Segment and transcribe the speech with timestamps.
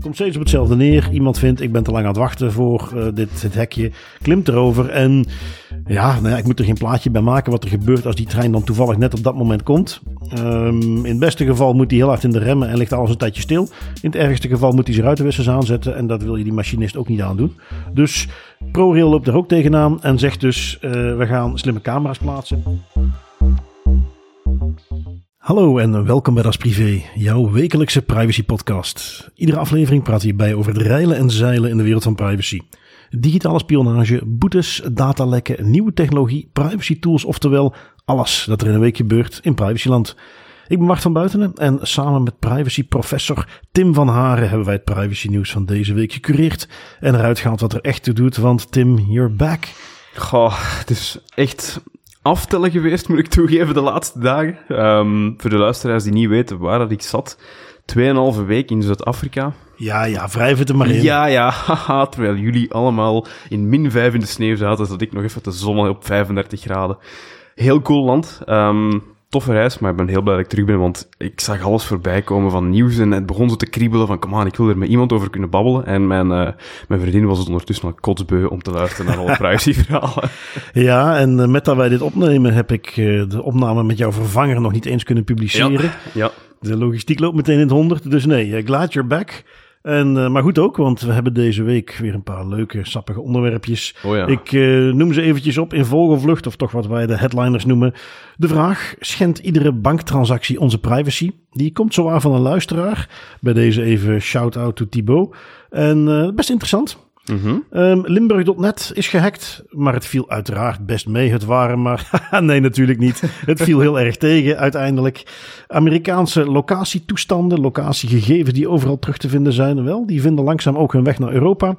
[0.00, 1.08] Komt steeds op hetzelfde neer.
[1.12, 3.90] Iemand vindt, ik ben te lang aan het wachten voor uh, dit, hekje.
[4.22, 5.24] Klimt erover en
[5.86, 8.26] ja, nou ja, ik moet er geen plaatje bij maken wat er gebeurt als die
[8.26, 10.00] trein dan toevallig net op dat moment komt.
[10.38, 13.10] Um, in het beste geval moet hij heel hard in de remmen en ligt alles
[13.10, 13.68] een tijdje stil.
[14.02, 16.96] In het ergste geval moet hij zijn ruitenwissers aanzetten en dat wil je die machinist
[16.96, 17.56] ook niet aandoen.
[17.94, 18.28] Dus
[18.72, 22.62] ProRail loopt er ook tegenaan en zegt dus, uh, we gaan slimme camera's plaatsen.
[25.46, 29.28] Hallo en welkom bij Das Privé, jouw wekelijkse privacy podcast.
[29.34, 32.60] Iedere aflevering praat hierbij over het reilen en zeilen in de wereld van privacy.
[33.10, 38.96] Digitale spionage, boetes, datalekken, nieuwe technologie, privacy tools, oftewel alles dat er in een week
[38.96, 40.16] gebeurt in privacyland.
[40.68, 44.74] Ik ben Mart van Buitenen en samen met privacy professor Tim van Haren hebben wij
[44.74, 46.68] het privacy nieuws van deze week gecureerd
[47.00, 49.64] en eruit gehaald wat er echt toe doet, want Tim, you're back.
[50.14, 51.80] Goh, het is echt
[52.26, 54.58] aftellen geweest, moet ik toegeven, de laatste dagen.
[54.68, 57.38] Um, voor de luisteraars die niet weten waar dat ik zat.
[57.84, 59.52] Tweeënhalve week in Zuid-Afrika.
[59.76, 61.02] Ja, ja, wrijf het er maar in.
[61.02, 65.12] Ja, ja, haha, terwijl jullie allemaal in min 5 in de sneeuw zaten, zat ik
[65.12, 66.98] nog even te zonnen op 35 graden.
[67.54, 68.40] Heel cool land.
[68.48, 71.62] Um, toffe reis, maar ik ben heel blij dat ik terug ben, want ik zag
[71.62, 74.56] alles voorbij komen van nieuws en het begon zo te kriebelen van, kom aan, ik
[74.56, 75.86] wil er met iemand over kunnen babbelen.
[75.86, 76.48] En mijn, uh,
[76.88, 80.30] mijn vriendin was het ondertussen al kotsbeu om te luisteren naar alle privacyverhalen.
[80.72, 84.12] Ja, en uh, met dat wij dit opnemen heb ik uh, de opname met jouw
[84.12, 85.82] vervanger nog niet eens kunnen publiceren.
[85.82, 86.30] Ja, ja.
[86.60, 89.44] De logistiek loopt meteen in het honderd, dus nee, glad you're back.
[89.86, 93.20] En, uh, maar goed ook, want we hebben deze week weer een paar leuke, sappige
[93.20, 93.96] onderwerpjes.
[94.04, 94.26] Oh ja.
[94.26, 97.92] Ik uh, noem ze eventjes op in vogelvlucht, of toch wat wij de headliners noemen.
[98.36, 101.30] De vraag, schendt iedere banktransactie onze privacy?
[101.50, 103.08] Die komt zowaar van een luisteraar.
[103.40, 105.36] Bij deze even shout-out to Thibaut.
[105.70, 107.05] En uh, best interessant.
[107.26, 107.64] -hmm.
[107.70, 111.30] um, Limburg.net is gehackt, maar het viel uiteraard best mee.
[111.30, 113.22] Het waren maar, nee natuurlijk niet.
[113.46, 115.22] Het viel heel erg tegen uiteindelijk.
[115.68, 121.04] Amerikaanse locatietoestanden, locatiegegevens die overal terug te vinden zijn, wel, die vinden langzaam ook hun
[121.04, 121.76] weg naar Europa.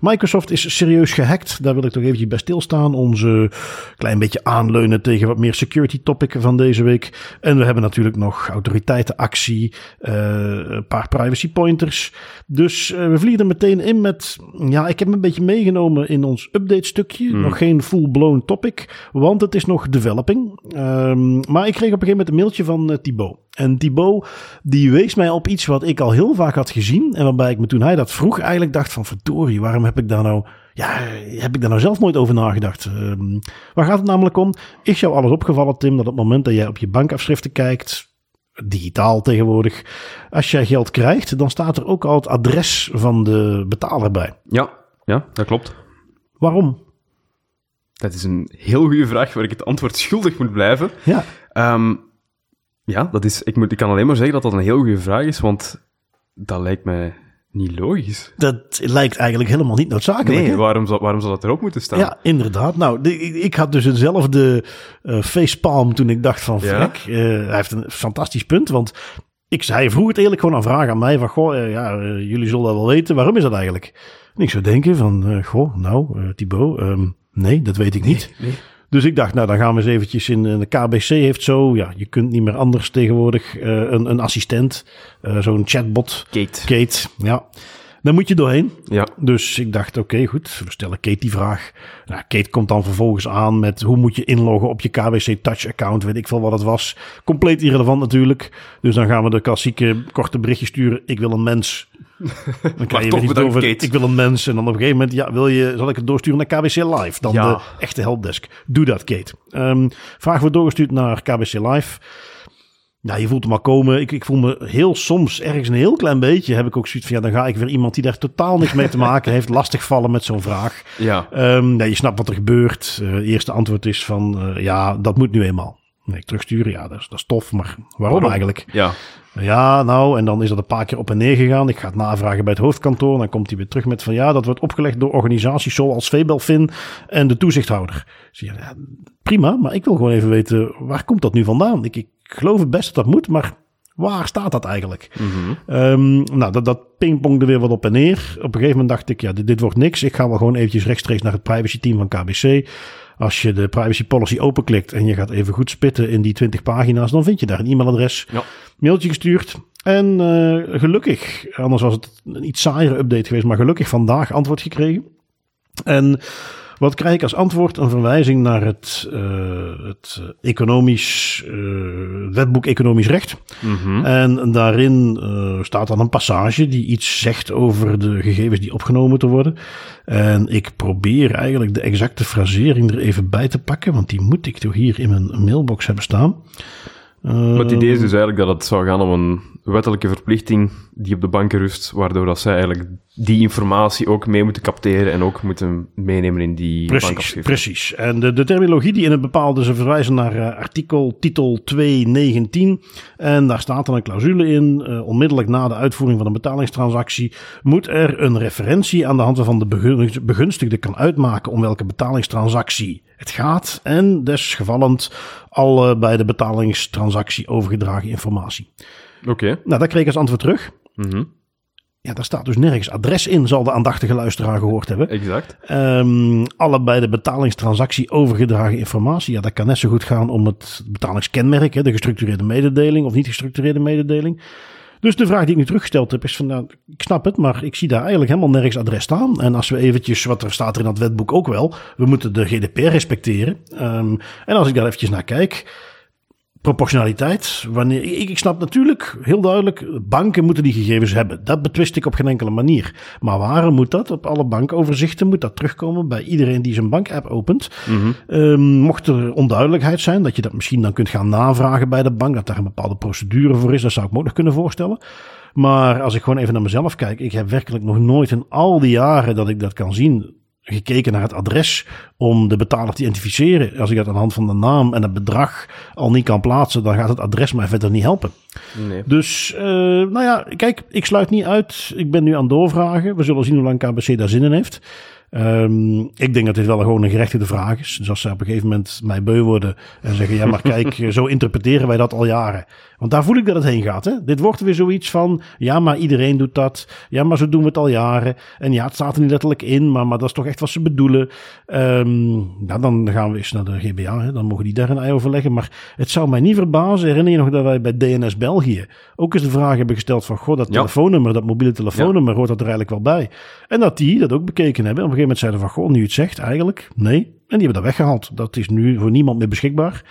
[0.00, 2.94] Microsoft is serieus gehackt, daar wil ik toch eventjes bij stilstaan.
[2.94, 3.50] Onze
[3.96, 7.36] klein beetje aanleunen tegen wat meer security topic van deze week.
[7.40, 10.14] En we hebben natuurlijk nog autoriteitenactie, uh,
[10.68, 12.12] een paar privacy pointers.
[12.46, 14.36] Dus uh, we vliegen er meteen in met,
[14.68, 17.30] ja, ik heb een beetje meegenomen in ons update stukje.
[17.30, 17.40] Hmm.
[17.40, 20.60] Nog geen full-blown topic, want het is nog developing.
[20.76, 23.38] Um, maar ik kreeg op een gegeven moment een mailtje van uh, Thibaut.
[23.50, 24.28] En Thibaut,
[24.62, 27.14] die wees mij op iets wat ik al heel vaak had gezien.
[27.14, 30.08] En waarbij ik me toen hij dat vroeg eigenlijk dacht van verdorie, waarom heb ik
[30.08, 30.44] daar nou...
[30.74, 30.98] Ja,
[31.38, 32.84] heb ik daar nou zelf nooit over nagedacht?
[32.84, 33.38] Um,
[33.74, 34.54] waar gaat het namelijk om?
[34.82, 38.15] Is jou alles opgevallen, Tim, dat op het moment dat jij op je bankafschriften kijkt
[38.64, 39.84] digitaal tegenwoordig.
[40.30, 44.38] Als jij geld krijgt, dan staat er ook al het adres van de betaler bij.
[44.48, 44.70] Ja,
[45.04, 45.74] ja, dat klopt.
[46.32, 46.84] Waarom?
[47.92, 50.90] Dat is een heel goede vraag waar ik het antwoord schuldig moet blijven.
[51.02, 51.24] Ja.
[51.74, 52.00] Um,
[52.84, 54.98] ja, dat is, ik, moet, ik kan alleen maar zeggen dat dat een heel goede
[54.98, 55.86] vraag is, want
[56.34, 57.14] dat lijkt mij
[57.56, 58.32] niet logisch.
[58.36, 60.40] Dat lijkt eigenlijk helemaal niet noodzakelijk.
[60.40, 60.56] Nee, hè?
[60.56, 61.98] waarom zou, waarom zou dat erop moeten staan?
[61.98, 62.76] Ja, inderdaad.
[62.76, 64.64] Nou, de, ik had dus hetzelfde
[65.02, 66.90] uh, facepalm toen ik dacht van, Ja?
[66.90, 68.92] frek, uh, hij heeft een fantastisch punt, want
[69.48, 72.48] ik zei, vroeg het eerlijk gewoon aan vragen aan mij van, goh, uh, ja, jullie
[72.48, 74.00] zullen dat wel weten, waarom is dat eigenlijk?
[74.34, 78.34] En ik zou denken van, goh, nou, Thibaut, um, nee, dat weet ik niet.
[78.38, 78.58] Nee, nee.
[78.88, 80.42] Dus ik dacht, nou dan gaan we eens eventjes in.
[80.42, 83.56] De KBC heeft zo, ja, je kunt niet meer anders tegenwoordig.
[83.56, 84.84] Uh, een, een assistent,
[85.22, 86.26] uh, zo'n chatbot.
[86.30, 86.60] Kate.
[86.64, 87.44] Kate, ja.
[88.06, 88.72] Daar moet je doorheen.
[88.84, 89.06] Ja.
[89.16, 91.70] Dus ik dacht, oké, okay, goed, we stellen Kate die vraag.
[92.06, 95.66] Nou, Kate komt dan vervolgens aan met hoe moet je inloggen op je KBC Touch
[95.66, 96.96] account, weet ik veel wat het was.
[97.24, 98.50] Compleet irrelevant natuurlijk.
[98.80, 101.00] Dus dan gaan we de klassieke korte berichtje sturen.
[101.06, 101.88] Ik wil een mens.
[102.76, 103.84] Dan krijg je toch iets bedankt, over, Kate.
[103.84, 104.46] ik wil een mens.
[104.46, 106.74] En dan op een gegeven moment, ja, wil je, zal ik het doorsturen naar KBC
[106.76, 107.20] Live?
[107.20, 107.54] Dan Ja.
[107.54, 108.46] de echte helpdesk.
[108.66, 109.34] Doe dat, Kate.
[109.50, 111.98] Um, vraag wordt doorgestuurd naar KBC Live.
[113.06, 114.00] Ja, je voelt hem al komen.
[114.00, 117.08] Ik, ik voel me heel soms, ergens een heel klein beetje, heb ik ook zoiets
[117.08, 119.48] van, ja, dan ga ik weer iemand die daar totaal niks mee te maken heeft,
[119.58, 120.82] lastigvallen met zo'n vraag.
[120.98, 121.28] Ja.
[121.34, 123.00] Um, nee, je snapt wat er gebeurt.
[123.02, 125.78] Uh, eerste antwoord is van, uh, ja, dat moet nu eenmaal.
[126.04, 128.64] Nee, terugsturen, ja, dat is, dat is tof, maar waarom, eigenlijk?
[128.72, 128.92] Ja.
[129.40, 131.68] Ja, nou, en dan is dat een paar keer op en neer gegaan.
[131.68, 133.12] Ik ga het navragen bij het hoofdkantoor.
[133.12, 136.08] En dan komt hij weer terug met van ja, dat wordt opgelegd door organisaties zoals
[136.08, 136.70] Vebelfin
[137.08, 138.06] en de toezichthouder.
[138.30, 138.74] Dus ja,
[139.22, 141.84] prima, maar ik wil gewoon even weten, waar komt dat nu vandaan?
[141.84, 143.54] Ik, ik geloof het best dat dat moet, maar
[143.94, 145.08] waar staat dat eigenlijk?
[145.18, 145.76] Mm -hmm.
[145.76, 148.34] um, nou, dat, dat pingpongde weer wat op en neer.
[148.36, 150.02] Op een gegeven moment dacht ik, ja, dit, dit wordt niks.
[150.02, 152.68] Ik ga wel gewoon eventjes rechtstreeks naar het privacy team van KBC.
[153.18, 156.62] Als je de privacy policy openklikt en je gaat even goed spitten in die 20
[156.62, 158.26] pagina's, dan vind je daar een e-mailadres.
[158.32, 158.42] Ja.
[158.78, 159.56] Mailtje gestuurd.
[159.82, 164.60] En uh, gelukkig, anders was het een iets saaiere update geweest, maar gelukkig vandaag antwoord
[164.60, 165.04] gekregen.
[165.84, 166.20] En
[166.78, 167.76] Wat krijg ik als antwoord?
[167.76, 169.20] Een verwijzing naar het, uh,
[169.82, 171.54] het economisch, uh,
[172.30, 173.36] wetboek Economisch Recht.
[173.60, 174.04] Mhm.
[174.04, 179.08] En daarin uh, staat dan een passage die iets zegt over de gegevens die opgenomen
[179.10, 179.56] moeten worden.
[180.04, 184.46] En ik probeer eigenlijk de exacte frasering er even bij te pakken, want die moet
[184.46, 186.36] ik toch hier in mijn mailbox hebben staan.
[187.32, 191.14] Maar het idee is dus eigenlijk dat het zou gaan om een wettelijke verplichting die
[191.14, 195.22] op de banken rust, waardoor dat zij eigenlijk die informatie ook mee moeten capteren en
[195.22, 197.46] ook moeten meenemen in die precies, bankafschrift.
[197.46, 197.94] Precies.
[197.94, 202.80] En de, de terminologie die in het bepaalde, ze verwijzen naar uh, artikel titel 219
[203.16, 207.32] en daar staat dan een clausule in, uh, onmiddellijk na de uitvoering van een betalingstransactie
[207.62, 213.02] moet er een referentie aan de hand waarvan de begunstigde kan uitmaken om welke betalingstransactie
[213.16, 215.12] het gaat en desgevallend
[215.48, 218.72] alle bij de betalingstransactie overgedragen informatie.
[219.20, 219.30] Oké.
[219.30, 219.60] Okay.
[219.64, 220.70] Nou, dat kreeg ik als antwoord terug.
[220.94, 221.34] Mm -hmm.
[222.00, 225.08] Ja, daar staat dus nergens adres in, zal de aandachtige luisteraar gehoord hebben.
[225.08, 225.56] Exact.
[225.70, 229.34] Um, alle bij de betalingstransactie overgedragen informatie.
[229.34, 233.14] Ja, dat kan net zo goed gaan om het betalingskenmerk, hè, de gestructureerde mededeling of
[233.14, 234.40] niet gestructureerde mededeling.
[235.00, 237.64] Dus de vraag die ik nu teruggesteld heb is van, nou, ik snap het, maar
[237.64, 239.40] ik zie daar eigenlijk helemaal nergens adres staan.
[239.40, 242.32] En als we eventjes, wat er staat er in dat wetboek ook wel, we moeten
[242.32, 243.56] de GDPR respecteren.
[243.82, 245.64] Um, en als ik daar eventjes naar kijk,
[246.66, 247.66] proportionaliteit.
[247.70, 251.40] Wanneer, ik, ik snap natuurlijk heel duidelijk, banken moeten die gegevens hebben.
[251.44, 252.94] Dat betwist ik op geen enkele manier.
[253.20, 254.10] Maar waarom moet dat?
[254.10, 257.70] Op alle bankoverzichten moet dat terugkomen bij iedereen die zijn bankapp opent.
[257.88, 258.38] Mm -hmm.
[258.38, 262.12] um, mocht er onduidelijkheid zijn, dat je dat misschien dan kunt gaan navragen bij de
[262.12, 264.52] bank, dat daar een bepaalde procedure voor is, dat zou ik me ook nog kunnen
[264.52, 264.98] voorstellen.
[265.52, 268.80] Maar als ik gewoon even naar mezelf kijk, ik heb werkelijk nog nooit in al
[268.80, 270.34] die jaren dat ik dat kan zien,
[270.68, 271.86] gekeken naar het adres
[272.16, 273.78] om de betaler te identificeren.
[273.78, 276.40] Als ik dat aan de hand van de naam en het bedrag al niet kan
[276.40, 278.30] plaatsen, dan gaat het adres mij verder niet helpen.
[278.88, 279.02] Nee.
[279.06, 281.92] Dus, uh, nou ja, kijk, ik sluit niet uit.
[281.96, 283.16] Ik ben nu aan het doorvragen.
[283.16, 284.80] We zullen zien hoe lang KBC daar zin in heeft.
[285.30, 287.96] Um, ik denk dat dit wel gewoon een gerechtigde vraag is.
[287.98, 291.06] Dus als ze op een gegeven moment mij beu worden en zeggen: Ja, maar kijk,
[291.10, 292.64] zo interpreteren wij dat al jaren.
[292.98, 294.04] Want daar voel ik dat het heen gaat.
[294.04, 294.24] Hè?
[294.24, 296.88] Dit wordt weer zoiets van: Ja, maar iedereen doet dat.
[297.08, 298.34] Ja, maar zo doen we het al jaren.
[298.58, 300.68] En ja, het staat er niet letterlijk in, maar, maar dat is toch echt wat
[300.68, 301.28] ze bedoelen.
[301.66, 304.20] Um, ja, dan gaan we eens naar de GBA.
[304.20, 304.32] Hè?
[304.32, 305.52] Dan mogen die daar een ei over leggen.
[305.52, 307.08] Maar het zou mij niet verbazen.
[307.08, 308.86] Herinner je nog dat wij bij DNS België
[309.16, 310.72] ook eens de vraag hebben gesteld: van goh, dat Ja.
[310.72, 313.30] telefoonnummer, dat mobiele telefoonnummer, hoort dat er eigenlijk wel bij?
[313.68, 315.04] En dat die dat ook bekeken hebben.
[315.16, 317.34] Gegeven moment zeiden van, goh, nu je het zegt, eigenlijk, nee.
[317.48, 318.36] En die hebben dat weggehaald.
[318.36, 320.04] Dat is nu voor niemand meer beschikbaar.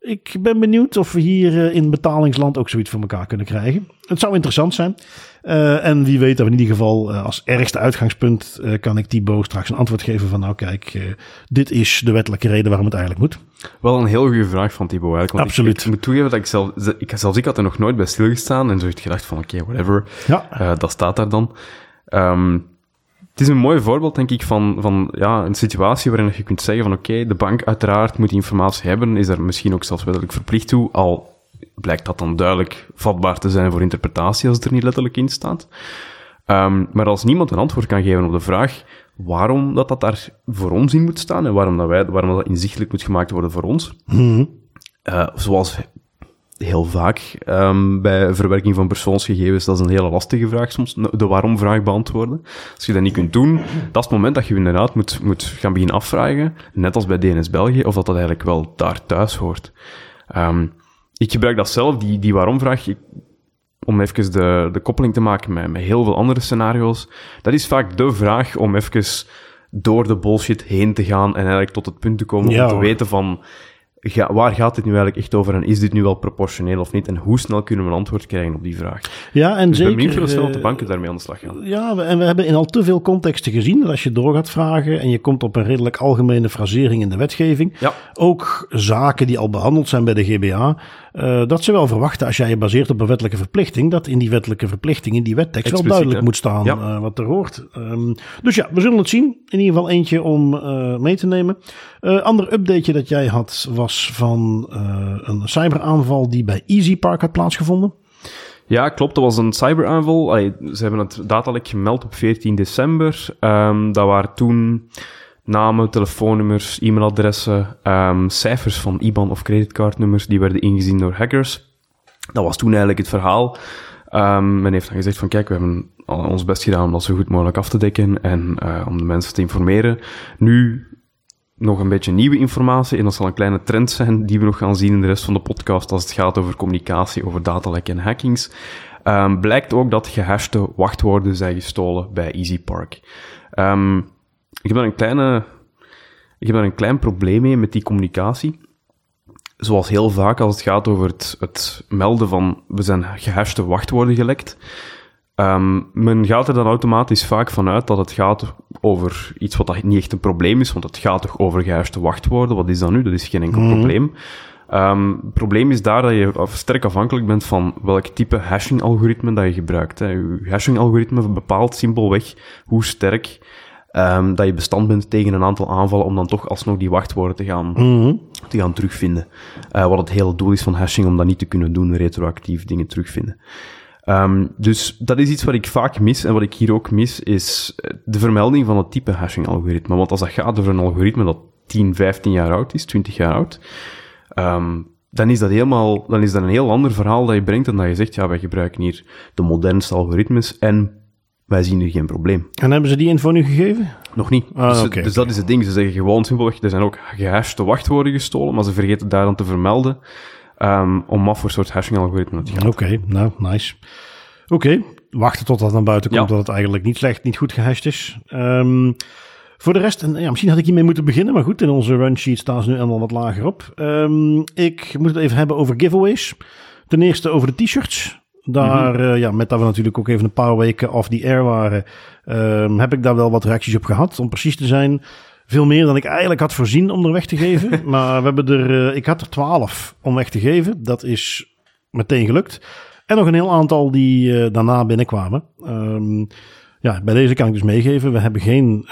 [0.00, 3.88] Ik ben benieuwd of we hier eh, in betalingsland ook zoiets voor elkaar kunnen krijgen.
[4.06, 4.94] Het zou interessant zijn.
[5.42, 8.98] Uh, en wie weet dat we in ieder geval uh, als ergste uitgangspunt uh, kan
[8.98, 11.16] ik Thibaut straks een antwoord geven van nou kijk,
[11.48, 13.38] dit is de wettelijke reden waarom het eigenlijk moet.
[13.80, 15.32] Wel een heel goede vraag van Thibaut eigenlijk.
[15.32, 15.78] Want Absoluut.
[15.78, 18.06] Ik, ik moet toegeven dat ik zelf, ik, zelfs ik had er nog nooit bij
[18.06, 20.04] stilgestaan en zo heeft gedacht van oké, okay, whatever.
[20.26, 20.74] Ja.
[20.74, 21.56] dat staat daar dan.
[22.08, 22.66] Um,
[23.38, 26.60] het is een mooi voorbeeld, denk ik, van, van ja, een situatie waarin je kunt
[26.60, 29.84] zeggen van oké, okay, de bank uiteraard moet die informatie hebben, is er misschien ook
[29.84, 31.36] zelfs wettelijk verplicht toe, al
[31.74, 35.28] blijkt dat dan duidelijk vatbaar te zijn voor interpretatie als het er niet letterlijk in
[35.28, 35.68] staat.
[36.46, 38.82] Um, maar als niemand een antwoord kan geven op de vraag
[39.16, 42.48] waarom dat, dat daar voor ons in moet staan en waarom dat, wij, waarom dat
[42.48, 44.48] inzichtelijk moet gemaakt worden voor ons, mm-hmm.
[45.04, 45.78] uh, zoals
[46.58, 51.26] heel vaak um, bij verwerking van persoonsgegevens, dat is een hele lastige vraag soms, de
[51.26, 52.40] waarom-vraag beantwoorden.
[52.74, 53.54] Als je dat niet kunt doen,
[53.92, 57.18] dat is het moment dat je inderdaad moet, moet gaan beginnen afvragen, net als bij
[57.18, 59.72] DNS België, of dat dat eigenlijk wel daar thuis hoort.
[60.36, 60.72] Um,
[61.16, 62.86] ik gebruik dat zelf, die, die waarom-vraag,
[63.86, 67.08] om even de, de koppeling te maken met, met heel veel andere scenario's.
[67.42, 69.26] Dat is vaak de vraag om even
[69.70, 72.68] door de bullshit heen te gaan en eigenlijk tot het punt te komen Ja, om
[72.68, 72.82] te hoor.
[72.82, 73.40] weten van,
[74.10, 76.92] ga, waar gaat dit nu eigenlijk echt over en is dit nu wel proportioneel of
[76.92, 77.08] niet?
[77.08, 79.00] En hoe snel kunnen we een antwoord krijgen op die vraag?
[79.32, 79.94] Ja, en Dus zeker.
[79.94, 81.56] ben benieuwd hoe snel eh, de banken daarmee aan de slag gaan.
[81.62, 84.34] Ja, we- en we hebben in al te veel contexten gezien dat als je door
[84.34, 88.66] gaat vragen en je komt op een redelijk algemene frasering in de wetgeving, Ja, ook
[88.70, 90.76] zaken die al behandeld zijn bij de GBA,
[91.12, 94.18] eh, dat ze wel verwachten als jij je baseert op een wettelijke verplichting, dat in
[94.18, 96.24] die wettelijke verplichting, in die wettekst wel duidelijk hè?
[96.24, 96.76] moet staan Ja.
[96.76, 97.66] eh, wat er hoort.
[97.72, 98.12] Ehm,
[98.42, 99.24] dus ja, we zullen het zien.
[99.48, 101.56] In ieder geval eentje om eh, mee te nemen.
[102.00, 104.66] Ander updateje dat jij had was van
[105.22, 107.92] een cyberaanval die bij EasyPark had plaatsgevonden.
[108.66, 109.14] Ja, klopt.
[109.14, 110.30] Dat was een cyberaanval.
[110.30, 113.26] Allee, ze hebben het datalek gemeld op 14 december.
[113.40, 114.88] Ehm, dat waren toen
[115.48, 121.76] namen, telefoonnummers, e-mailadressen, ehm, cijfers van IBAN of creditcardnummers die werden ingezien door hackers.
[122.32, 123.56] Dat was toen eigenlijk het verhaal.
[124.08, 127.14] Ehm, men heeft dan gezegd van kijk, we hebben ons best gedaan om dat zo
[127.14, 129.98] goed mogelijk af te dekken en eh, om de mensen te informeren.
[130.38, 130.86] Nu
[131.54, 134.58] nog een beetje nieuwe informatie en dat zal een kleine trend zijn die we nog
[134.58, 137.98] gaan zien in de rest van de podcast als het gaat over communicatie, over datalekken
[137.98, 138.52] en hackings.
[139.02, 143.00] Ehm, blijkt ook dat gehashte wachtwoorden zijn gestolen bij EasyPark.
[144.62, 145.44] Ik heb daar een kleine
[146.38, 148.60] Ik heb daar een klein probleem mee met die communicatie.
[149.56, 154.14] Zoals heel vaak als het gaat over het, het melden van we zijn gehashte wachtwoorden
[154.14, 154.56] gelekt.
[155.34, 159.82] Um, men gaat er dan automatisch vaak vanuit dat het gaat over iets wat dat
[159.82, 162.56] niet echt een probleem is, want het gaat toch over gehashte wachtwoorden.
[162.56, 163.02] Wat is dat nu?
[163.02, 164.12] Dat is geen enkel probleem.
[164.74, 169.44] Um, het probleem is daar dat je sterk afhankelijk bent van welk type hashing-algoritme dat
[169.44, 169.98] je gebruikt.
[169.98, 170.08] Hè.
[170.08, 172.34] Je hashing-algoritme bepaalt simpelweg
[172.66, 173.38] hoe sterk
[173.98, 177.36] um, dat je bestand bent tegen een aantal aanvallen om dan toch alsnog die wachtwoorden
[177.36, 179.26] te gaan, mm te gaan terugvinden.
[179.76, 182.64] Uh, wat het hele doel is van hashing, om dat niet te kunnen doen, retroactief
[182.64, 183.40] dingen terugvinden.
[184.04, 187.20] Um, dus dat is iets wat ik vaak mis en wat ik hier ook mis,
[187.20, 187.74] is
[188.04, 189.96] de vermelding van het type hashing-algoritme.
[189.96, 193.34] Want als dat gaat over een algoritme dat 10, 15 jaar oud is, 20 jaar
[193.34, 193.60] oud,
[194.34, 197.66] um, dan is dat helemaal, dan is dat een heel ander verhaal dat je brengt
[197.66, 200.98] dan dat je zegt, ja, wij gebruiken hier de modernste algoritmes en
[201.48, 202.48] wij zien er geen probleem.
[202.62, 203.88] En hebben ze die info nu gegeven?
[204.14, 204.44] Nog niet.
[204.54, 205.64] Ah, dus, dus dat is het ding.
[205.64, 209.34] Ze zeggen gewoon simpelweg, er zijn ook gehashte wachtwoorden gestolen, maar ze vergeten daar dan
[209.34, 209.98] te vermelden
[210.58, 212.66] um, om wat voor soort hashing-algoritme het gaat.
[212.66, 213.74] Oké, nou, nice.
[214.46, 217.86] Oké, wachten tot dat naar buiten komt dat het eigenlijk niet slecht, niet goed gehashed
[217.86, 218.18] is.
[218.34, 218.96] Um,
[219.56, 221.96] voor de rest, en ja, misschien had ik hiermee moeten beginnen, maar goed, in onze
[221.96, 223.72] run sheet staan ze nu allemaal wat lager op.
[223.76, 226.34] Um, ik moet het even hebben over giveaways.
[226.86, 228.20] Ten eerste over de t-shirts.
[228.50, 229.14] Daar, mm -hmm.
[229.14, 231.84] uh, ja, met dat we natuurlijk ook even een paar weken off the air waren,
[232.26, 234.18] um, heb ik daar wel wat reacties op gehad.
[234.18, 235.02] Om precies te zijn,
[235.46, 237.80] veel meer dan ik eigenlijk had voorzien om er weg te geven.
[237.90, 240.82] maar we hebben er, uh, ik had er twaalf om weg te geven.
[240.82, 241.54] Dat is
[241.90, 242.60] meteen gelukt.
[243.06, 245.44] En nog een heel aantal die uh, daarna binnenkwamen.
[245.66, 246.26] Um,
[246.80, 248.12] ja, bij deze kan ik dus meegeven.
[248.12, 248.86] We hebben geen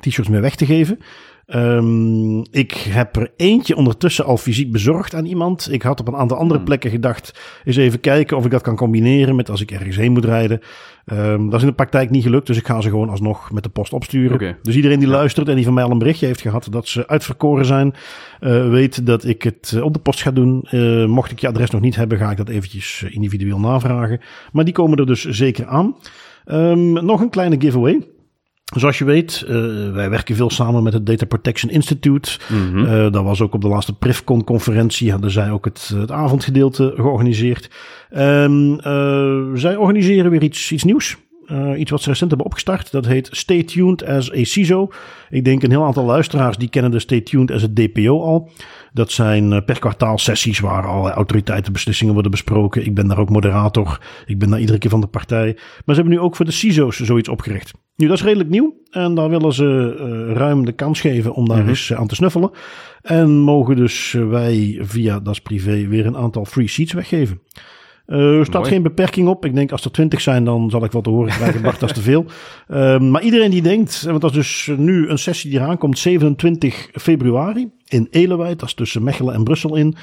[0.00, 0.98] t-shirts meer weg te geven.
[1.46, 5.68] Um, ik heb er eentje ondertussen al fysiek bezorgd aan iemand.
[5.72, 8.76] Ik had op een aantal andere plekken gedacht, eens even kijken of ik dat kan
[8.76, 10.60] combineren met als ik ergens heen moet rijden.
[11.12, 13.62] Um, dat is in de praktijk niet gelukt, dus ik ga ze gewoon alsnog met
[13.62, 14.34] de post opsturen.
[14.34, 14.56] Okay.
[14.62, 15.14] Dus iedereen die ja.
[15.14, 17.94] luistert en die van mij al een berichtje heeft gehad dat ze uitverkoren zijn,
[18.40, 20.66] uh, weet dat ik het op de post ga doen.
[20.70, 24.20] Uh, mocht ik je adres nog niet hebben, ga ik dat eventjes individueel navragen.
[24.52, 25.96] Maar die komen er dus zeker aan.
[26.46, 28.06] Um, nog een kleine giveaway.
[28.64, 32.38] Zoals je weet, uh, wij werken veel samen met het Data Protection Institute.
[32.48, 32.84] Mm -hmm.
[32.84, 35.10] uh, dat was ook op de laatste Privcon-conferentie.
[35.10, 37.70] Hadden zij ook het, het avondgedeelte georganiseerd.
[38.16, 41.16] Um, uh, zij organiseren weer iets, iets nieuws.
[41.46, 42.90] Uh, iets wat ze recent hebben opgestart.
[42.90, 44.88] Dat heet Stay Tuned as a CISO.
[45.30, 48.50] Ik denk een heel aantal luisteraars die kennen de Stay Tuned as a DPO al.
[48.92, 52.86] Dat zijn uh, per kwartaal sessies waar allerlei autoriteitenbeslissingen worden besproken.
[52.86, 54.00] Ik ben daar ook moderator.
[54.26, 55.52] Ik ben daar iedere keer van de partij.
[55.54, 57.72] Maar ze hebben nu ook voor de CISO's zoiets opgericht.
[57.96, 58.74] Nu, dat is redelijk nieuw.
[58.90, 61.70] En daar willen ze uh, ruim de kans geven om daar mm -hmm.
[61.70, 62.50] eens aan te snuffelen.
[63.02, 67.40] En mogen dus wij via Das Privé weer een aantal free seats weggeven.
[68.06, 68.72] Uh, er staat Mooi.
[68.72, 69.44] geen beperking op.
[69.44, 71.62] Ik denk als er twintig zijn, dan zal ik wat te horen krijgen.
[71.62, 72.24] Bart, dat is te veel.
[72.68, 75.98] Uh, maar iedereen die denkt, want dat is dus nu een sessie die eraan komt,
[75.98, 78.58] 27 februari in Elewijd.
[78.58, 79.96] Dat is tussen Mechelen en Brussel in.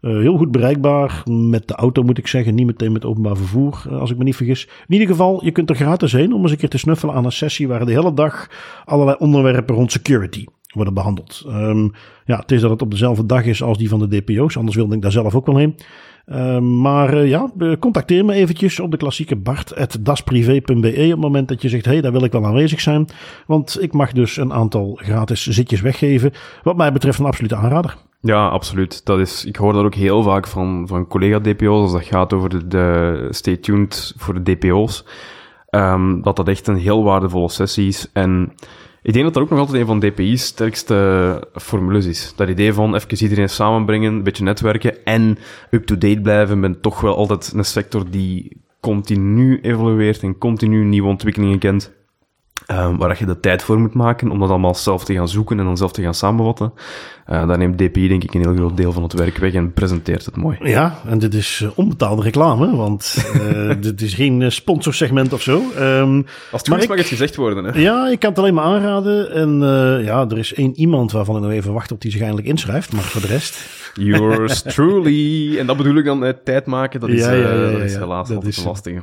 [0.00, 2.54] Uh, heel goed bereikbaar met de auto, moet ik zeggen.
[2.54, 4.68] Niet meteen met openbaar vervoer, als ik me niet vergis.
[4.86, 7.24] In ieder geval, je kunt er gratis heen om eens een keer te snuffelen aan
[7.24, 8.50] een sessie waar de hele dag
[8.84, 11.44] allerlei onderwerpen rond security worden behandeld.
[11.46, 11.92] Um,
[12.24, 14.56] ja, het is dat het op dezelfde dag is als die van de DPO's.
[14.56, 15.74] Anders wilde ik daar zelf ook wel heen.
[16.30, 21.62] Uh, maar uh, ja, contacteer me eventjes op de klassieke bart.dasprivé.be op het moment dat
[21.62, 23.08] je zegt, hé, hey, daar wil ik wel aanwezig zijn.
[23.46, 26.32] Want ik mag dus een aantal gratis zitjes weggeven.
[26.62, 27.96] Wat mij betreft een absolute aanrader.
[28.20, 29.04] Ja, absoluut.
[29.04, 32.68] Dat is, ik hoor dat ook heel vaak van, van collega-DPO's als dat gaat over
[32.68, 35.04] de, stay tuned voor de DPO's.
[35.70, 38.10] Um, dat dat echt een heel waardevolle sessie is.
[38.12, 38.52] En
[39.08, 42.32] ik denk dat dat ook nog altijd een van DPI's sterkste formules is.
[42.36, 45.38] Dat idee van even iedereen samenbrengen, een beetje netwerken en
[45.70, 46.60] up-to-date blijven.
[46.60, 51.92] ben toch wel altijd een sector die continu evolueert en continu nieuwe ontwikkelingen kent.
[52.66, 55.58] Um, waar je de tijd voor moet maken om dat allemaal zelf te gaan zoeken
[55.58, 56.72] en dan zelf te gaan samenvatten.
[57.30, 59.72] Uh, daar neemt DPI denk ik een heel groot deel van het werk weg en
[59.72, 60.58] presenteert het mooi.
[60.62, 65.62] Ja, en dit is uh, onbetaalde reclame, want uh, dit is geen sponsorsegment of zo.
[65.78, 67.64] Um, Als het goed is mag het gezegd worden.
[67.64, 67.80] Hè?
[67.80, 69.32] Ja, ik kan het alleen maar aanraden.
[69.32, 69.60] En
[70.04, 72.92] ja, er is één iemand waarvan ik nog even wacht op die zich eindelijk inschrijft,
[72.92, 73.66] maar voor de rest...
[73.94, 75.58] Yours truly.
[75.58, 78.28] En dat bedoel ik dan tijd maken, dat is, ja, ja, ja, dat is helaas
[78.28, 78.98] dat altijd is.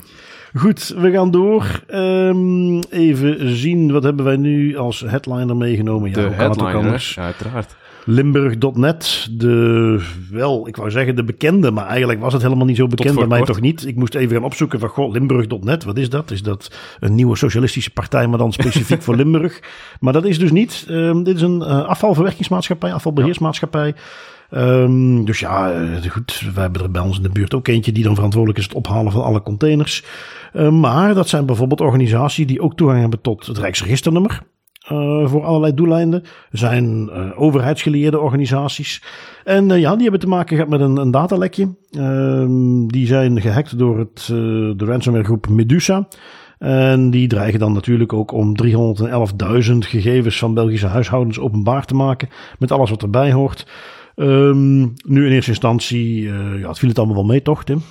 [0.58, 1.84] Goed, we gaan door.
[1.88, 6.10] Um, even zien, wat hebben wij nu als headliner meegenomen?
[6.10, 7.76] Ja, de headliner, ja, uiteraard.
[8.06, 10.00] Limburg.net, de,
[10.32, 13.28] wel, ik wou zeggen de bekende, maar eigenlijk was het helemaal niet zo bekend bij
[13.28, 13.50] mij kort.
[13.50, 13.86] toch niet.
[13.86, 16.32] Ik moest even gaan opzoeken van, goh, Limburg.net, wat is dat?
[16.32, 19.60] Is dat een nieuwe socialistische partij, maar dan specifiek voor Limburg?
[20.00, 20.86] Maar dat is dus niet.
[20.90, 23.88] Um, dit is een uh, afvalverwerkingsmaatschappij, afvalbeheersmaatschappij.
[23.88, 23.94] Ja.
[24.52, 28.04] Um, dus ja, goed, we hebben er bij ons in de buurt ook eentje die
[28.04, 30.04] dan verantwoordelijk is het ophalen van alle containers.
[30.54, 34.42] Uh, maar dat zijn bijvoorbeeld organisaties die ook toegang hebben tot het Rijksregisternummer.
[34.92, 36.24] uh, voor allerlei doeleinden.
[36.52, 39.04] Zijn uh, overheidsgeleerde organisaties.
[39.44, 41.76] En uh, ja, die hebben te maken gehad met een, een datalekje.
[41.92, 44.26] Ehm, die zijn gehackt door het,
[44.78, 46.08] de ransomware groep Medusa.
[46.60, 52.30] En die dreigen dan natuurlijk ook om 311.000 gegevens van Belgische huishoudens openbaar te maken.
[52.60, 53.68] Met alles wat erbij hoort.
[54.16, 56.22] Um, nu in eerste instantie,
[56.60, 57.82] ja, het viel het allemaal wel mee, toch, Tim?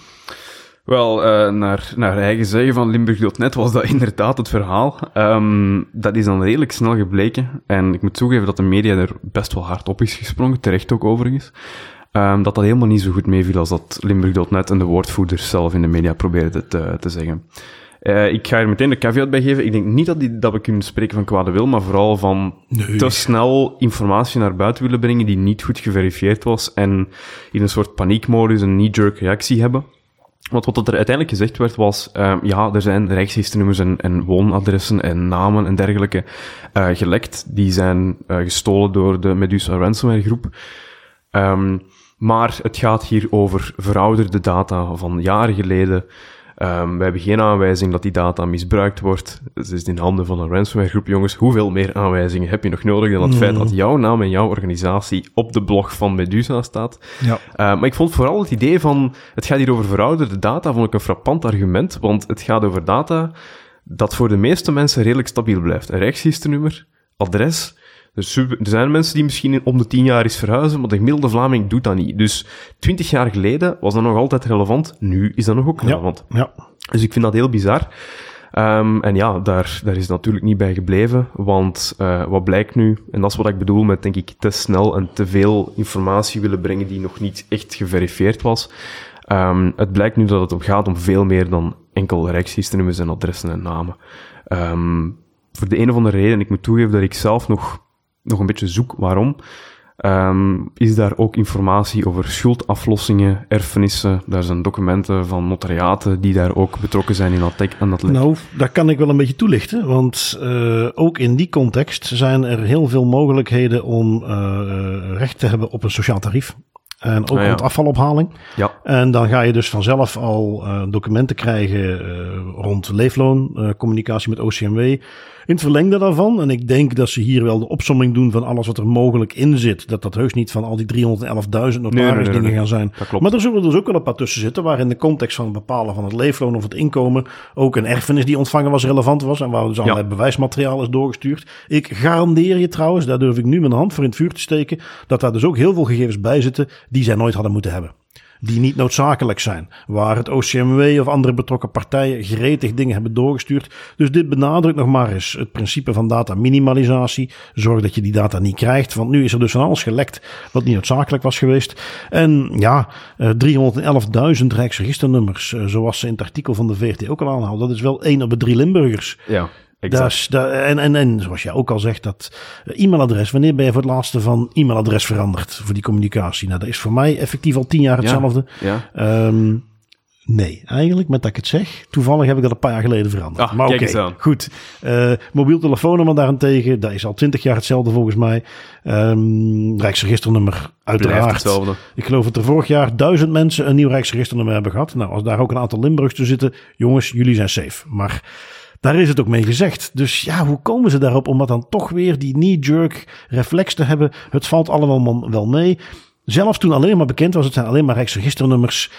[0.85, 4.99] Wel, uh, naar, naar eigen zeggen van Limburg.net was dat inderdaad het verhaal.
[5.15, 7.63] Um, dat is dan redelijk snel gebleken.
[7.67, 10.93] En ik moet toegeven dat de media er best wel hard op is gesprongen, terecht
[10.93, 11.53] ook overigens.
[12.13, 15.75] Um, dat dat helemaal niet zo goed meeviel als dat Limburg.net en de woordvoerders zelf
[15.75, 17.43] in de media probeerden te zeggen.
[18.05, 19.65] Uh, ik ga er meteen de caveat bij geven.
[19.65, 22.55] Ik denk niet dat, die, dat we kunnen spreken van kwade wil, maar vooral van
[22.69, 22.97] nee.
[22.97, 27.09] te snel informatie naar buiten willen brengen die niet goed geverifieerd was en
[27.53, 29.85] in een soort paniekmodus een knee-jerk reactie hebben.
[30.51, 35.03] Want wat er uiteindelijk gezegd werd was, uh, ja, er zijn rijksregisternummers en, en woonadressen
[35.03, 36.25] en namen en dergelijke
[36.75, 37.45] uh, gelekt.
[37.55, 40.57] Die zijn uh, gestolen door de Medusa ransomware groep.
[41.31, 41.83] Um,
[42.19, 46.05] maar het gaat hier over verouderde data van jaren geleden,
[46.59, 49.43] Um, we hebben geen aanwijzing dat die data misbruikt wordt.
[49.55, 51.35] Het is in handen van een ransomware groep, jongens.
[51.35, 54.49] Hoeveel meer aanwijzingen heb je nog nodig dan het feit dat jouw naam en jouw
[54.49, 56.99] organisatie op de blog van Medusa staat?
[57.21, 57.33] Ja.
[57.33, 60.87] Uh, maar ik vond vooral het idee van, het gaat hier over verouderde data, vond
[60.87, 63.31] ik een frappant argument, want het gaat over data
[63.85, 65.89] dat voor de meeste mensen redelijk stabiel blijft.
[65.89, 67.77] Een rechtsregisternummer, adres,
[68.15, 71.29] dus er zijn mensen die misschien om de tien jaar is verhuizen, maar de gemiddelde
[71.29, 72.19] Vlaming doet dat niet.
[72.19, 72.47] Dus
[72.79, 74.97] twintig jaar geleden was dat nog altijd relevant.
[74.99, 76.25] Nu is dat nog ook relevant.
[76.29, 76.53] Ja, ja.
[76.91, 77.89] Dus ik vind dat heel bizar.
[78.59, 82.99] Um, en ja, daar, daar is natuurlijk niet bij gebleven, want uh, wat blijkt nu,
[83.11, 86.41] en dat is wat ik bedoel met, denk ik, te snel en te veel informatie
[86.41, 88.71] willen brengen die nog niet echt geverifieerd was.
[89.33, 93.09] Um, het blijkt nu dat het om gaat om veel meer dan enkel rijksregisternummers en
[93.09, 93.97] adressen en namen.
[94.49, 95.17] Um,
[95.53, 97.83] voor de een of andere reden, en ik moet toegeven dat ik zelf nog
[98.25, 99.37] nog een beetje zoek waarom,
[99.97, 104.23] um, is daar ook informatie over schuldaflossingen, erfenissen.
[104.27, 108.73] Daar zijn documenten van notariaten die daar ook betrokken zijn in dat, dat Nou, dat
[108.73, 112.89] kan ik wel een beetje toelichten, want uh, ook in die context zijn er heel
[112.89, 116.57] veel mogelijkheden om uh, recht te hebben op een sociaal tarief.
[116.99, 117.53] En ook ah, ja.
[117.53, 118.31] afvalophaling.
[118.57, 118.73] Ja.
[118.83, 124.31] En dan ga je dus vanzelf al uh, documenten krijgen uh, rond leefloon, uh, communicatie
[124.31, 124.97] met OCMW.
[125.47, 128.45] In het verlengde daarvan, en ik denk dat ze hier wel de opsomming doen van
[128.45, 132.29] alles wat er mogelijk in zit, dat dat heus niet van al die 311.000 notaris
[132.29, 132.93] dingen gaan zijn.
[133.21, 135.45] Maar er zullen dus ook wel een paar tussen zitten, waar in de context van
[135.45, 139.23] het bepalen van het leefloon of het inkomen ook een erfenis die ontvangen was relevant
[139.23, 141.47] was en waar dus allerlei bewijsmateriaal is doorgestuurd.
[141.69, 144.41] Ik garandeer je trouwens, daar durf ik nu mijn hand voor in het vuur te
[144.41, 147.73] steken, dat daar dus ook heel veel gegevens bij zitten die zij nooit hadden moeten
[147.73, 148.04] hebben
[148.45, 149.69] die niet noodzakelijk zijn.
[149.87, 153.75] Waar het OCMW of andere betrokken partijen gretig dingen hebben doorgestuurd.
[153.97, 157.31] Dus dit benadrukt nog maar eens het principe van data minimalisatie.
[157.55, 158.95] Zorg dat je die data niet krijgt.
[158.95, 160.21] Want nu is er dus van alles gelekt
[160.53, 161.83] wat niet noodzakelijk was geweest.
[162.11, 167.23] En ja, 311.000 eh, rijksregisternummers, eh, zoals ze in het artikel van de VRT ook
[167.23, 167.69] al aanhaalden.
[167.69, 169.19] Dat is wel één op de drie Limburgers.
[169.27, 169.49] Ja.
[169.91, 173.31] Dat en, en, en zoals jij ook al zegt, dat e-mailadres.
[173.31, 176.49] Wanneer ben je voor het laatste van e-mailadres veranderd voor die communicatie?
[176.49, 178.45] Nou, dat is voor mij effectief al tien jaar hetzelfde.
[178.61, 179.55] Ja, ehm,
[180.25, 181.85] nee, eigenlijk met dat ik het zeg.
[181.91, 183.49] Toevallig heb ik dat een paar jaar geleden veranderd.
[183.49, 184.51] Ah, maar oké, okay, goed.
[184.85, 188.43] Uh, mobiel telefoonnummer daarentegen, dat is al twintig jaar hetzelfde volgens mij.
[188.85, 191.33] Um, Rijksregisternummer uiteraard.
[191.33, 191.75] Hetzelfde.
[191.95, 194.95] Ik geloof dat er vorig jaar duizend mensen een nieuw Rijksregisternummer hebben gehad.
[194.95, 197.85] Nou, als daar ook een aantal Limburgs te zitten, jongens, jullie zijn safe.
[197.89, 198.23] Maar
[198.85, 199.91] daar is het ook mee gezegd.
[199.95, 203.83] Dus ja, hoe komen ze daarop om dat dan toch weer die knee-jerk reflex te
[203.83, 204.11] hebben?
[204.31, 205.79] Het valt allemaal wel mee.
[206.25, 208.91] Zelfs toen alleen maar bekend was, het zijn alleen maar rijksregisternummers.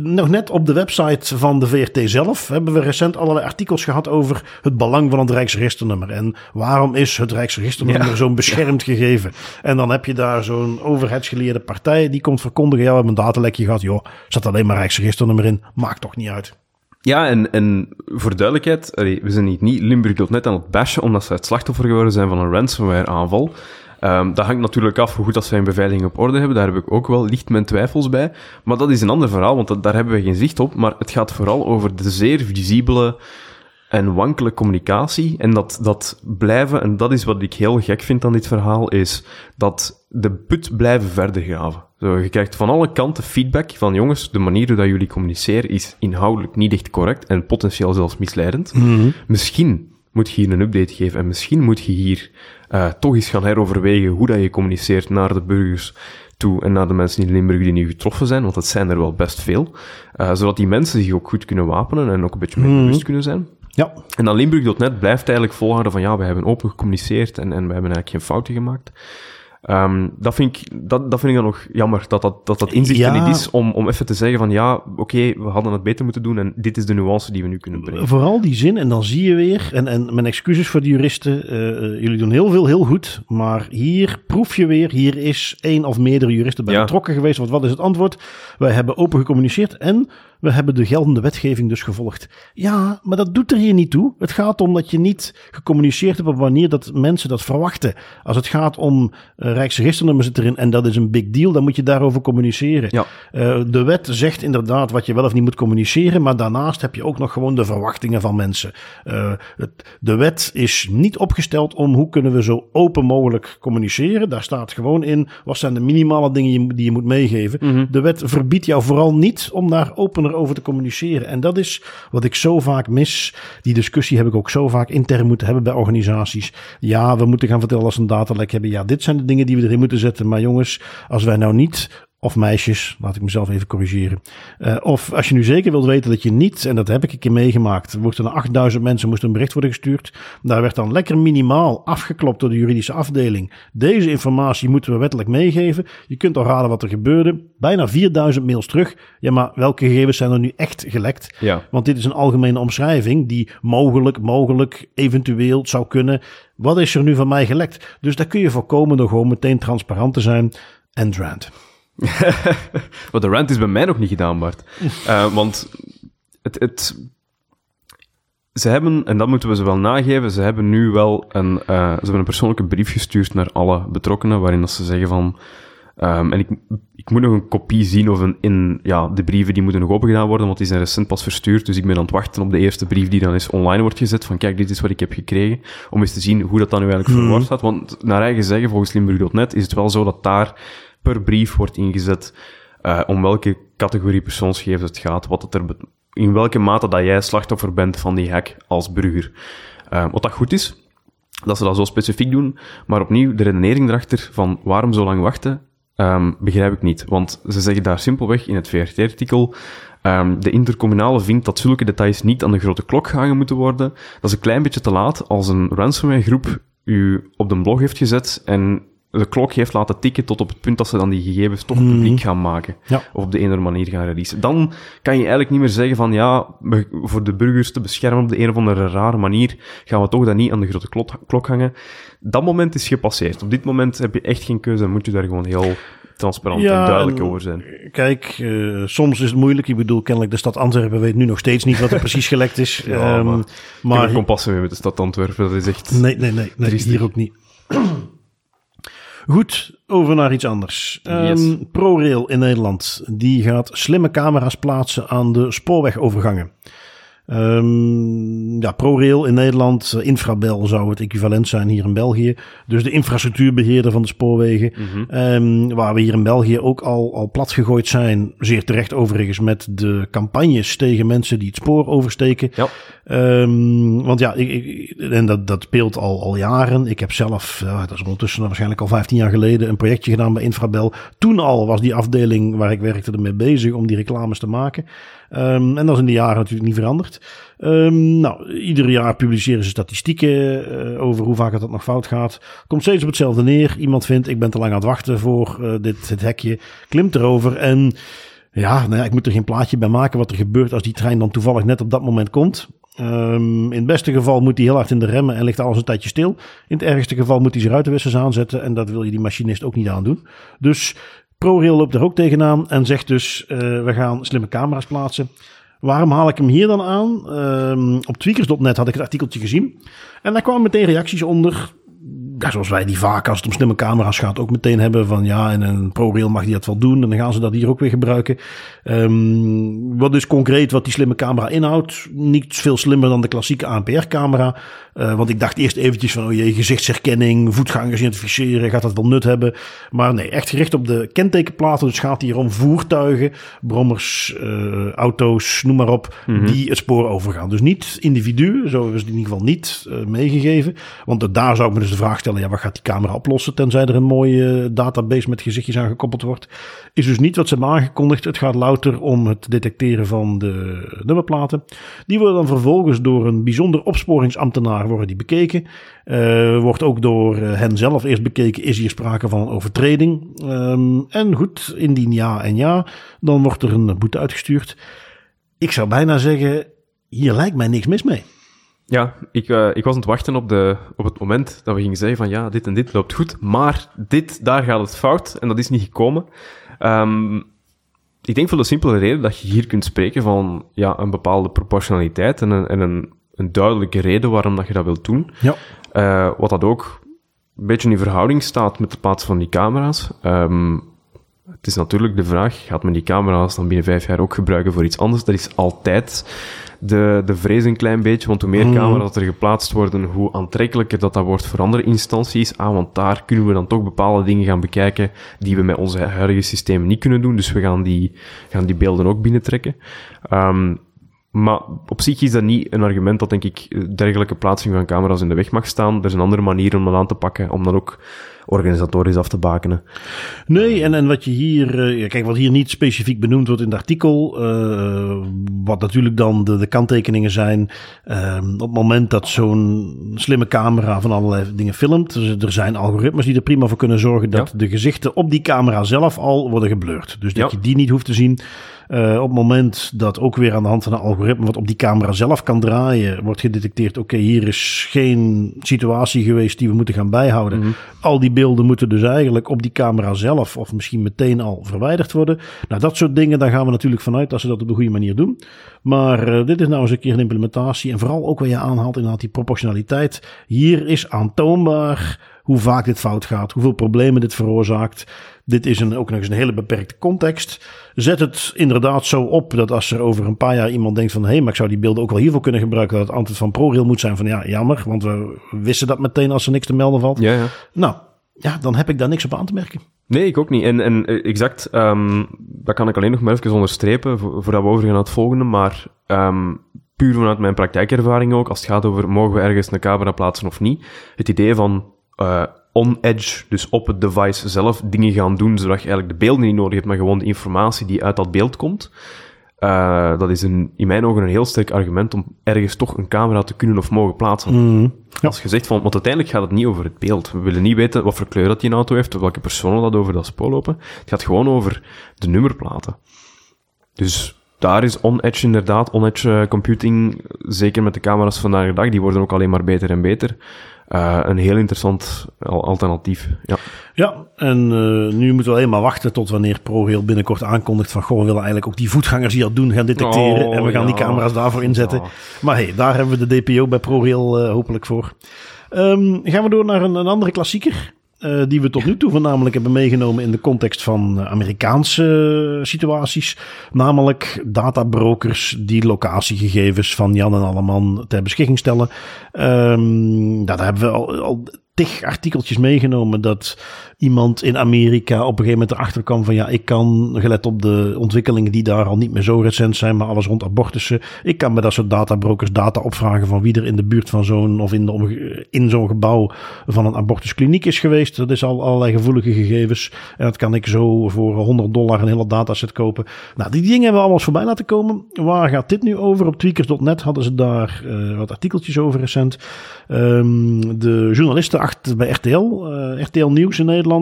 [0.00, 4.08] nog net op de website van de VRT zelf hebben we recent allerlei artikels gehad
[4.08, 6.10] over het belang van het Rijksregisternummer.
[6.10, 9.32] En waarom is het Rijksregisternummer zo'n beschermd gegeven?
[9.62, 13.24] En dan heb je daar zo'n overheidsgeleerde partij die komt verkondigen: ja, we hebben een
[13.24, 13.80] datalekje gehad.
[13.80, 15.62] Joh, zat alleen maar Rijksregisternummer in.
[15.74, 16.62] Maakt toch niet uit.
[17.04, 18.90] Ja, en, en voor duidelijkheid,
[19.22, 22.38] we zijn niet, niet Limburg.net aan het bashen omdat ze het slachtoffer geworden zijn van
[22.38, 23.52] een ransomware aanval.
[24.00, 26.56] Um, dat hangt natuurlijk af hoe goed dat zij hun beveiliging op orde hebben.
[26.56, 28.32] Daar heb ik ook wel licht mijn twijfels bij.
[28.62, 30.74] Maar dat is een ander verhaal, want daar hebben we geen zicht op.
[30.74, 33.16] Maar het gaat vooral over de zeer visibele
[33.88, 35.34] en wankele communicatie.
[35.38, 38.88] En dat, dat blijven, en dat is wat ik heel gek vind aan dit verhaal,
[38.88, 39.24] is
[39.56, 41.83] dat de put blijven verder graven.
[42.00, 45.96] Zo, je krijgt van alle kanten feedback van jongens, de manier waarop jullie communiceren is
[45.98, 48.74] inhoudelijk niet echt correct en potentieel zelfs misleidend.
[48.74, 49.08] Mhm.
[49.26, 52.30] Misschien moet je hier een update geven en misschien moet je hier
[52.70, 55.94] uh, toch eens gaan heroverwegen hoe dat je communiceert naar de burgers
[56.36, 58.98] toe en naar de mensen in Limburg die nu getroffen zijn, want dat zijn er
[58.98, 59.74] wel best veel.
[60.16, 62.84] Uh, zodat die mensen zich ook goed kunnen wapenen en ook een beetje meer mm
[62.84, 63.48] bewust kunnen zijn.
[63.68, 63.92] Ja.
[64.16, 67.72] En dan Limburg.net blijft eigenlijk volhouden van ja, we hebben open gecommuniceerd en, en we
[67.72, 68.92] hebben eigenlijk geen fouten gemaakt.
[69.70, 72.72] Um, dat, vind ik, dat, dat vind ik dan nog jammer, dat dat, dat, dat
[72.72, 73.26] inzicht ja.
[73.26, 76.22] niet is om, om even te zeggen van ja, oké, we hadden het beter moeten
[76.22, 78.08] doen en dit is de nuance die we nu kunnen brengen.
[78.08, 81.54] Vooral die zin, en dan zie je weer, en, en mijn excuses voor de juristen,
[81.54, 85.84] uh, jullie doen heel veel heel goed, maar hier proef je weer, hier is één
[85.84, 86.80] of meerdere juristen bij ja.
[86.80, 88.22] betrokken geweest, want wat is het antwoord?
[88.58, 90.08] Wij hebben open gecommuniceerd en
[90.44, 92.28] we hebben de geldende wetgeving dus gevolgd.
[92.54, 94.14] Ja, maar dat doet er hier niet toe.
[94.18, 97.94] Het gaat om dat je niet gecommuniceerd hebt op wanneer dat mensen dat verwachten.
[98.22, 101.62] Als het gaat om uh, Rijksregisternummer zit erin en dat is een big deal, dan
[101.62, 102.88] moet je daarover communiceren.
[102.92, 103.04] Ja.
[103.32, 106.94] Uh, de wet zegt inderdaad wat je wel of niet moet communiceren, maar daarnaast heb
[106.94, 108.72] je ook nog gewoon de verwachtingen van mensen.
[109.04, 114.28] Uh, het, de wet is niet opgesteld om hoe kunnen we zo open mogelijk communiceren.
[114.28, 117.58] Daar staat gewoon in wat zijn de minimale dingen die je moet meegeven.
[117.62, 117.86] Mm -hmm.
[117.90, 121.26] De wet verbiedt jou vooral niet om daar opener over te communiceren.
[121.28, 123.34] En dat is wat ik zo vaak mis.
[123.60, 126.52] Die discussie heb ik ook zo vaak intern moeten hebben bij organisaties.
[126.80, 128.70] Ja, we moeten gaan vertellen als een datalek hebben.
[128.70, 130.28] Ja, dit zijn de dingen die we erin moeten zetten.
[130.28, 134.22] Maar jongens, als wij nou niet of meisjes, laat ik mezelf even corrigeren.
[134.58, 137.12] Uh, of als je nu zeker wilt weten dat je niet, en dat heb ik
[137.12, 140.12] een keer meegemaakt, wordt er naar 8000 mensen moest een bericht worden gestuurd.
[140.42, 143.52] Daar werd dan lekker minimaal afgeklopt door de juridische afdeling.
[143.72, 145.86] Deze informatie moeten we wettelijk meegeven.
[146.06, 147.40] Je kunt al raden wat er gebeurde.
[147.58, 148.96] Bijna 4000 mails terug.
[149.20, 151.36] Ja, maar welke gegevens zijn er nu echt gelekt?
[151.40, 151.62] Ja.
[151.70, 156.20] Want dit is een algemene omschrijving die mogelijk, mogelijk, eventueel zou kunnen.
[156.56, 157.98] Wat is er nu van mij gelekt?
[158.00, 160.52] Dus daar kun je voorkomen door gewoon meteen transparant te zijn.
[160.92, 161.50] En Drand.
[163.12, 164.64] Wat de rant is bij mij nog niet gedaan, Bart.
[165.06, 165.68] Uh, want
[166.42, 166.98] het, het,
[168.52, 171.60] ze hebben, en dat moeten we ze wel nageven, ze hebben nu wel een, uh,
[171.66, 175.38] ze hebben een persoonlijke brief gestuurd naar alle betrokkenen, waarin dat ze zeggen van,
[175.96, 176.48] um, en ik,
[176.94, 179.90] ik moet nog een kopie zien of een, in, ja, de brieven die moeten nog
[179.90, 182.50] opengedaan worden, want die zijn recent pas verstuurd, dus ik ben aan het wachten op
[182.50, 185.00] de eerste brief die dan eens online wordt gezet, van kijk, dit is wat ik
[185.00, 187.22] heb gekregen, om eens te zien hoe dat dan nu eigenlijk mm.
[187.22, 190.60] verwoord staat, want naar eigen zeggen, volgens Limburg.net, is het wel zo dat daar
[191.04, 192.34] per brief wordt ingezet
[192.82, 195.64] uh, om welke categorie persoonsgegevens het gaat, wat het er,
[196.12, 199.32] in welke mate dat jij slachtoffer bent van die hack als burger.
[199.92, 200.88] Uh, wat dat goed is,
[201.44, 205.20] dat ze dat zo specifiek doen, maar opnieuw de redenering erachter van waarom zo lang
[205.20, 205.60] wachten,
[205.96, 207.04] um, begrijp ik niet.
[207.08, 209.54] Want ze zeggen daar simpelweg in het VRT-artikel,
[210.02, 213.88] um, de intercommunale vindt dat zulke details niet aan de grote klok gehangen moeten worden.
[213.88, 217.80] Dat is een klein beetje te laat als een ransomware groep u op de blog
[217.80, 218.82] heeft gezet en
[219.18, 221.78] de klok heeft laten tikken tot op het punt dat ze dan die gegevens toch
[221.78, 221.90] mhm.
[221.90, 222.76] publiek gaan maken.
[222.86, 223.02] Ja.
[223.12, 224.40] Of op de een of andere manier gaan releasen.
[224.40, 224.72] Dan
[225.02, 226.46] kan je eigenlijk niet meer zeggen van ja,
[226.90, 230.24] voor de burgers te beschermen op de een of andere rare manier, gaan we toch
[230.24, 231.72] dan niet aan de grote klok, klok hangen.
[232.20, 233.42] Dat moment is gepasseerd.
[233.42, 235.74] Op dit moment heb je echt geen keuze en moet je daar gewoon heel
[236.16, 237.64] transparant ja, en duidelijk over zijn.
[237.90, 239.68] Kijk, uh, soms is het moeilijk.
[239.68, 242.58] Ik bedoel, kennelijk de stad Antwerpen weet nu nog steeds niet wat er precies gelekt
[242.58, 242.82] is.
[242.86, 243.44] ja, um, maar,
[243.82, 244.10] maar...
[244.10, 246.00] Ik passen mee met de stad Antwerpen, dat is echt...
[246.00, 247.32] Nee, nee, nee, nee hier ook niet.
[249.26, 251.00] Goed, over naar iets anders.
[251.02, 251.40] Yes.
[251.40, 256.50] Um, ProRail in Nederland die gaat slimme camera's plaatsen aan de spoorwegovergangen.
[257.26, 262.34] Um, ja, ProRail in Nederland, eh, Infrabel zou het equivalent zijn hier in België.
[262.66, 264.72] Dus de infrastructuurbeheerder van de spoorwegen.
[264.76, 268.34] Mm um, waar we hier in België ook al, al plat gegooid zijn.
[268.38, 272.50] Zeer terecht overigens met de campagnes tegen mensen die het spoor oversteken.
[272.54, 272.68] Ja.
[273.10, 276.86] Um, want ja, ik, ik, en dat, dat speelt al, al jaren.
[276.86, 280.32] Ik heb zelf, uh, dat is ondertussen waarschijnlijk al 15 jaar geleden, een projectje gedaan
[280.32, 280.92] bij Infrabel.
[281.18, 284.84] Toen al was die afdeling waar ik werkte ermee bezig om die reclames te maken.
[285.30, 287.20] Um, en dat is in de jaren natuurlijk niet veranderd.
[287.58, 292.06] Um, nou, ieder jaar publiceren ze statistieken uh, over hoe vaak het dat nog fout
[292.06, 292.40] gaat.
[292.66, 293.76] Komt steeds op hetzelfde neer.
[293.78, 296.58] Iemand vindt, ik ben te lang aan het wachten voor uh, dit, dit hekje.
[296.88, 297.92] Klimt erover en...
[298.52, 300.92] Ja, nou ja, ik moet er geen plaatje bij maken wat er gebeurt als die
[300.92, 302.68] trein dan toevallig net op dat moment komt.
[303.00, 305.76] Um, in het beste geval moet hij heel hard in de remmen en ligt alles
[305.76, 306.36] een tijdje stil.
[306.68, 309.64] In het ergste geval moet hij zijn ruitenwissers aanzetten en dat wil je die machinist
[309.64, 310.26] ook niet aandoen.
[310.58, 310.94] Dus
[311.38, 315.28] ProRail loopt er ook tegenaan en zegt dus, uh, we gaan slimme camera's plaatsen.
[315.80, 317.38] Waarom haal ik hem hier dan aan?
[317.38, 319.80] Um, op tweakers.net had ik het artikeltje gezien.
[320.22, 321.72] En daar kwamen meteen reacties onder
[322.44, 325.24] ja, zoals wij die vaak als het om slimme camera's gaat ook meteen hebben van
[325.24, 327.68] ja, en een ProRail mag die dat wel doen en dan gaan ze dat hier
[327.68, 328.38] ook weer gebruiken.
[328.84, 332.08] Um, wat is concreet wat die slimme camera inhoudt?
[332.10, 334.56] Niet veel slimmer dan de klassieke ANPR-camera.
[334.94, 339.06] Uh, want ik dacht eerst eventjes van, oh jee, gezichtsherkenning, voetgangers identificeren, gaat dat wel
[339.06, 339.54] nut hebben?
[339.90, 341.86] Maar nee, echt gericht op de kentekenplaten.
[341.86, 346.46] Dus gaat hier om voertuigen, brommers, uh, auto's, noem maar op, mm -hmm.
[346.46, 347.48] die het spoor overgaan.
[347.48, 350.74] Dus niet individuen, zo is het in ieder geval niet uh, meegegeven.
[351.04, 353.14] Want daar zou ik me dus de vraag stellen stellen, ja, wat gaat die camera
[353.14, 353.54] oplossen?
[353.54, 356.48] Tenzij er een mooie database met gezichtjes aan gekoppeld wordt.
[356.92, 358.24] Is dus niet wat ze hebben aangekondigd.
[358.24, 361.64] Het gaat louter om het detecteren van de nummerplaten.
[362.06, 365.66] Die worden dan vervolgens door een bijzonder opsporingsambtenaar worden die bekeken.
[366.04, 370.42] Uh, wordt ook door hen zelf eerst bekeken, is hier sprake van een overtreding?
[370.42, 372.86] Um, en goed, indien ja en ja,
[373.20, 374.76] dan wordt er een boete uitgestuurd.
[375.58, 376.66] Ik zou bijna zeggen,
[377.08, 378.22] hier lijkt mij niks mis mee.
[378.86, 381.80] Ja, ik, uh, ik was aan het wachten op, de, op het moment dat we
[381.80, 385.36] gingen zeggen van ja, dit en dit loopt goed, maar dit, daar gaat het fout
[385.40, 386.24] en dat is niet gekomen.
[386.78, 387.44] Um,
[388.22, 391.50] ik denk voor de simpele reden dat je hier kunt spreken van ja, een bepaalde
[391.50, 395.30] proportionaliteit en een, en een, een duidelijke reden waarom dat je dat wilt doen.
[395.40, 395.54] Ja.
[395.92, 397.00] Uh, wat dat ook
[397.56, 400.10] een beetje in verhouding staat met de plaats van die camera's.
[400.22, 400.82] Um,
[401.50, 404.72] het is natuurlijk de vraag, gaat men die camera's dan binnen vijf jaar ook gebruiken
[404.72, 405.24] voor iets anders?
[405.24, 406.34] Dat is altijd
[406.78, 408.74] de, de vrees een klein beetje, want hoe meer mm.
[408.74, 412.56] camera's er geplaatst worden, hoe aantrekkelijker dat dat wordt voor andere instanties.
[412.56, 415.98] Ah, want daar kunnen we dan toch bepaalde dingen gaan bekijken die we met onze
[415.98, 417.36] huidige systemen niet kunnen doen.
[417.36, 418.12] Dus we gaan die,
[418.48, 419.76] gaan die beelden ook binnentrekken.
[420.32, 420.78] Um,
[421.34, 425.20] maar op zich is dat niet een argument dat, denk ik, dergelijke plaatsing van camera's
[425.20, 425.98] in de weg mag staan.
[425.98, 427.98] Er is een andere manier om dat aan te pakken, om dat ook
[428.46, 429.82] organisatorisch af te bakenen.
[430.46, 433.68] Nee, en, en wat je hier, uh, kijk, wat hier niet specifiek benoemd wordt in
[433.68, 435.16] het artikel, uh,
[435.64, 437.70] wat natuurlijk dan de, de kanttekeningen zijn,
[438.06, 442.76] uh, op het moment dat zo'n slimme camera van allerlei dingen filmt, dus er zijn
[442.76, 444.58] algoritmes die er prima voor kunnen zorgen dat ja.
[444.58, 447.16] de gezichten op die camera zelf al worden geblurred.
[447.20, 447.56] Dus dat ja.
[447.56, 448.38] je die niet hoeft te zien.
[448.88, 451.66] Uh, op het moment dat ook weer aan de hand van een algoritme wat op
[451.66, 456.68] die camera zelf kan draaien, wordt gedetecteerd: oké, okay, hier is geen situatie geweest die
[456.68, 457.58] we moeten gaan bijhouden.
[457.58, 457.74] Mm -hmm.
[458.00, 462.12] Al die beelden moeten dus eigenlijk op die camera zelf of misschien meteen al verwijderd
[462.12, 462.38] worden.
[462.68, 464.90] Nou, dat soort dingen, daar gaan we natuurlijk vanuit dat ze dat op de goede
[464.90, 465.38] manier doen.
[465.82, 467.92] Maar uh, dit is nou eens een keer een implementatie.
[467.92, 470.42] En vooral ook wat je aanhaalt, inderdaad, die proportionaliteit.
[470.46, 475.06] Hier is aantoonbaar hoe vaak dit fout gaat, hoeveel problemen dit veroorzaakt.
[475.44, 477.66] Dit is een, ook nog eens een hele beperkte context.
[477.94, 481.22] Zet het inderdaad zo op dat als er over een paar jaar iemand denkt van...
[481.22, 482.98] hé, hey, maar ik zou die beelden ook wel hiervoor kunnen gebruiken...
[482.98, 484.82] dat het antwoord van ProRail moet zijn van ja, jammer...
[484.86, 487.18] want we wisten dat meteen als er niks te melden valt.
[487.18, 487.46] Ja, ja.
[487.72, 487.94] Nou,
[488.34, 489.80] ja, dan heb ik daar niks op aan te merken.
[490.06, 490.62] Nee, ik ook niet.
[490.62, 494.18] En, en exact, um, dat kan ik alleen nog maar even onderstrepen...
[494.18, 495.84] voordat we overgaan naar het volgende, maar...
[496.06, 496.60] Um,
[496.96, 500.46] puur vanuit mijn praktijkervaring ook, als het gaat over mogen we ergens een camera plaatsen
[500.46, 500.84] of niet.
[501.16, 502.42] Het idee van uh,
[502.74, 506.54] on-edge, dus op het device zelf, dingen gaan doen, zodat je eigenlijk de beelden niet
[506.54, 508.90] nodig hebt, maar gewoon de informatie die uit dat beeld komt.
[509.58, 513.08] Uh, dat is een, in mijn ogen een heel sterk argument om ergens toch een
[513.08, 514.54] camera te kunnen of mogen plaatsen.
[514.54, 515.28] Mm, ja.
[515.28, 517.32] Als je zegt van, want uiteindelijk gaat het niet over het beeld.
[517.32, 519.94] We willen niet weten wat voor kleur dat die auto heeft, of welke personen dat
[519.94, 520.76] over dat spoor lopen.
[521.00, 521.82] Het gaat gewoon over
[522.14, 522.96] de nummerplaten.
[523.94, 529.00] Dus daar is on-edge inderdaad, on-edge computing, zeker met de camera's vandaag de dag, die
[529.00, 530.36] worden ook alleen maar beter en beter.
[530.88, 533.28] Uh, een heel interessant alternatief.
[533.44, 533.56] Ja,
[533.94, 538.02] ja en uh, nu moeten we alleen maar wachten tot wanneer ProRail binnenkort aankondigt van
[538.02, 540.70] goh, we willen eigenlijk ook die voetgangers die dat doen gaan detecteren oh, en we
[540.70, 540.86] gaan ja.
[540.86, 542.00] die camera's daarvoor inzetten.
[542.02, 542.08] Ja.
[542.40, 545.12] Maar hey, daar hebben we de DPO bij ProRail uh, hopelijk voor.
[545.70, 547.92] Um, gaan we door naar een, een andere klassieker.
[548.24, 553.36] Uh, die we tot nu toe voornamelijk hebben meegenomen in de context van Amerikaanse situaties.
[553.72, 558.88] Namelijk databrokers die locatiegegevens van Jan en Alleman ter beschikking stellen.
[559.32, 561.42] Um, daar hebben we al, al
[561.74, 563.58] tig artikeltjes meegenomen dat
[564.04, 567.62] iemand in Amerika op een gegeven moment erachter kwam van ja, ik kan, gelet op
[567.62, 571.38] de ontwikkelingen die daar al niet meer zo recent zijn, maar alles rond abortussen, ik
[571.38, 574.60] kan bij dat soort databrokers data opvragen van wie er in de buurt van zo'n
[574.60, 576.30] of in, de, in zo'n gebouw
[576.66, 578.16] van een abortuskliniek is geweest.
[578.16, 582.08] Dat is al allerlei gevoelige gegevens en dat kan ik zo voor 100 dollar een
[582.08, 583.04] hele dataset kopen.
[583.36, 585.04] Nou, die dingen hebben we allemaal voorbij laten komen.
[585.12, 586.26] Waar gaat dit nu over?
[586.26, 589.38] Op tweakers.net hadden ze daar uh, wat artikeltjes over recent.
[589.88, 593.93] Um, de journalisten achter bij RTL, uh, RTL Nieuws in Nederland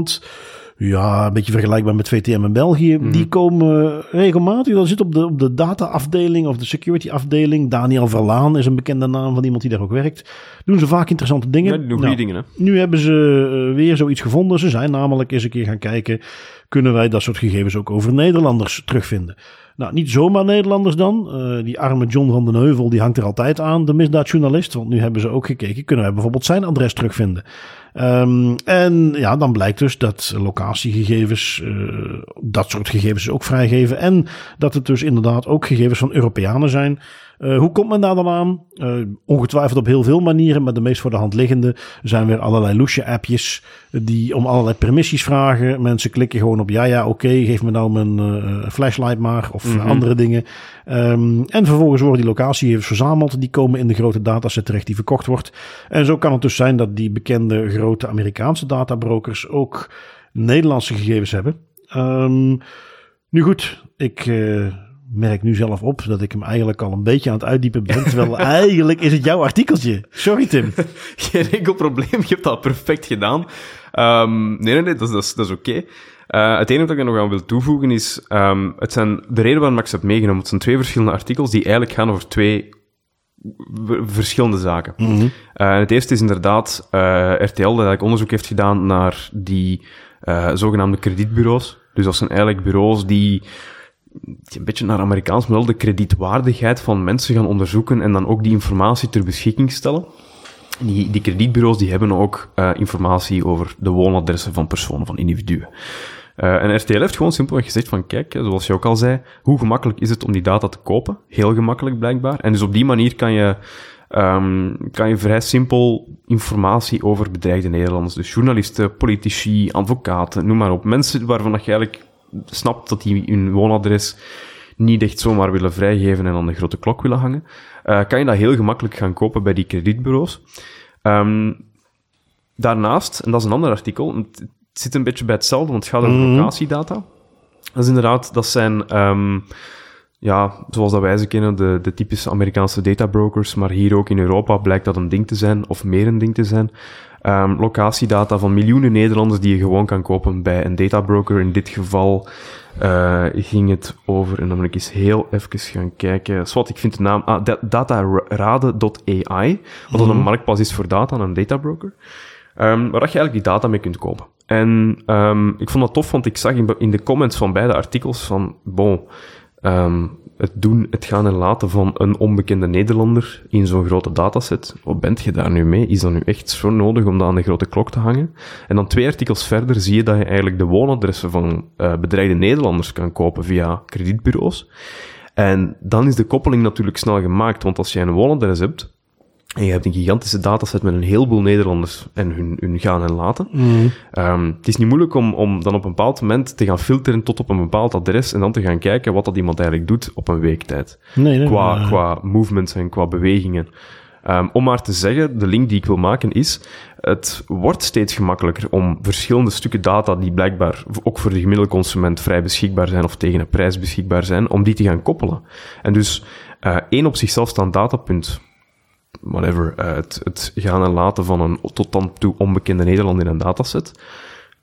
[0.89, 2.97] ja, een beetje vergelijkbaar met VTM in België.
[2.97, 3.13] Mm.
[3.13, 4.75] Die komen regelmatig.
[4.75, 7.71] Dat zit op de, op de data-afdeling of de security-afdeling.
[7.71, 10.31] Daniel Verlaan is een bekende naam van iemand die daar ook werkt.
[10.65, 11.81] Doen ze vaak interessante dingen.
[11.81, 12.43] Ja, doen nou, dingen, hè?
[12.57, 14.59] Nu hebben ze uh, weer zoiets gevonden.
[14.59, 16.21] Ze zijn namelijk eens een keer gaan kijken.
[16.69, 19.37] Kunnen wij dat soort gegevens ook over Nederlanders terugvinden?
[19.83, 21.29] Nou, niet zomaar Nederlanders dan.
[21.33, 24.75] Uh, die arme John van den Heuvel, die hangt er altijd aan, de misdaadjournalist.
[24.75, 27.43] Want nu hebben ze ook gekeken, kunnen wij bijvoorbeeld zijn adres terugvinden?
[27.95, 33.99] Um, en ja, dan blijkt dus dat locatiegegevens, uh, dat soort gegevens ook vrijgeven.
[33.99, 34.27] En
[34.59, 36.99] dat het dus inderdaad ook gegevens van Europeanen zijn.
[37.43, 38.63] Uh, hoe komt men daar dan aan?
[38.75, 42.39] Uh, ongetwijfeld op heel veel manieren, maar de meest voor de hand liggende zijn weer
[42.39, 45.83] allerlei loesje-appjes die om allerlei permissies vragen.
[45.83, 49.51] Mensen klikken gewoon op ja, ja, oké, okay, geef me nou mijn uh, flashlight maar.
[49.53, 50.45] Of of andere dingen.
[50.85, 53.41] Ehm, en vervolgens worden die locatiegegevens verzameld.
[53.41, 55.53] Die komen in de grote dataset terecht die verkocht wordt.
[55.89, 59.91] En zo kan het dus zijn dat die bekende grote Amerikaanse databrokers ook
[60.33, 61.57] Nederlandse gegevens hebben.
[61.87, 62.57] Ehm,
[63.29, 64.31] nu goed, ik
[65.15, 68.05] merk nu zelf op dat ik hem eigenlijk al een beetje aan het uitdiepen ben.
[68.05, 70.05] Terwijl eigenlijk is het jouw artikeltje.
[70.11, 70.73] Sorry Tim.
[71.17, 73.47] Geen enkel probleem, je hebt dat perfect gedaan.
[73.99, 75.71] Um, nee, nee, nee, dat, dat is, dat is oké.
[75.71, 75.87] Okay.
[76.29, 79.43] Uh, het enige wat ik er nog aan wil toevoegen is, um, het zijn, de
[79.43, 82.29] reden waarom ik ze heb meegenomen, het zijn twee verschillende artikels die eigenlijk gaan over
[82.29, 82.69] twee
[84.05, 84.95] verschillende zaken.
[84.97, 85.31] Mm -hmm.
[85.57, 89.83] uh, het eerste is inderdaad uh, RTL, dat eigenlijk onderzoek heeft gedaan naar die
[90.55, 91.79] zogenaamde kredietbureaus.
[91.95, 93.43] Dus dat zijn eigenlijk bureaus die
[94.55, 98.53] een beetje naar Amerikaans model de kredietwaardigheid van mensen gaan onderzoeken en dan ook die
[98.53, 100.05] informatie ter beschikking stellen.
[100.79, 105.69] Die, die kredietbureaus die hebben ook uh, informatie over de woonadressen van personen, van individuen.
[106.37, 109.59] Uh, en RTL heeft gewoon simpelweg gezegd van, kijk, zoals je ook al zei, hoe
[109.59, 111.19] gemakkelijk is het om die data te kopen?
[111.29, 112.41] Heel gemakkelijk blijkbaar.
[112.41, 113.57] En dus op die manier kan je,
[114.11, 120.73] um, kan je vrij simpel informatie over bedreigde Nederlanders, dus journalisten, politici, advocaten, noem maar
[120.73, 120.85] op.
[120.85, 122.05] Mensen waarvan je eigenlijk
[122.45, 124.17] snapt dat die hun woonadres
[124.77, 127.45] niet echt zomaar willen vrijgeven en aan de grote klok willen hangen,
[127.85, 130.43] uh, kan je dat heel gemakkelijk gaan kopen bij die kredietbureaus.
[131.03, 131.57] Um,
[132.57, 135.93] daarnaast, en dat is een ander artikel, het, zit een beetje bij hetzelfde, want het
[135.93, 136.37] gaat over mm -hmm.
[136.37, 137.05] locatiedata.
[137.73, 139.45] Dat is inderdaad, dat zijn, um,
[140.19, 144.19] ja, zoals dat wij ze kennen, de, de typische Amerikaanse databrokers, maar hier ook in
[144.19, 146.71] Europa blijkt dat een ding te zijn, of meer een ding te zijn.
[147.27, 151.41] Um, locatiedata van miljoenen Nederlanders die je gewoon kan kopen bij een databroker.
[151.41, 152.29] In dit geval
[152.83, 156.47] uh, ging het over, en dan moet ik eens heel even gaan kijken.
[156.47, 160.11] Swat, ik vind de naam, ah, datarade.ai, wat -hmm.
[160.11, 161.95] een marktplaats is voor data, een databroker.
[162.61, 164.27] Um, waar je eigenlijk die data mee kunt kopen.
[164.47, 167.75] En um, ik vond dat tof, want ik zag in, in de comments van beide
[167.75, 169.01] artikels van, bon,
[169.61, 174.75] um, het doen, het gaan en laten van een onbekende Nederlander in zo'n grote dataset.
[174.85, 175.87] Wat bent je daar nu mee?
[175.87, 178.35] Is dat nu echt zo nodig om dat aan de grote klok te hangen?
[178.69, 182.35] En dan twee artikels verder zie je dat je eigenlijk de woonadressen van uh, bedreigde
[182.35, 184.71] Nederlanders kan kopen via kredietbureaus.
[185.35, 188.97] En dan is de koppeling natuurlijk snel gemaakt, want als jij een woonadres hebt,
[189.55, 193.13] en je hebt een gigantische dataset met een heleboel Nederlanders en hun, hun gaan en
[193.13, 193.49] laten.
[193.51, 193.93] Mm.
[194.13, 197.23] Um, het is niet moeilijk om, om dan op een bepaald moment te gaan filteren
[197.23, 200.11] tot op een bepaald adres en dan te gaan kijken wat dat iemand eigenlijk doet
[200.15, 200.99] op een week tijd.
[201.15, 201.87] Nee, nee, qua, nee.
[201.87, 203.69] qua movements en qua bewegingen.
[204.31, 206.61] Um, om maar te zeggen, de link die ik wil maken is,
[207.01, 212.21] het wordt steeds gemakkelijker om verschillende stukken data die blijkbaar ook voor de gemiddelde consument
[212.21, 215.43] vrij beschikbaar zijn of tegen een prijs beschikbaar zijn, om die te gaan koppelen.
[215.83, 216.25] En dus
[216.61, 218.41] uh, één op zichzelf staand datapunt
[219.23, 223.27] whatever, uh, het, het gaan en laten van een tot dan toe onbekende Nederland in
[223.27, 223.93] een dataset,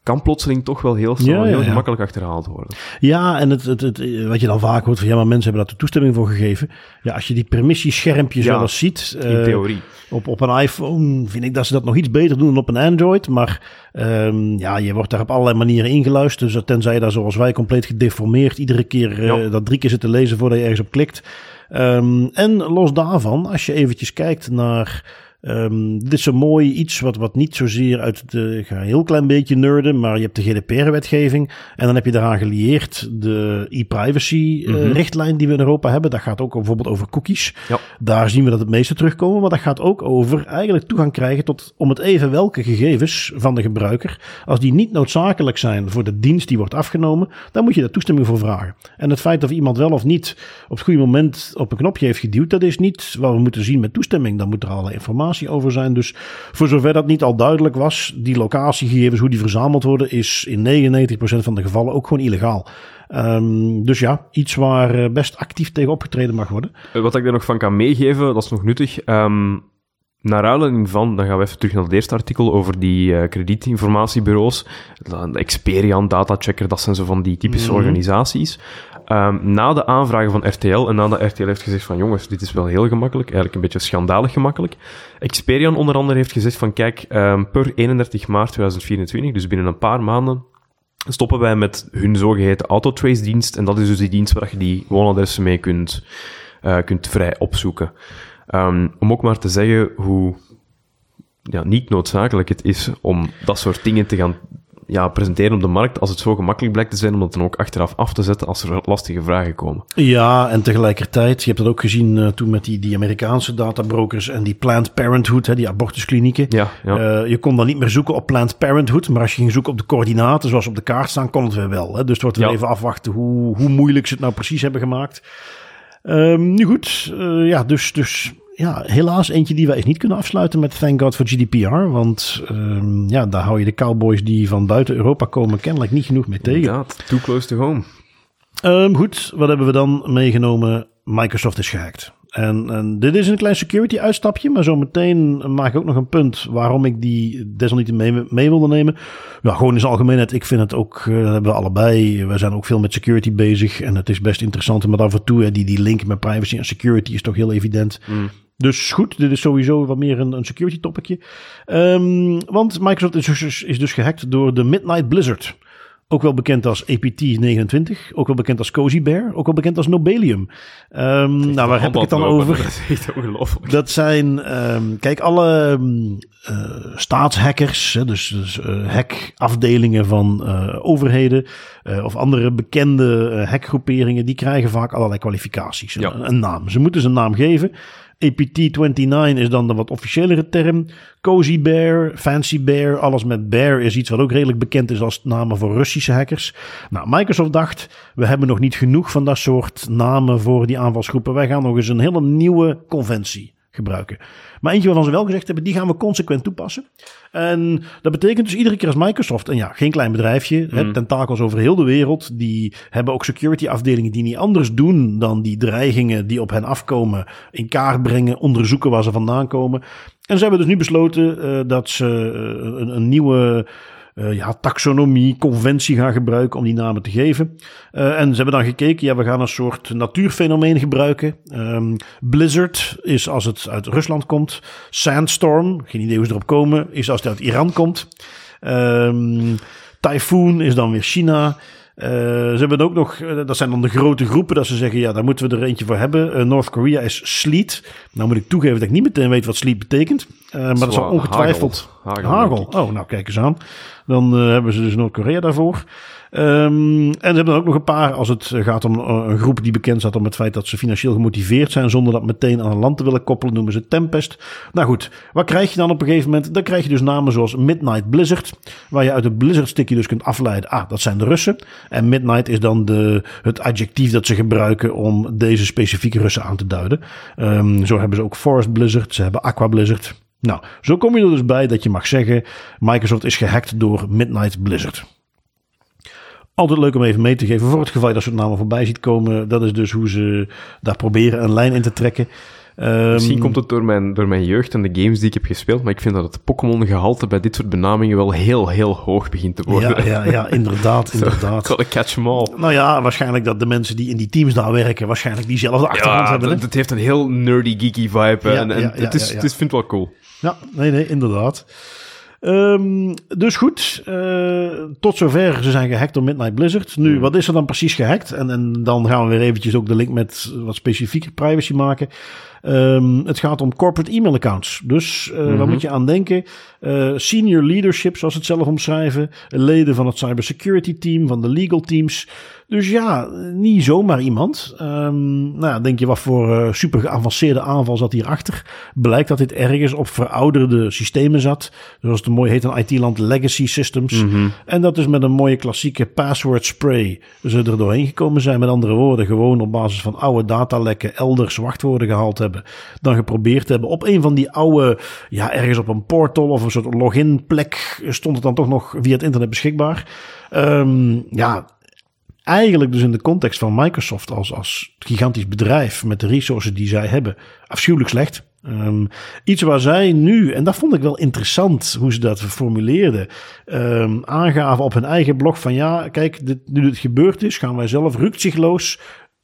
[0.03, 1.67] kan plotseling toch wel heel snel, Ja, heel ja.
[1.67, 2.75] gemakkelijk achterhaald worden.
[2.99, 5.61] Ja, en het, het, het, wat je dan vaak hoort van ja, maar mensen hebben
[5.61, 6.69] daar de toestemming voor gegeven.
[7.03, 9.17] Ja, als je die permissieschermpjes wel eens ziet.
[9.19, 9.81] In eh, theorie.
[10.09, 12.69] op, op een iPhone vind ik dat ze dat nog iets beter doen dan op
[12.69, 13.27] een Android.
[13.27, 16.53] Maar ehm, ja, je wordt daar op allerlei manieren ingeluisterd.
[16.53, 19.99] Dus tenzij je daar zoals wij compleet gedeformeerd iedere keer eh, dat drie keer zit
[19.99, 21.23] te lezen voordat je ergens op klikt.
[21.69, 25.27] Ehm, en los daarvan, als je eventjes kijkt naar...
[25.41, 28.58] ehm, dit is een mooi iets wat, wat niet zozeer uit de...
[28.58, 31.52] Ik ga een heel klein beetje nerden, maar je hebt de GDPR-wetgeving.
[31.75, 36.12] En dan heb je daaraan gelieerd de e-privacy-richtlijn die we in Europa hebben.
[36.12, 37.56] Dat gaat ook bijvoorbeeld over cookies.
[37.67, 37.80] Ja.
[37.99, 39.41] Daar zien we dat het meeste terugkomen.
[39.41, 43.56] Maar dat gaat ook over eigenlijk toegang krijgen tot om het even welke gegevens van
[43.56, 44.19] de gebruiker.
[44.45, 47.89] Als die niet noodzakelijk zijn voor de dienst die wordt afgenomen, dan moet je daar
[47.89, 48.75] toestemming voor vragen.
[48.97, 52.06] En het feit of iemand wel of niet op het goede moment op een knopje
[52.06, 54.38] heeft geduwd, dat is niet wat we moeten zien met toestemming.
[54.38, 55.93] Dan moet er allerlei informatie over zijn.
[55.93, 56.13] Dus
[56.51, 60.63] voor zover dat niet al duidelijk was, die locatiegegevens, hoe die verzameld worden, is in
[60.63, 62.67] 99% van de gevallen ook gewoon illegaal.
[63.07, 66.71] Ehm, dus ja, iets waar eh, best actief tegen opgetreden mag worden.
[66.93, 68.99] Eh, Wat ik er nog van kan meegeven, dat is nog nuttig.
[68.99, 69.55] Ehm
[70.21, 73.29] naar aanleiding van, dan gaan we even terug naar het eerste artikel over die eh,
[73.29, 74.65] kredietinformatiebureaus.
[75.34, 77.77] Experian, Datachecker, dat zijn zo van die typische Mhm.
[77.77, 78.60] organisaties.
[79.05, 82.51] Ehm, na de aanvragen van RTL en nadat RTL heeft gezegd van jongens, dit is
[82.51, 84.75] wel heel gemakkelijk, eigenlijk een beetje schandalig gemakkelijk.
[85.19, 89.77] Experian onder andere heeft gezegd van kijk, ehm, per 31 maart 2024, dus binnen een
[89.77, 90.43] paar maanden,
[91.08, 93.58] stoppen wij met hun zogeheten autotrace-dienst.
[93.58, 96.03] En dat is dus die dienst waar je die woonadressen mee kunt,
[96.62, 97.91] eh, kunt vrij opzoeken.
[98.49, 100.35] Ehm, om ook maar te zeggen hoe
[101.43, 104.35] ja, niet noodzakelijk het is om dat soort dingen te gaan
[104.88, 107.43] ja, presenteren op de markt als het zo gemakkelijk blijkt te zijn om dat dan
[107.43, 109.83] ook achteraf af te zetten als er lastige vragen komen.
[109.95, 114.29] Ja, en tegelijkertijd, je hebt dat ook gezien uh, toen met die, die Amerikaanse databrokers
[114.29, 116.45] en die Planned Parenthood, hè, die abortusklinieken.
[116.50, 117.21] Ja, ja.
[117.21, 119.71] Uh, je kon dan niet meer zoeken op Planned Parenthood, maar als je ging zoeken
[119.71, 121.95] op de coördinaten zoals op de kaart staan, kon het weer wel.
[121.95, 122.04] Hè.
[122.04, 122.54] Dus het wordt weer Ja.
[122.54, 125.21] even afwachten hoe, hoe moeilijk ze het nou precies hebben gemaakt.
[126.02, 130.17] Ehm, nu goed, eh, ja, dus, dus ja, helaas eentje die wij eens niet kunnen
[130.17, 131.89] afsluiten met Thank God for GDPR.
[131.89, 136.06] Want ehm, ja, daar hou je de cowboys die van buiten Europa komen kennelijk niet
[136.06, 136.62] genoeg mee tegen.
[136.62, 137.83] Inderdaad, too close to home.
[138.62, 140.87] Ehm, goed, wat hebben we dan meegenomen?
[141.04, 142.13] Microsoft is gehackt.
[142.30, 146.10] En, en dit is een klein security uitstapje, maar zometeen maak ik ook nog een
[146.10, 148.96] punt waarom ik die desalniettemin mee, mee wilde nemen.
[149.42, 152.38] Ja, gewoon in zijn algemeenheid, ik vind het ook, eh, dat hebben we allebei, we
[152.38, 154.88] zijn ook veel met security bezig en het is best interessant.
[154.88, 157.52] Maar af en toe, hè, die, die link met privacy en security is toch heel
[157.52, 158.00] evident.
[158.06, 158.30] Mm.
[158.58, 161.19] Dus goed, dit is sowieso wat meer een, een security topicje.
[161.65, 165.56] Ehm, want Microsoft is dus, is dus gehackt door de Midnight Blizzard.
[166.12, 169.87] Ook wel bekend als APT29, ook wel bekend als Cozy Bear, ook wel bekend als
[169.87, 170.49] Nobelium.
[170.89, 172.57] Ehm, nou, waar heb ik het dan over?
[172.57, 173.71] Dat is ongelooflijk.
[173.71, 176.17] Dat zijn, ehm, kijk, alle um,
[176.49, 181.45] uh, staatshackers, dus, dus uh, hackafdelingen van uh, overheden
[182.03, 186.13] of andere bekende hackgroeperingen, die krijgen vaak allerlei kwalificaties, Ja.
[186.13, 186.69] een, een naam.
[186.69, 187.71] Ze moeten ze een naam geven.
[188.25, 190.85] APT29 is dan de wat officiëlere term.
[191.21, 195.23] Cozy Bear, Fancy Bear, alles met Bear is iets wat ook redelijk bekend is als
[195.23, 196.55] namen voor Russische hackers.
[196.89, 201.33] Nou, Microsoft dacht, we hebben nog niet genoeg van dat soort namen voor die aanvalsgroepen.
[201.33, 204.17] Wij gaan nog eens een hele nieuwe conventie gebruiken.
[204.62, 206.86] Maar eentje waarvan ze wel gezegd hebben, die gaan we consequent toepassen.
[207.32, 210.77] En dat betekent dus iedere keer als Microsoft, en ja, geen klein bedrijfje, mm.
[210.77, 215.19] hè, tentakels over heel de wereld, die hebben ook security afdelingen die niet anders doen
[215.19, 219.82] dan die dreigingen die op hen afkomen in kaart brengen, onderzoeken waar ze vandaan komen.
[220.25, 223.65] En ze hebben dus nu besloten uh, dat ze uh, een, een nieuwe
[224.15, 227.57] uh, ja, taxonomie, conventie gaan gebruiken om die namen te geven.
[227.91, 231.35] Uh, en ze hebben dan gekeken, ja, we gaan een soort natuurfenomeen gebruiken.
[231.53, 234.62] Um, Blizzard is als het uit Rusland komt.
[234.89, 238.07] Sandstorm, geen idee hoe ze erop komen, is als het uit Iran komt.
[238.62, 239.57] Um,
[239.99, 241.57] Typhoon is dan weer China.
[241.95, 245.13] Uh, ze hebben ook nog, dat zijn dan de grote groepen, dat ze zeggen, ja,
[245.13, 246.39] daar moeten we er eentje voor hebben.
[246.39, 247.83] Uh, North Korea is sleet.
[248.12, 250.27] Nou moet ik toegeven dat ik niet meteen weet wat sleet betekent.
[250.51, 251.89] maar dat zal ongetwijfeld...
[252.03, 252.29] Hagel.
[252.29, 252.67] Hagel.
[252.69, 253.57] Oh, nou kijk eens aan.
[254.10, 255.83] Dan hebben ze dus Noord-Korea daarvoor.
[256.31, 259.63] Um, en ze hebben dan ook nog een paar, als het gaat om een groep
[259.63, 262.71] die bekend staat om het feit dat ze financieel gemotiveerd zijn, zonder dat meteen aan
[262.71, 264.43] een land te willen koppelen, noemen ze Tempest.
[264.71, 266.53] Nou goed, wat krijg je dan op een gegeven moment?
[266.53, 268.53] Dan krijg je dus namen zoals Midnight Blizzard,
[268.89, 271.55] waar je uit het Blizzard-stickje dus kunt afleiden, ah, dat zijn de Russen.
[271.89, 276.57] En Midnight is dan de, het adjectief dat ze gebruiken om deze specifieke Russen aan
[276.57, 277.01] te duiden.
[277.37, 280.15] Um, zo hebben ze ook Forest Blizzard, ze hebben Aqua Blizzard.
[280.42, 282.44] Nou, zo kom je er dus bij dat je mag zeggen,
[282.79, 285.06] Microsoft is gehackt door Midnight Blizzard.
[286.54, 289.00] Altijd leuk om even mee te geven voor het geval dat soort namen voorbij ziet
[289.00, 289.48] komen.
[289.48, 290.48] Dat is dus hoe ze
[290.81, 292.27] daar proberen een lijn in te trekken.
[292.82, 295.46] Um, Misschien komt het door mijn, door mijn jeugd en de games die ik heb
[295.46, 299.30] gespeeld, maar ik vind dat het Pokémon-gehalte bij dit soort benamingen wel heel, heel hoog
[299.30, 300.06] begint te worden.
[300.06, 301.88] Ja, ja, ja inderdaad, inderdaad.
[301.90, 302.48] Catch them all.
[302.56, 306.25] Nou ja, waarschijnlijk dat de mensen die in die teams daar werken, waarschijnlijk diezelfde achtergrond
[306.25, 306.50] ja, hebben.
[306.50, 306.56] Hè?
[306.56, 308.50] Het heeft een heel nerdy, geeky vibe.
[308.50, 310.13] En, en het is, het is, vind het wel cool.
[310.40, 311.65] Ja, nee, nee, inderdaad.
[312.42, 314.69] Um, dus goed, uh,
[315.00, 316.98] tot zover ze zijn gehackt door Midnight Blizzard.
[316.98, 317.19] Nu, mm.
[317.19, 318.32] wat is er dan precies gehackt?
[318.32, 322.10] En, en dan gaan we weer eventjes ook de link met wat specifieke privacy maken.
[322.62, 324.81] Um, het gaat om corporate e-mail accounts.
[324.83, 325.57] Dus uh, mm -hmm.
[325.57, 326.43] waar moet je aan denken?
[326.81, 329.29] Uh, senior leadership, zoals ze het zelf omschrijven.
[329.49, 332.27] Leden van het cybersecurity team, van de legal teams.
[332.67, 334.75] Dus ja, niet zomaar iemand.
[334.81, 338.65] Um, nou, denk je wat voor uh, super geavanceerde aanval zat hierachter?
[338.93, 341.71] Blijkt dat dit ergens op verouderde systemen zat.
[342.01, 344.23] Zoals het mooi heet in IT-land legacy systems.
[344.23, 344.51] Mm -hmm.
[344.65, 348.60] En dat is met een mooie klassieke password spray ze er doorheen gekomen zijn.
[348.60, 352.48] Met andere woorden, gewoon op basis van oude datalekken elders wachtwoorden gehaald hebben.
[353.02, 356.71] Dan geprobeerd hebben op een van die oude, ja, ergens op een portal of een
[356.71, 360.08] soort login plek stond het dan toch nog via het internet beschikbaar.
[360.56, 361.65] Um, ja,
[362.43, 366.87] eigenlijk dus in de context van Microsoft als, als gigantisch bedrijf met de resources die
[366.87, 367.35] zij hebben,
[367.67, 368.47] afschuwelijk slecht.
[368.67, 369.08] Um,
[369.43, 373.27] iets waar zij nu, en dat vond ik wel interessant hoe ze dat formuleerden,
[373.65, 377.75] um, aangaven op hun eigen blog van ja, kijk, dit, nu dit gebeurd is, gaan
[377.75, 379.00] wij zelf rukzichtloos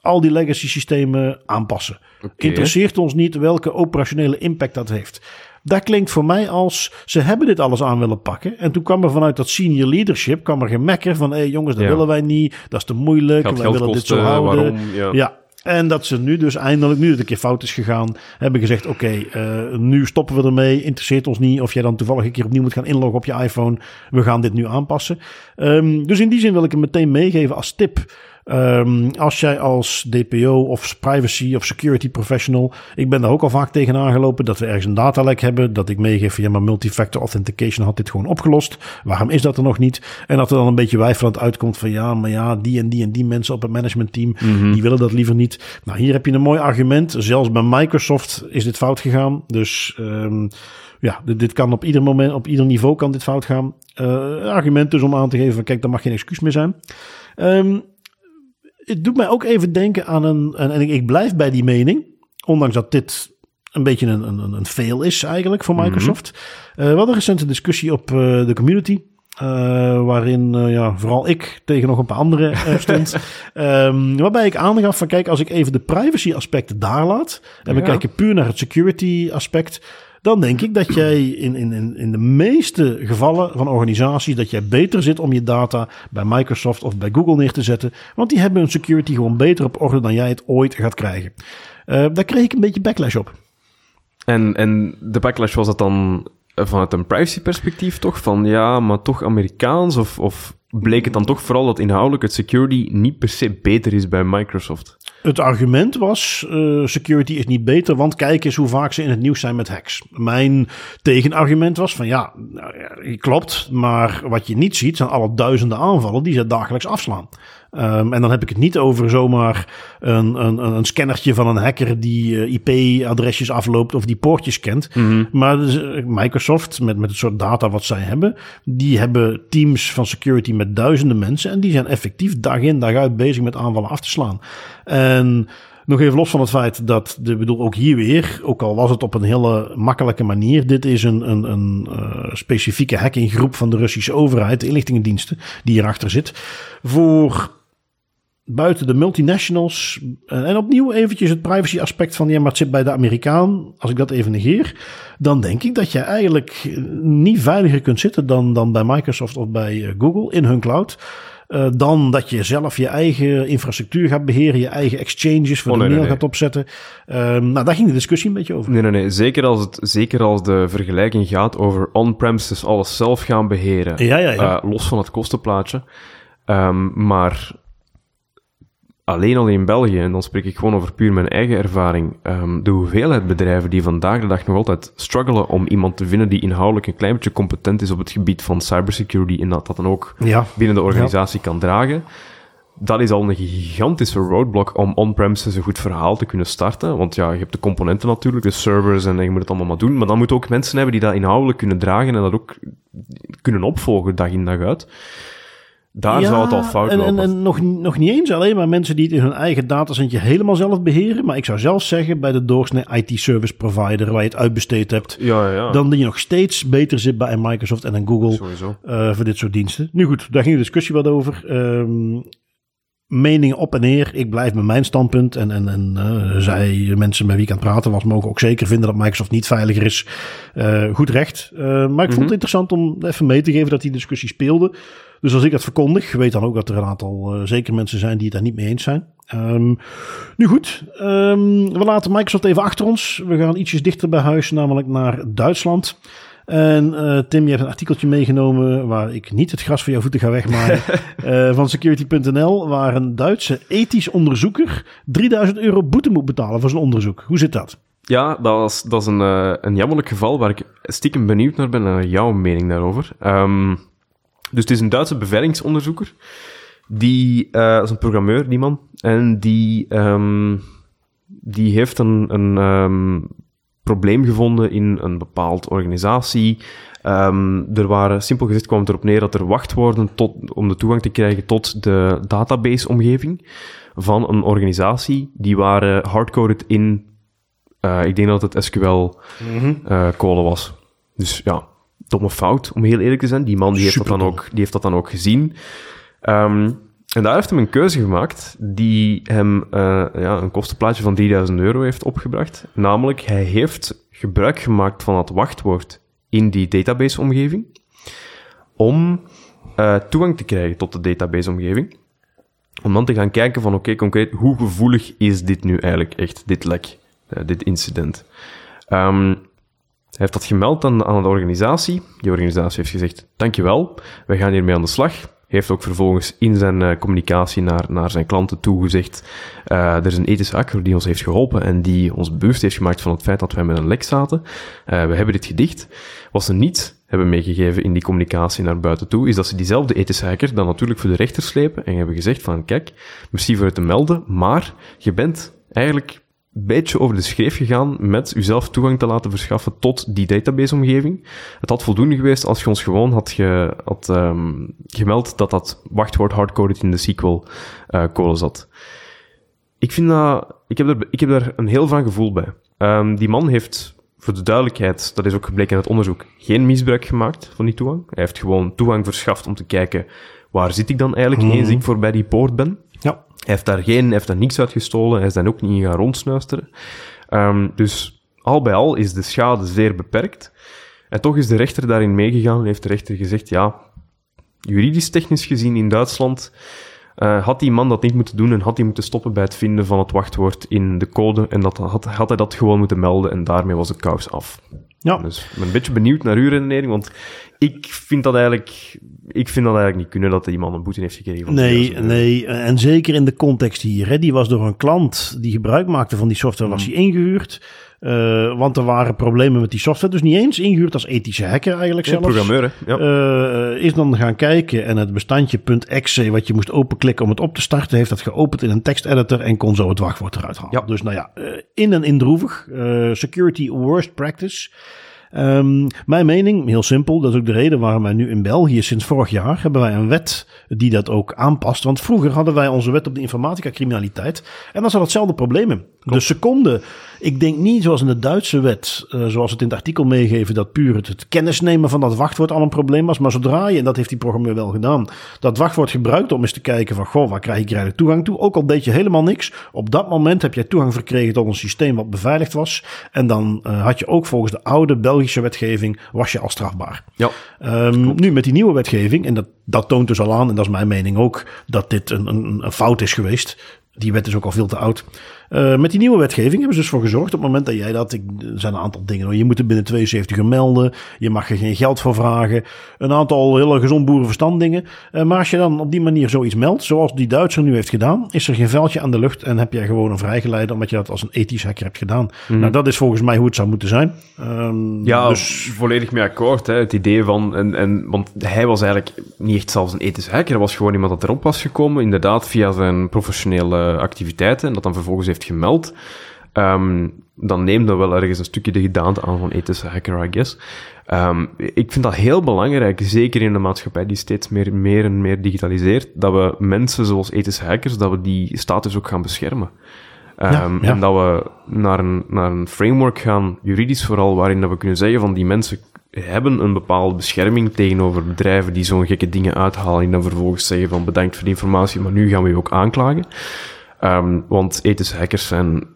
[0.06, 1.97] al die legacy systemen aanpassen.
[2.22, 2.34] Okay.
[2.38, 5.22] Interesseert ons niet welke operationele impact dat heeft.
[5.64, 8.58] Dat klinkt voor mij als ze hebben dit alles aan willen pakken.
[8.58, 11.76] En toen kwam er vanuit dat senior leadership kwam er gemekker van hé hey jongens,
[11.76, 11.89] dat Ja.
[11.89, 14.56] willen wij niet, dat is te moeilijk, wij willen dit zo houden.
[14.64, 14.80] waarom?
[14.93, 15.10] Ja.
[15.14, 15.38] Ja.
[15.64, 18.86] En dat ze nu dus eindelijk, nu het een keer fout is gegaan, hebben gezegd:
[18.86, 20.84] Oké, eh, nu stoppen we ermee.
[20.84, 23.34] Interesseert ons niet of jij dan toevallig een keer opnieuw moet gaan inloggen op je
[23.34, 23.78] iPhone.
[24.10, 25.20] We gaan dit nu aanpassen.
[25.56, 28.06] Ehm, dus in die zin wil ik hem meteen meegeven als tip.
[28.52, 33.50] Um, als jij als DPO of privacy of security professional, ik ben daar ook al
[33.50, 37.22] vaak tegen aangelopen dat we ergens een datalek hebben, dat ik meegeef, ja maar multifactor
[37.22, 38.78] authentication had dit gewoon opgelost.
[39.04, 40.24] Waarom is dat er nog niet?
[40.28, 43.04] En dat er dan een beetje weifelend uitkomt van ja, maar ja, die en die
[43.04, 45.80] en die mensen op het managementteam, mm die willen dat liever niet.
[45.84, 47.16] Nou, hier heb je een mooi argument.
[47.18, 49.43] Zelfs bij Microsoft is dit fout gegaan.
[49.48, 50.50] Dus um,
[51.00, 53.74] ja, dit, dit, kan op ieder moment, op ieder niveau kan dit fout gaan.
[54.02, 54.08] Uh,
[54.43, 56.76] argument dus om aan te geven van kijk, daar mag geen excuus meer zijn.
[57.36, 57.84] Um,
[58.86, 60.54] het doet mij ook even denken aan een.
[60.56, 62.06] En ik blijf bij die mening.
[62.46, 63.34] Ondanks dat dit
[63.72, 66.32] een beetje een, een, een fail is eigenlijk voor Microsoft.
[66.34, 66.40] Mm
[66.74, 66.84] -hmm.
[66.84, 69.02] uh, we hadden een recente discussie op uh, de community.
[69.42, 73.16] Uh, waarin ja, vooral ik tegen nog een paar anderen stond.
[73.54, 77.42] um, waarbij ik aangaf van kijk, als ik even de privacy aspecten daar laat.
[77.64, 77.80] En ja.
[77.80, 79.82] we kijken puur naar het security aspect
[80.26, 84.67] dan denk ik dat jij in, in, in de meeste gevallen van organisaties, dat jij
[84.67, 87.93] beter zit om je data bij Microsoft of bij Google neer te zetten.
[88.15, 91.34] Want die hebben hun security gewoon beter op orde dan jij het ooit gaat krijgen.
[91.86, 93.34] Uh, daar kreeg ik een beetje backlash op.
[94.26, 98.21] En, en de backlash was dat dan vanuit een privacy perspectief toch?
[98.21, 99.97] Van ja, maar toch Amerikaans?
[99.97, 103.93] Of, of bleek het dan toch vooral dat inhoudelijk het security niet per se beter
[103.93, 105.05] is bij Microsoft?
[105.26, 109.09] Het argument was, uh, security is niet beter, want kijk eens hoe vaak ze in
[109.09, 110.01] het nieuws zijn met hacks.
[110.09, 110.67] Mijn
[111.01, 116.23] tegenargument was van ja, nou, klopt, maar wat je niet ziet zijn alle duizenden aanvallen
[116.23, 117.30] die ze dagelijks afslaan.
[117.78, 119.67] Um, en dan heb ik het niet over zomaar
[119.99, 124.95] een, een, een scannertje van een hacker die uh, IP-adresjes afloopt of die poortjes kent.
[124.95, 125.28] Mm -hmm.
[125.32, 130.05] Maar dus, Microsoft, met, met het soort data wat zij hebben, die hebben teams van
[130.05, 133.89] security met duizenden mensen en die zijn effectief dag in dag uit bezig met aanvallen
[133.89, 134.39] af te slaan.
[134.84, 135.47] En
[135.86, 138.89] nog even los van het feit dat, de, bedoel, ook hier weer, ook al was
[138.89, 143.69] het op een hele makkelijke manier, dit is een, een, een uh, specifieke hackinggroep van
[143.69, 146.34] de Russische overheid, de inlichtingendiensten, die hierachter zit,
[146.84, 147.51] voor
[148.46, 150.00] buiten de multinationals.
[150.26, 153.74] En opnieuw eventjes het privacy aspect van ja, maar het zit bij de Amerikaan.
[153.78, 154.76] Als ik dat even negeer,
[155.18, 156.70] dan denk ik dat je eigenlijk
[157.02, 160.98] niet veiliger kunt zitten dan, dan bij Microsoft of bij Google in hun cloud.
[161.48, 165.78] Uh, dan dat je zelf je eigen infrastructuur gaat beheren, je eigen exchanges voor oh,
[165.78, 166.10] nee, de mail nee, nee.
[166.10, 166.66] gaat opzetten.
[167.08, 168.72] Uh, nou, daar ging de discussie een beetje over.
[168.72, 169.10] Nee, nee, nee.
[169.10, 174.06] Zeker als, het, zeker als de vergelijking gaat over on-premises alles zelf gaan beheren.
[174.06, 174.64] Ja, ja, ja.
[174.64, 175.84] Uh, los van het kostenplaatje.
[176.46, 177.52] Um, maar
[179.06, 182.64] alleen al in België, en dan spreek ik gewoon over puur mijn eigen ervaring, um,
[182.64, 186.41] de hoeveelheid bedrijven die vandaag de dag nog altijd struggelen om iemand te vinden die
[186.41, 189.88] inhoudelijk een klein beetje competent is op het gebied van cybersecurity en dat dat dan
[189.88, 190.45] ook ja.
[190.56, 191.49] binnen de organisatie ja.
[191.49, 192.03] kan dragen.
[192.80, 196.97] Dat is al een gigantische roadblock om on-premises een goed verhaal te kunnen starten.
[196.97, 199.78] Want ja, je hebt de componenten natuurlijk, de servers en je moet het allemaal maar
[199.78, 199.97] doen.
[199.97, 202.56] Maar dan moet ook mensen hebben die dat inhoudelijk kunnen dragen en dat ook
[203.41, 204.88] kunnen opvolgen dag in dag uit.
[205.98, 207.18] Daar ja, zou het al fout en, lopen.
[207.18, 210.20] En, en nog, nog niet eens alleen maar mensen die het in hun eigen datacentje
[210.20, 211.26] helemaal zelf beheren.
[211.26, 215.18] Maar ik zou zelfs zeggen bij de doorsnee IT-service provider waar je het uitbesteed hebt.
[215.20, 215.72] Ja, ja.
[215.72, 218.39] Dan dat je nog steeds beter zit bij een Microsoft en een Google
[218.86, 219.89] uh, voor dit soort diensten.
[219.91, 221.43] Nu goed, daar ging de discussie wat over.
[221.50, 222.24] Um,
[223.08, 224.10] meningen op en neer.
[224.14, 225.36] Ik blijf met mijn standpunt.
[225.36, 228.39] En, en, en uh, zij, mensen met wie ik aan het praten was, mogen ook
[228.39, 230.08] zeker vinden dat Microsoft niet veiliger is.
[230.56, 231.52] Uh, goed recht.
[231.54, 232.08] Uh, maar ik mm -hmm.
[232.08, 234.74] vond het interessant om even mee te geven dat die discussie speelde.
[235.22, 238.18] Dus als ik dat verkondig, weet dan ook dat er een aantal zeker mensen zijn
[238.18, 239.05] die het daar niet mee eens zijn.
[239.34, 239.78] Um,
[240.38, 243.24] nu goed, um, we laten Microsoft even achter ons.
[243.28, 245.99] We gaan ietsjes dichter bij huis, namelijk naar Duitsland.
[246.45, 250.01] En uh, Tim, je hebt een artikeltje meegenomen waar ik niet het gras voor jouw
[250.01, 250.80] voeten ga wegmaaien.
[251.26, 256.82] uh, van security.nl, waar een Duitse ethisch onderzoeker 3000 euro boete moet betalen voor zijn
[256.82, 257.24] onderzoek.
[257.28, 257.78] Hoe zit dat?
[258.01, 261.70] Ja, dat, was, dat is een, uh, een jammerlijk geval waar ik stiekem benieuwd naar
[261.70, 263.09] ben, naar jouw mening daarover.
[263.26, 263.80] Um,
[264.56, 266.14] dus het is een Duitse beveiligingsonderzoeker.
[266.88, 268.80] Die uh, is een programmeur, die man.
[268.99, 270.62] En die, um,
[271.26, 273.28] die heeft een, een um,
[273.84, 276.58] probleem gevonden in een bepaald organisatie.
[277.03, 280.76] Um, er waren, simpel gezegd kwam het erop neer dat er wachtwoorden tot, om de
[280.76, 283.47] toegang te krijgen tot de database-omgeving
[283.95, 285.32] van een organisatie.
[285.34, 287.06] Die waren hardcoded in,
[287.82, 289.82] uh, ik denk dat het SQL mm -hmm.
[289.89, 290.74] uh, kolen was.
[291.16, 291.68] Dus ja,
[292.08, 293.43] domme fout, om heel eerlijk te zijn.
[293.43, 295.53] Die man die heeft, dat dan, ook, die heeft dat dan ook gezien.
[296.22, 296.84] Um,
[297.16, 301.60] en daar heeft hij een keuze gemaakt die hem uh, ja, een kostenplaatje van 3000
[301.60, 302.68] euro heeft opgebracht.
[302.74, 307.66] Namelijk, hij heeft gebruik gemaakt van het wachtwoord in die database-omgeving
[308.76, 309.22] om
[309.80, 311.97] uh, toegang te krijgen tot de database-omgeving.
[312.84, 316.43] Om dan te gaan kijken van, oké, concreet, hoe gevoelig is dit nu eigenlijk echt,
[316.45, 316.97] dit lek,
[317.38, 318.26] uh, dit incident?
[318.89, 319.38] Um,
[320.18, 322.01] hij heeft dat gemeld aan, aan de organisatie.
[322.22, 325.13] Die organisatie heeft gezegd, dankjewel, wij gaan hiermee aan de slag
[325.47, 329.24] heeft ook vervolgens in zijn uh, communicatie naar, naar zijn klanten toe gezegd,
[329.68, 332.76] uh, er is een ethische hacker die ons heeft geholpen en die ons bewust heeft
[332.76, 334.41] gemaakt van het feit dat wij met een lek zaten.
[334.41, 335.88] Uh, we hebben dit gedicht.
[336.32, 339.93] Wat ze niet hebben meegegeven in die communicatie naar buiten toe, is dat ze diezelfde
[339.93, 342.93] ethische hacker dan natuurlijk voor de rechter slepen en hebben gezegd van, kijk,
[343.32, 346.24] merci voor het te melden, maar je bent eigenlijk
[346.58, 351.28] beetje over de schreef gegaan met uzelf toegang te laten verschaffen tot die databaseomgeving.
[351.60, 355.82] Het had voldoende geweest als je ons gewoon had, ge, had um, gemeld dat dat
[355.89, 358.68] wachtwoord hardcoded in de SQL-code uh, zat.
[359.78, 362.53] Ik vind dat, ik heb, er, ik heb daar een heel van gevoel bij.
[362.78, 366.66] Um, die man heeft, voor de duidelijkheid, dat is ook gebleken in het onderzoek, geen
[366.66, 368.03] misbruik gemaakt van die toegang.
[368.10, 370.06] Hij heeft gewoon toegang verschaft om te kijken,
[370.51, 371.58] waar zit ik dan eigenlijk Mhm.
[371.58, 372.78] eens ik voorbij die poort ben.
[372.91, 373.24] Ja.
[373.46, 375.18] Heeft daar geen, heeft daar niks uit gestolen.
[375.18, 376.70] Hij is daar ook niet gaan rondsnuisteren.
[377.30, 380.52] Um, dus al bij al is de schade zeer beperkt.
[381.10, 383.76] En toch is de rechter daarin meegegaan heeft de rechter gezegd, ja,
[384.60, 386.52] juridisch technisch gezien in Duitsland
[387.18, 389.55] uh, had die man dat niet moeten doen en had hij moeten stoppen bij het
[389.55, 392.99] vinden van het wachtwoord in de code en dat had, had hij dat gewoon moeten
[392.99, 394.61] melden en daarmee was de kous af.
[394.99, 395.18] Ja.
[395.18, 397.11] Dus ik ben een beetje benieuwd naar uw redenering, want
[397.57, 398.97] ik vind dat eigenlijk,
[399.28, 401.53] ik vind dat eigenlijk niet kunnen dat die man een boete heeft gekregen.
[401.53, 402.07] Nee, 2000 euro.
[402.07, 404.07] nee, en zeker in de context hier.
[404.07, 404.20] Hè.
[404.20, 407.61] Die was door een klant die gebruik maakte van die software, was hij ingehuurd.
[408.00, 410.12] Uh, want er waren problemen met die software.
[410.12, 412.28] Dus niet eens ingehuurd als ethische hacker eigenlijk Ja, zelfs.
[412.28, 412.93] programmeur, hè.
[412.93, 413.74] Ja.
[413.74, 417.39] Uh, is dan gaan kijken en het bestandje .exe wat je moest openklikken om het
[417.39, 420.58] op te starten, heeft dat geopend in een teksteditor en kon zo het wachtwoord eruit
[420.58, 420.80] halen.
[420.80, 420.86] Ja.
[420.86, 422.68] Dus nou ja, uh, in en indroevig.
[422.72, 424.70] Uh, security worst practice.
[425.38, 428.82] Um, mijn mening, heel simpel, dat is ook de reden waarom wij nu in België
[428.82, 431.84] sinds vorig jaar hebben wij een wet die dat ook aanpast.
[431.84, 434.43] Want vroeger hadden wij onze wet op de informatica criminaliteit
[434.74, 435.84] en dan zat hetzelfde probleem in.
[436.00, 436.82] De seconde,
[437.26, 440.55] ik denk niet zoals in de Duitse wet, uh, zoals het in het artikel meegeven,
[440.55, 443.19] dat puur het, het kennisnemen van dat wachtwoord al een probleem was.
[443.19, 445.07] Maar zodra je, en dat heeft die programmeur wel gedaan,
[445.39, 448.39] dat wachtwoord gebruikt om eens te kijken van, goh, waar krijg ik eigenlijk toegang toe?
[448.39, 451.55] Ook al deed je helemaal niks, op dat moment heb jij toegang verkregen tot een
[451.55, 452.84] systeem wat beveiligd was.
[453.11, 457.03] En dan uh, had je ook volgens de oude Belgische wetgeving, was je al strafbaar.
[457.15, 457.30] Ja.
[457.63, 460.65] Um, nu met die nieuwe wetgeving, en dat, dat toont dus al aan, en dat
[460.65, 463.57] is mijn mening ook, dat dit een, een, een fout is geweest.
[463.97, 465.03] Die wet is ook al veel te oud.
[465.50, 467.34] Uh, met die nieuwe wetgeving hebben ze dus voor gezorgd.
[467.34, 468.14] Op het moment dat jij dat.
[468.14, 469.26] Ik, er zijn een aantal dingen.
[469.26, 469.36] Hoor.
[469.36, 470.93] Je moet het binnen 72 uur melden.
[471.20, 472.64] Je mag er geen geld voor vragen.
[472.98, 474.86] Een aantal hele gezond boerenverstand dingen.
[475.12, 476.84] Uh, maar als je dan op die manier zoiets meldt.
[476.84, 478.28] Zoals die Duitser nu heeft gedaan.
[478.32, 479.43] Is er geen veldje aan de lucht.
[479.43, 480.74] En heb jij gewoon een vrijgeleide.
[480.74, 482.30] Omdat je dat als een ethisch hacker hebt gedaan.
[482.48, 482.60] Mm.
[482.60, 484.14] Nou, dat is volgens mij hoe het zou moeten zijn.
[484.39, 485.72] Um, ja, dus...
[485.76, 486.68] volledig mee akkoord.
[486.68, 486.74] Hè.
[486.74, 487.56] Het idee van.
[487.56, 490.50] En, en, want hij was eigenlijk niet echt zelfs een ethisch hacker.
[490.50, 492.04] Hij was gewoon iemand dat erop was gekomen.
[492.04, 494.68] Inderdaad, via zijn professionele activiteiten.
[494.68, 495.94] En dat dan vervolgens heeft gemeld.
[496.54, 500.28] Um, dan neemt dat wel ergens een stukje de gedaante aan van ethische hacker, I
[500.32, 500.58] guess.
[501.14, 505.22] Um, ik vind dat heel belangrijk, zeker in een maatschappij die steeds meer, meer en
[505.22, 509.70] meer digitaliseert, dat we mensen zoals ethische hackers, dat we die status ook gaan beschermen.
[510.38, 510.90] Um, ja, ja.
[510.90, 514.98] En dat we naar een, naar een framework gaan, juridisch vooral, waarin dat we kunnen
[514.98, 515.80] zeggen van die mensen
[516.12, 520.90] hebben een bepaalde bescherming tegenover bedrijven die zo'n gekke dingen uithalen en dan vervolgens zeggen
[520.90, 523.26] van bedankt voor die informatie, maar nu gaan we je ook aanklagen.
[524.02, 525.88] Um, want ethische hackers zijn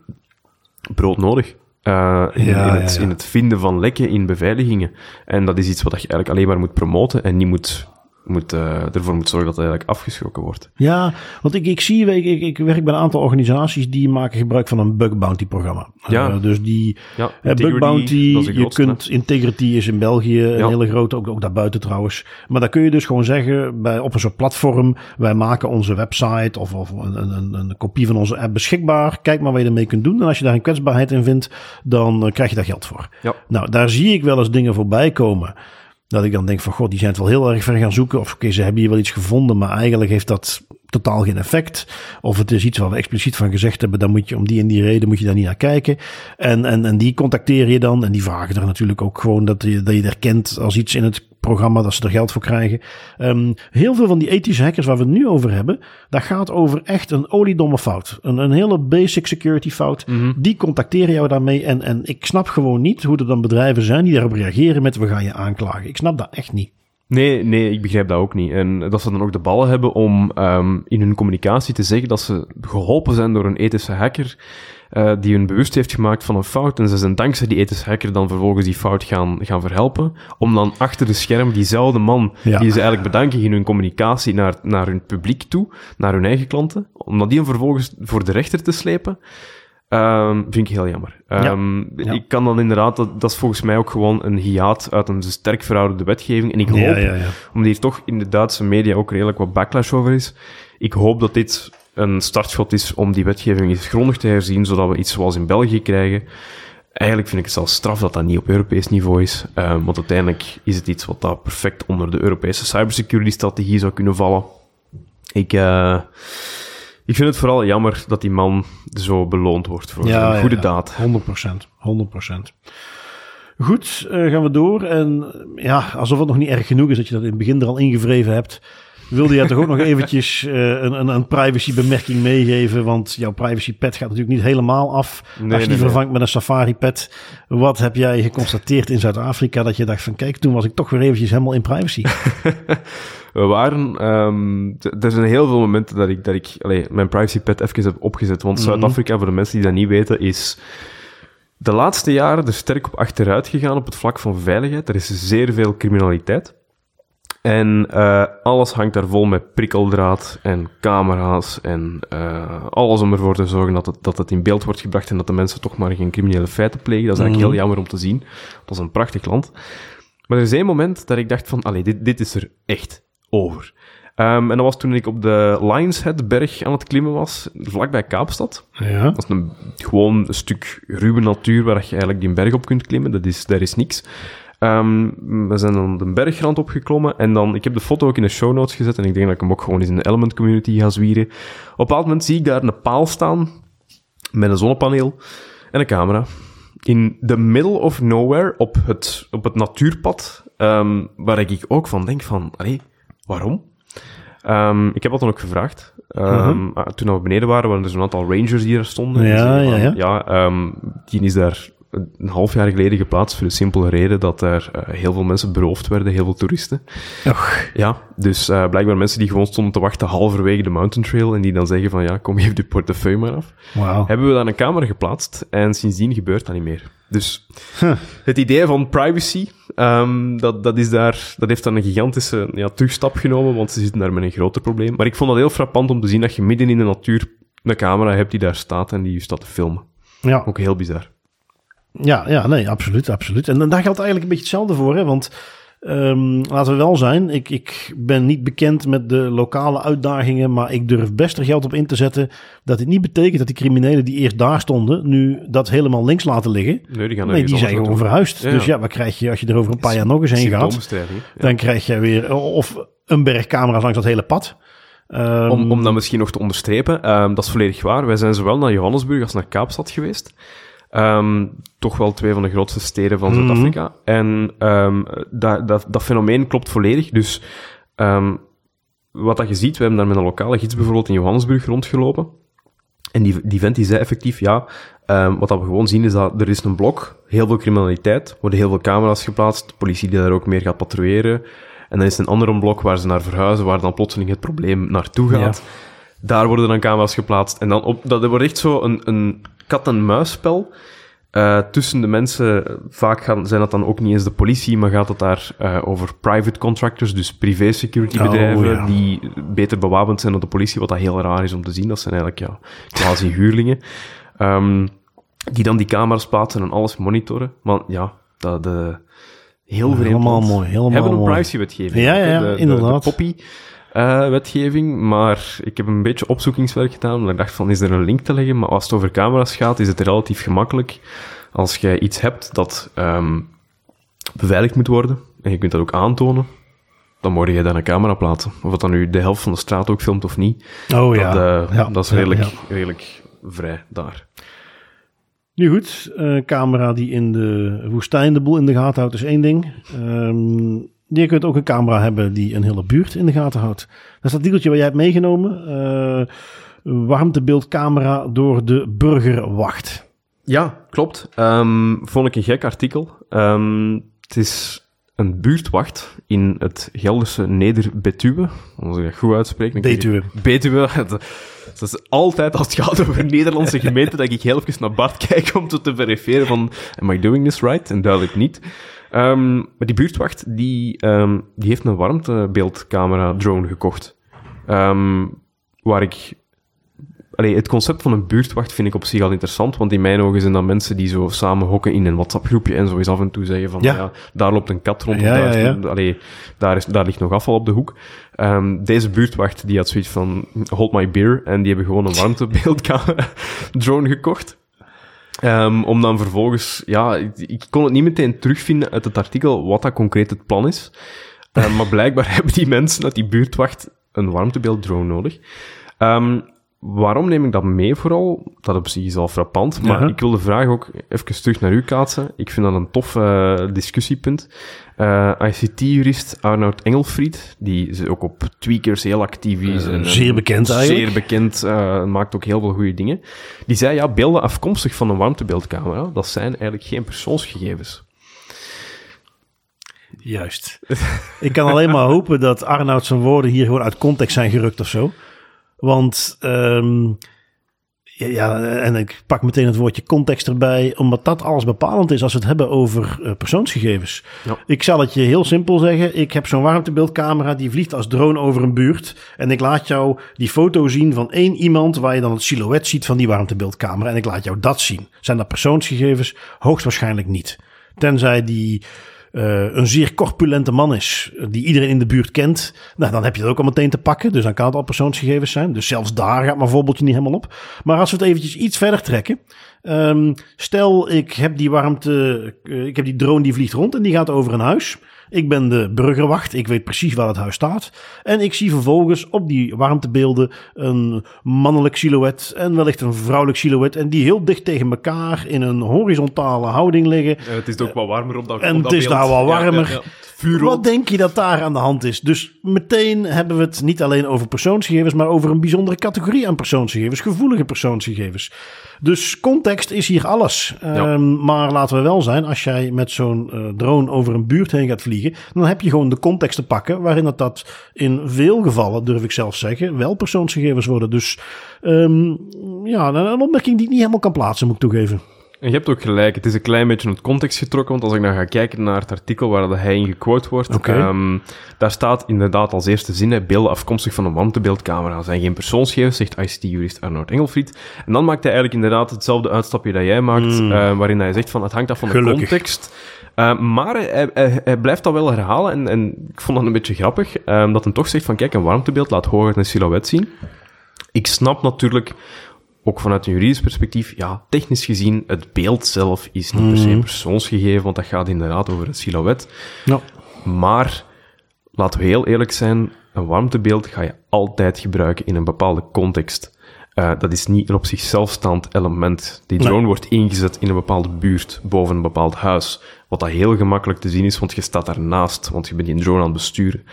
[0.95, 1.55] broodnodig.
[1.83, 3.03] Uh, in, ja, in, het, ja, ja.
[3.03, 4.91] in het vinden van lekken in beveiligingen.
[5.25, 7.87] En dat is iets wat je eigenlijk alleen maar moet promoten en niet moet,
[8.29, 10.69] moet, uh, ervoor moet zorgen dat het eigenlijk afgeschrokken wordt.
[10.75, 14.37] Ja, want ik, ik zie, ik, ik, ik werk bij een aantal organisaties die maken
[14.37, 15.87] gebruik van een bug bounty programma.
[16.07, 16.29] Ja.
[16.29, 21.15] Uh, dus die ja, bug bounty, je kunt, Integrity is in België een hele grote,
[21.15, 22.25] ook, ook daarbuiten trouwens.
[22.47, 25.95] Maar dan kun je dus gewoon zeggen, bij, op een soort platform, wij maken onze
[25.95, 29.19] website of, of een, een, een, kopie van onze app beschikbaar.
[29.21, 30.21] Kijk maar wat je ermee kunt doen.
[30.21, 31.49] En als je daar een kwetsbaarheid in vindt,
[31.83, 33.09] dan krijg je daar geld voor.
[33.21, 33.33] Ja.
[33.47, 35.53] Nou, daar zie ik wel eens dingen voorbij komen.
[36.09, 38.19] Dat ik dan denk van, god, die zijn het wel heel erg ver gaan zoeken.
[38.19, 41.37] Of oké, okay, ze hebben hier wel iets gevonden, maar eigenlijk heeft dat totaal geen
[41.37, 41.87] effect.
[42.21, 44.59] Of het is iets waar we expliciet van gezegd hebben, dan moet je om die
[44.59, 45.97] en die reden moet je daar niet naar kijken.
[46.37, 49.63] En, en, en die contacteer je dan en die vragen er natuurlijk ook gewoon dat
[49.63, 52.79] je, dat je herkent als iets in het programma dat ze er geld voor krijgen.
[53.17, 55.79] Um, heel veel van die ethische hackers waar we het nu over hebben,
[56.09, 58.19] dat gaat over echt een oliedomme fout.
[58.21, 60.07] Een, een hele basic security fout.
[60.07, 60.33] Mm -hmm.
[60.37, 64.03] Die contacteren jou daarmee en, en ik snap gewoon niet hoe er dan bedrijven zijn
[64.03, 65.87] die daarop reageren met we gaan je aanklagen.
[65.87, 66.71] Ik snap dat echt niet.
[67.09, 68.51] Nee, nee, ik begrijp dat ook niet.
[68.51, 72.07] En dat ze dan ook de ballen hebben om um, in hun communicatie te zeggen
[72.07, 74.37] dat ze geholpen zijn door een ethische hacker
[74.91, 76.79] uh, die hun bewust heeft gemaakt van een fout.
[76.79, 80.13] En ze zijn dankzij die ethische hacker dan vervolgens die fout gaan, gaan verhelpen.
[80.37, 82.59] Om dan achter de scherm diezelfde man, ja.
[82.59, 86.47] die ze eigenlijk bedanken in hun communicatie naar, naar hun publiek toe, naar hun eigen
[86.47, 89.19] klanten, om die dan vervolgens voor de rechter te slepen.
[89.89, 91.21] Um, vind ik heel jammer.
[91.27, 92.11] Um, ja.
[92.11, 95.23] Ik kan dan inderdaad, dat, dat is volgens mij ook gewoon een hiaat uit een
[95.23, 96.53] sterk verouderde wetgeving.
[96.53, 97.15] En ik hoop, ja,
[97.53, 100.33] omdat hier toch in de Duitse media ook redelijk wat backlash over is,
[100.77, 104.89] ik hoop dat dit een startschot is om die wetgeving eens grondig te herzien, zodat
[104.89, 106.23] we iets zoals in België krijgen.
[106.93, 109.97] Eigenlijk vind ik het zelfs straf dat dat niet op Europees niveau is, um, want
[109.97, 114.43] uiteindelijk is het iets wat daar perfect onder de Europese cybersecurity-strategie zou kunnen vallen.
[115.31, 115.53] Ik...
[115.53, 115.99] Uh,
[117.09, 120.55] ik vind het vooral jammer dat die man zo beloond wordt voor ja, een goede
[120.55, 120.95] ja, daad.
[120.97, 121.01] 100%.
[121.01, 122.55] 100%.
[123.57, 124.83] Goed, uh, gaan we door.
[124.83, 127.61] En ja, alsof het nog niet erg genoeg is dat je dat in het begin
[127.61, 128.61] er al ingevreven hebt,
[129.09, 132.83] wilde jij toch ook nog eventjes uh, een, een, een privacy-bemerking meegeven?
[132.83, 136.21] Want jouw privacy-pet gaat natuurlijk niet helemaal af nee, als je die nee, vervangt met
[136.21, 137.13] een safari-pet.
[137.47, 140.89] Wat heb jij geconstateerd in Zuid-Afrika dat je dacht van kijk, toen was ik toch
[140.89, 142.03] weer eventjes helemaal in privacy?
[143.33, 147.39] we waren, um, er zijn heel veel momenten dat ik, dat ik allez, mijn privacy
[147.39, 148.41] pet even heb opgezet.
[148.43, 148.67] Want mhm.
[148.67, 150.57] Zuid-Afrika, voor de mensen die dat niet weten, is
[151.57, 154.89] de laatste jaren er sterk op achteruit gegaan op het vlak van veiligheid.
[154.89, 156.57] Er is zeer veel criminaliteit.
[157.41, 163.35] En uh, alles hangt daar vol met prikkeldraad en camera's en uh, alles om ervoor
[163.35, 165.77] te zorgen dat het, dat het in beeld wordt gebracht en dat de mensen toch
[165.77, 167.07] maar geen criminele feiten plegen.
[167.07, 167.57] Dat is eigenlijk mhm.
[167.57, 168.23] heel jammer om te zien.
[168.65, 169.51] Dat is een prachtig land.
[170.27, 173.03] Maar er is één moment dat ik dacht van, allee, dit, dit is er echt
[173.29, 173.73] over.
[174.15, 178.67] Um, en dat was toen ik op de Lionshead-berg aan het klimmen was, vlakbij Kaapstad.
[178.71, 179.03] Ja.
[179.03, 182.87] Dat is een, gewoon een stuk ruwe natuur waar je eigenlijk die berg op kunt
[182.87, 183.11] klimmen.
[183.11, 184.03] Dat is, daar is niks.
[184.59, 185.15] Um,
[185.47, 188.29] we zijn dan de bergrand opgeklommen en dan, ik heb de foto ook in de
[188.29, 190.33] show notes gezet en ik denk dat ik hem ook gewoon eens in de Element
[190.33, 191.23] community ga zwieren.
[191.23, 193.49] Op een bepaald moment zie ik daar een paal staan
[194.31, 195.15] met een zonnepaneel
[195.71, 196.23] en een camera.
[196.83, 202.05] In the middle of nowhere, op het, op het natuurpad, um, waar ik ook van
[202.05, 202.81] denk van, allee,
[203.29, 203.63] Waarom?
[204.47, 205.93] Um, ik heb dat dan ook gevraagd.
[206.17, 209.25] Um, uh Toen we beneden waren, waren er zo'n aantal rangers die er stonden.
[209.25, 209.93] Ja, ja, ja.
[209.95, 210.73] ja um,
[211.05, 214.81] die is daar een half jaar geleden geplaatst voor de simpele reden dat er uh,
[214.95, 216.81] heel veel mensen beroofd werden, heel veel toeristen.
[217.25, 217.69] Och.
[217.73, 221.41] Ja, dus uh, blijkbaar mensen die gewoon stonden te wachten halverwege de mountain trail en
[221.41, 223.53] die dan zeggen van ja, kom geef de portefeuille maar af.
[223.73, 224.07] Wow.
[224.07, 226.91] Hebben we dan een camera geplaatst en sindsdien gebeurt dat niet meer.
[227.09, 227.47] Dus
[227.79, 227.97] huh.
[228.23, 232.69] het idee van privacy, um, dat, dat, is daar, dat heeft dan een gigantische ja,
[232.69, 234.95] terugstap genomen, want ze zitten daar met een groter probleem.
[234.95, 237.37] Maar ik vond dat heel frappant om te zien dat je midden in de natuur
[237.63, 239.83] een camera hebt die daar staat en die je staat te filmen.
[240.21, 240.43] Ja.
[240.45, 241.09] Ook heel bizar.
[241.91, 243.47] Ja, ja, nee, absoluut, absoluut.
[243.47, 245.31] En daar geldt eigenlijk een beetje hetzelfde voor, hè, want
[245.81, 250.71] um, laten we wel zijn, ik, ik ben niet bekend met de lokale uitdagingen, maar
[250.71, 252.29] ik durf best er geld op in te zetten
[252.63, 256.23] dat dit niet betekent dat die criminelen die eerst daar stonden, nu dat helemaal links
[256.23, 256.81] laten liggen.
[256.89, 258.41] Nee, die, gaan nee, die zijn gewoon verhuisd.
[258.41, 260.31] Ja, dus ja, wat krijg je als je er over een paar jaar nog eens
[260.31, 260.93] heen gaat?
[261.37, 264.55] Dan krijg je weer, of een berg camera's langs dat hele pad.
[265.07, 268.05] Um, om, om dat misschien nog te onderstrepen, um, dat is volledig waar.
[268.05, 270.33] Wij zijn zowel naar Johannesburg als naar Kaapstad geweest.
[270.91, 273.81] Um, toch wel twee van de grootste steden van Zuid-Afrika.
[273.81, 274.49] Mm -hmm.
[274.59, 277.09] En um, dat, dat, dat fenomeen klopt volledig.
[277.09, 277.41] Dus
[277.95, 278.39] um,
[279.11, 282.27] wat dat je ziet, we hebben daar met een lokale gids bijvoorbeeld in Johannesburg rondgelopen.
[283.11, 284.65] En die, die vent die zei effectief, ja,
[285.05, 288.37] um, wat dat we gewoon zien is dat er is een blok, heel veel criminaliteit,
[288.41, 291.41] worden heel veel camera's geplaatst, de politie die daar ook meer gaat patrouilleren.
[291.89, 294.39] En dan is er een ander blok waar ze naar verhuizen, waar dan plotseling het
[294.39, 295.57] probleem naartoe gaat.
[295.57, 295.88] Ja.
[296.21, 297.57] Daar worden dan camera's geplaatst.
[297.57, 300.71] En dan op, dat wordt echt zo een, een kat-en-muisspel.
[301.31, 304.89] Uh, tussen de mensen, vaak gaan, zijn dat dan ook niet eens de politie, maar
[304.89, 308.85] gaat het daar uh, over private contractors, dus privé-security bedrijven, oh, ja.
[308.85, 311.87] die beter bewapend zijn dan de politie, wat dat heel raar is om te zien.
[311.87, 312.59] Dat zijn eigenlijk ja,
[312.89, 313.79] quasi huurlingen.
[314.39, 314.87] Um,
[315.51, 317.53] die dan die camera's plaatsen en alles monitoren.
[317.63, 318.97] Maar ja, dat, de,
[319.65, 320.07] heel vreemd.
[320.07, 322.03] Helemaal mooi, helemaal hebben een privacy-wetgeving.
[322.03, 323.03] Ja, ja, ja, de, inderdaad.
[323.03, 323.35] De, de poppy
[323.93, 327.91] uh, wetgeving, maar ik heb een beetje opzoekingswerk gedaan, omdat ik dacht van, is er
[327.91, 328.59] een link te leggen?
[328.59, 330.99] Maar als het over camera's gaat, is het relatief gemakkelijk.
[331.51, 333.49] Als jij iets hebt dat um,
[334.33, 336.45] beveiligd moet worden, en je kunt dat ook aantonen,
[337.21, 338.51] dan moet je daar een camera plaatsen.
[338.63, 340.65] Of dat dan nu de helft van de straat ook filmt of niet.
[340.95, 341.33] Oh ja.
[341.33, 341.89] Dat, uh, ja.
[341.89, 342.75] dat is redelijk, ja, ja.
[342.75, 344.27] redelijk vrij daar.
[345.55, 349.23] Nu goed, uh, camera die in de woestijn de boel in de gaten houdt is
[349.23, 349.71] één ding.
[349.95, 353.79] Um, je kunt ook een camera hebben die een hele buurt in de gaten houdt.
[353.79, 353.89] Dat
[354.21, 355.63] is dat artikeltje wat jij hebt meegenomen.
[355.67, 360.07] Uh, warmtebeeldcamera door de burgerwacht.
[360.43, 361.29] Ja, klopt.
[361.35, 363.09] Um, vond ik een gek artikel.
[363.29, 364.83] Um, het is
[365.15, 368.49] een buurtwacht in het Gelderse Neder-Betuwe.
[368.79, 369.81] Als ik dat goed uitspreek.
[369.81, 370.23] Betuwe.
[370.43, 370.89] Betuwe.
[371.79, 375.17] Dat is altijd als het gaat over Nederlandse gemeenten dat ik heel even naar Bart
[375.27, 377.89] kijk om te, te verifiëren van am I doing this right?
[377.89, 378.59] En duidelijk niet.
[379.11, 384.17] Ehm, maar die buurtwacht, die, ehm, die heeft een warmtebeeldcamera drone gekocht.
[384.67, 385.25] Ehm,
[385.81, 386.37] waar ik...
[387.35, 390.21] Allee, het concept van een buurtwacht vind ik op zich al interessant, want in mijn
[390.21, 393.19] ogen zijn dat mensen die zo samen hokken in een WhatsApp-groepje en zo eens af
[393.19, 393.95] en toe zeggen van, Ja.
[393.95, 396.17] ja, daar loopt een kat rond, Ja, of daar, ja, allee,
[396.57, 397.95] daar, is, daar ligt nog afval op de hoek.
[398.83, 403.27] Deze buurtwacht, die had zoiets van, hold my beer, en die hebben gewoon een warmtebeeldcamera
[403.71, 404.57] drone gekocht.
[405.39, 409.67] Ehm, om dan vervolgens, ja, ik, ik kon het niet meteen terugvinden uit het artikel
[409.67, 410.91] wat dat concreet het plan is.
[411.51, 415.39] Ehm, maar blijkbaar hebben die mensen uit die buurtwacht een warmtebeelddrone nodig.
[415.97, 416.39] Ehm,
[416.79, 418.53] waarom neem ik dat mee vooral?
[418.61, 421.71] Dat op zich is al frappant, maar ik wil de vraag ook even terug naar
[421.71, 422.31] u kaatsen.
[422.35, 424.49] Ik vind dat een tof eh, discussiepunt.
[424.99, 429.85] Eh, ICT-jurist Arnoud Engelfried, die is ook op tweakers heel actief is.
[429.85, 431.05] en, zeer en bekend eigenlijk.
[431.05, 433.21] Zeer bekend, eh, maakt ook heel veel goede dingen.
[433.65, 438.03] Die zei, ja, beelden afkomstig van een warmtebeeldcamera, dat zijn eigenlijk geen persoonsgegevens.
[440.17, 440.79] Juist.
[441.39, 444.79] ik kan alleen maar hopen dat Arnoud zijn woorden hier gewoon uit context zijn gerukt
[444.79, 445.11] of zo.
[445.77, 447.11] Want, ehm,
[448.27, 452.33] ja, en ik pak meteen het woordje context erbij, omdat dat alles bepalend is als
[452.33, 454.23] we het hebben over eh, persoonsgegevens.
[454.43, 454.57] Ja.
[454.65, 456.17] Ik zal het je heel simpel zeggen.
[456.17, 459.15] Ik heb zo'n warmtebeeldcamera die vliegt als drone over een buurt.
[459.37, 462.87] En ik laat jou die foto zien van één iemand waar je dan het silhouet
[462.87, 464.09] ziet van die warmtebeeldcamera.
[464.09, 465.07] En ik laat jou dat zien.
[465.21, 466.35] Zijn dat persoonsgegevens?
[466.59, 467.57] Hoogstwaarschijnlijk niet.
[467.97, 468.81] Tenzij die
[469.31, 473.23] eh, een zeer corpulente man is, eh, die iedereen in de buurt kent, nou, dan
[473.23, 474.31] heb je dat ook al meteen te pakken.
[474.31, 475.73] Dus dan kan het al persoonsgegevens zijn.
[475.73, 477.55] Dus zelfs daar gaat mijn voorbeeldje niet helemaal op.
[477.83, 479.39] Maar als we het eventjes iets verder trekken.
[479.81, 484.01] Ehm, stel, ik heb die warmte, eh, ik heb die drone die vliegt rond en
[484.01, 484.97] die gaat over een huis.
[485.29, 487.91] Ik ben de burgerwacht, ik weet precies waar het huis staat.
[488.23, 493.95] En ik zie vervolgens op die warmtebeelden een mannelijk silhouet en wellicht een vrouwelijk silhouet.
[493.95, 497.37] En die heel dicht tegen elkaar in een horizontale houding liggen.
[497.39, 499.91] het is ook wat warmer op dat En op het is daar wel ja, warmer.
[499.91, 500.01] ja.
[500.41, 502.19] Wat denk je dat daar aan de hand is?
[502.19, 506.55] Dus meteen hebben we het niet alleen over persoonsgegevens, maar over een bijzondere categorie aan
[506.55, 508.51] persoonsgegevens, gevoelige persoonsgegevens.
[509.01, 510.75] Dus context is hier alles.
[510.81, 514.71] Ehm, maar laten we wel zijn, als jij met zo'n eh, drone over een buurt
[514.71, 518.21] heen gaat vliegen, dan heb je gewoon de context te pakken, waarin dat, dat in
[518.25, 521.09] veel gevallen, durf ik zelf zeggen, wel persoonsgegevens worden.
[521.09, 521.39] Dus
[521.81, 522.35] ehm,
[522.83, 525.21] ja, een opmerking die ik niet helemaal kan plaatsen, moet ik toegeven.
[525.59, 528.13] En je hebt ook gelijk, het is een klein beetje uit context getrokken, want als
[528.13, 530.91] ik dan ga kijken naar het artikel waar dat hij in gequote wordt, Oké.
[530.93, 531.37] ehm,
[531.77, 536.17] daar staat inderdaad als eerste zin, hè, beelden afkomstig van een warmtebeeldcamera zijn geen persoonsgegevens,
[536.17, 537.77] zegt ICT-jurist Arnold Engelfried.
[538.05, 541.49] En dan maakt hij eigenlijk inderdaad hetzelfde uitstapje dat jij maakt, eh, waarin hij zegt
[541.49, 542.31] van het hangt af van de Hmm.
[542.31, 542.95] Context.
[543.35, 546.73] Uh, maar hij, hij, hij blijft dat wel herhalen en, en ik vond dat een
[546.73, 550.07] beetje grappig, um, dat hij toch zegt van kijk, een warmtebeeld laat hoger een silhouet
[550.07, 550.29] zien.
[551.11, 552.13] Ik snap natuurlijk
[552.89, 556.89] ook vanuit een juridisch perspectief, ja, technisch gezien, het beeld zelf is niet per se
[556.89, 559.47] een persoonsgegeven, want dat gaat inderdaad over het silhouet.
[559.85, 559.99] Ja.
[560.43, 561.03] Maar,
[561.71, 566.57] laten we heel eerlijk zijn, een warmtebeeld ga je altijd gebruiken in een bepaalde context.
[566.95, 569.43] Uh, dat is niet een op zichzelf staand element.
[569.45, 569.85] Die drone Nee.
[569.85, 572.81] wordt ingezet in een bepaalde buurt, boven een bepaald huis.
[573.07, 575.99] Wat dat heel gemakkelijk te zien is, want je staat daarnaast, want je bent die
[575.99, 576.83] drone aan het besturen.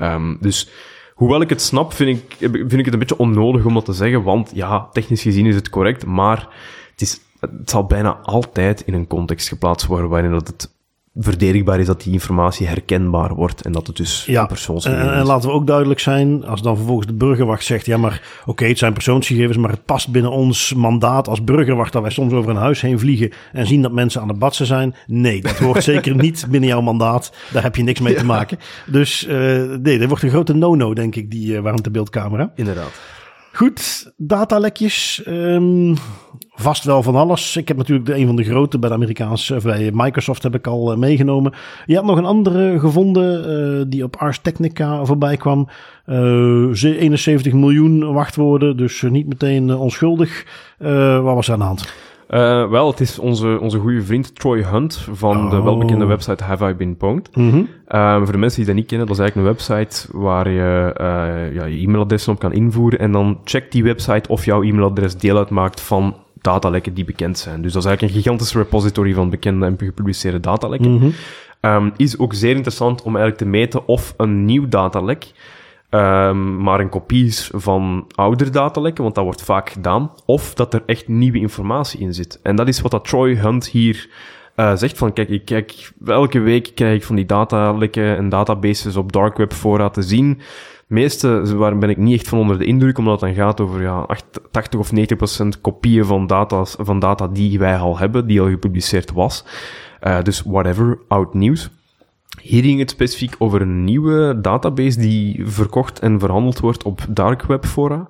[0.00, 0.68] Um, dus
[1.14, 3.92] Hoewel ik het snap, vind ik, vind ik het een beetje onnodig om dat te
[3.92, 6.48] zeggen, want ja, technisch gezien is het correct, maar
[6.90, 10.74] het, is, het zal bijna altijd in een context geplaatst worden waarin dat het
[11.16, 15.26] verdedigbaar is dat die informatie herkenbaar wordt en dat het dus Ja, persoonsgegevens en, en
[15.26, 18.78] laten we ook duidelijk zijn, als dan vervolgens de burgerwacht zegt, ja maar oké, het
[18.78, 22.56] zijn persoonsgegevens, maar het past binnen ons mandaat als burgerwacht dat wij soms over een
[22.56, 24.94] huis heen vliegen en zien dat mensen aan het batsen zijn.
[25.06, 27.32] Nee, dat hoort zeker niet binnen jouw mandaat.
[27.52, 28.58] Daar heb je niks mee te maken.
[28.86, 29.32] Dus uh,
[29.82, 32.52] nee, dat wordt een grote no-no, denk ik, die uh, warmtebeeldcamera.
[32.54, 32.92] Inderdaad.
[33.54, 35.22] Goed, datalekjes.
[35.28, 35.94] Um,
[36.48, 37.56] vast wel van alles.
[37.56, 40.66] Ik heb natuurlijk de, een van de grote bij de Amerikaanse, bij Microsoft heb ik
[40.66, 41.52] al uh, meegenomen.
[41.86, 45.68] Je hebt nog een andere gevonden uh, die op Ars Technica voorbij kwam.
[46.06, 50.46] Uh, 71 miljoen wachtwoorden, dus niet meteen onschuldig.
[50.78, 51.92] Wat was er aan de hand?
[52.30, 55.50] Uh, wel, het is onze, onze goede vriend Troy Hunt van oh.
[55.50, 57.36] de welbekende website Have I Been Pwned.
[57.36, 57.68] Mm -hmm.
[57.88, 60.94] uh, voor de mensen die dat niet kennen, dat is eigenlijk een website waar je
[61.00, 65.16] uh, ja, je e-mailadres op kan invoeren en dan checkt die website of jouw e-mailadres
[65.16, 67.62] deel uitmaakt van datalekken die bekend zijn.
[67.62, 70.90] Dus dat is eigenlijk een gigantische repository van bekende en gepubliceerde datalekken.
[70.90, 71.12] Mm -hmm.
[71.60, 75.32] um, is ook zeer interessant om eigenlijk te meten of een nieuw datalek
[75.94, 80.82] Um, maar een kopie van ouder datalekken, want dat wordt vaak gedaan, of dat er
[80.86, 82.40] echt nieuwe informatie in zit.
[82.42, 84.08] En dat is wat dat Troy Hunt hier
[84.56, 88.96] uh, zegt van, kijk, ik kijk, elke week krijg ik van die datalekken en databases
[88.96, 90.40] op dark web fora te zien.
[90.86, 93.82] Meeste waar ben ik niet echt van onder de indruk, omdat het dan gaat over
[93.82, 94.06] ja,
[94.50, 98.48] 80 of 90 procent kopieën van, data's, van data die wij al hebben, die al
[98.48, 99.44] gepubliceerd was.
[100.02, 101.70] Uh, dus whatever, oud nieuws.
[102.40, 107.42] Hier ging het specifiek over een nieuwe database die verkocht en verhandeld wordt op dark
[107.42, 108.08] web fora.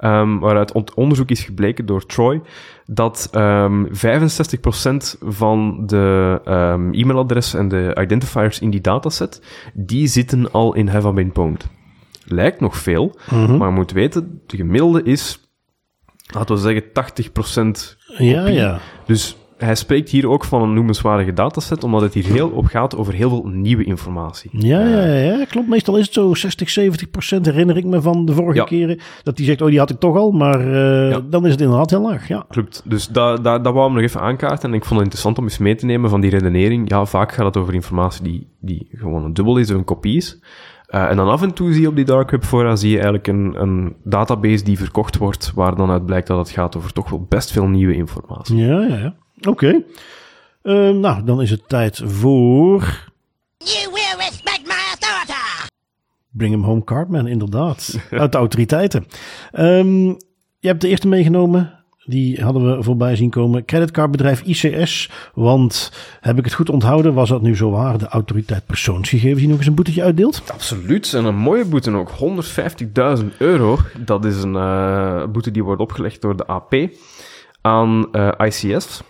[0.00, 2.40] Um, waaruit onderzoek is gebleken door Troy
[2.86, 3.90] dat um, 65%
[5.20, 9.42] van de um, e-mailadressen en de identifiers in die dataset,
[9.74, 11.66] die zitten al in Have I Been Pwned.
[12.24, 13.56] Lijkt nog veel, Mhm.
[13.56, 15.40] maar je moet weten, de gemiddelde is,
[16.26, 18.78] laten we zeggen, 80% Ja, ja.
[19.06, 22.96] Dus hij spreekt hier ook van een noemenswaardige dataset, omdat het hier heel op gaat
[22.96, 24.50] over heel veel nieuwe informatie.
[24.52, 25.68] Ja, ja, ja, ja, klopt.
[25.68, 28.64] Meestal is het zo 60, 70 procent, herinner ik me van de vorige Ja.
[28.64, 28.98] keren.
[29.22, 31.20] Dat die zegt, oh, die had ik toch al, maar eh, Ja.
[31.30, 32.44] dan is het inderdaad heel laag, ja.
[32.48, 32.82] Klopt.
[32.84, 34.68] Dus dat, dat, dat wou ik nog even aankaarten.
[34.68, 36.90] En ik vond het interessant om eens mee te nemen van die redenering.
[36.90, 40.16] Ja, vaak gaat het over informatie die, die gewoon een dubbel is of een kopie
[40.16, 40.40] is.
[40.86, 42.94] Eh, en dan af en toe zie je op die dark web fora zie je
[42.94, 46.92] eigenlijk een, een database die verkocht wordt, waar dan uit blijkt dat het gaat over
[46.92, 48.56] toch wel best veel nieuwe informatie.
[48.56, 49.14] Ja, ja, ja.
[49.46, 49.82] Oké.
[50.62, 53.06] Eh, nou, dan is het tijd voor
[53.58, 55.66] You will respect my authority!
[56.30, 57.98] Bring Him Home Cartman, inderdaad.
[58.10, 59.06] Uit de autoriteiten.
[59.52, 60.04] Ehm,
[60.58, 61.72] je hebt de eerste meegenomen.
[62.04, 63.64] Die hadden we voorbij zien komen.
[63.64, 65.10] Creditcardbedrijf ICS.
[65.34, 69.48] Want, heb ik het goed onthouden, was dat nu zo waar de autoriteit persoonsgegevens die
[69.48, 70.42] nog eens een boetetje uitdeelt?
[70.52, 71.14] Absoluut.
[71.14, 72.10] En een mooie boete ook.
[73.20, 73.78] 150.000 euro.
[73.98, 76.74] Dat is een eh, boete die wordt opgelegd door de AP
[77.60, 79.02] aan eh, ICS.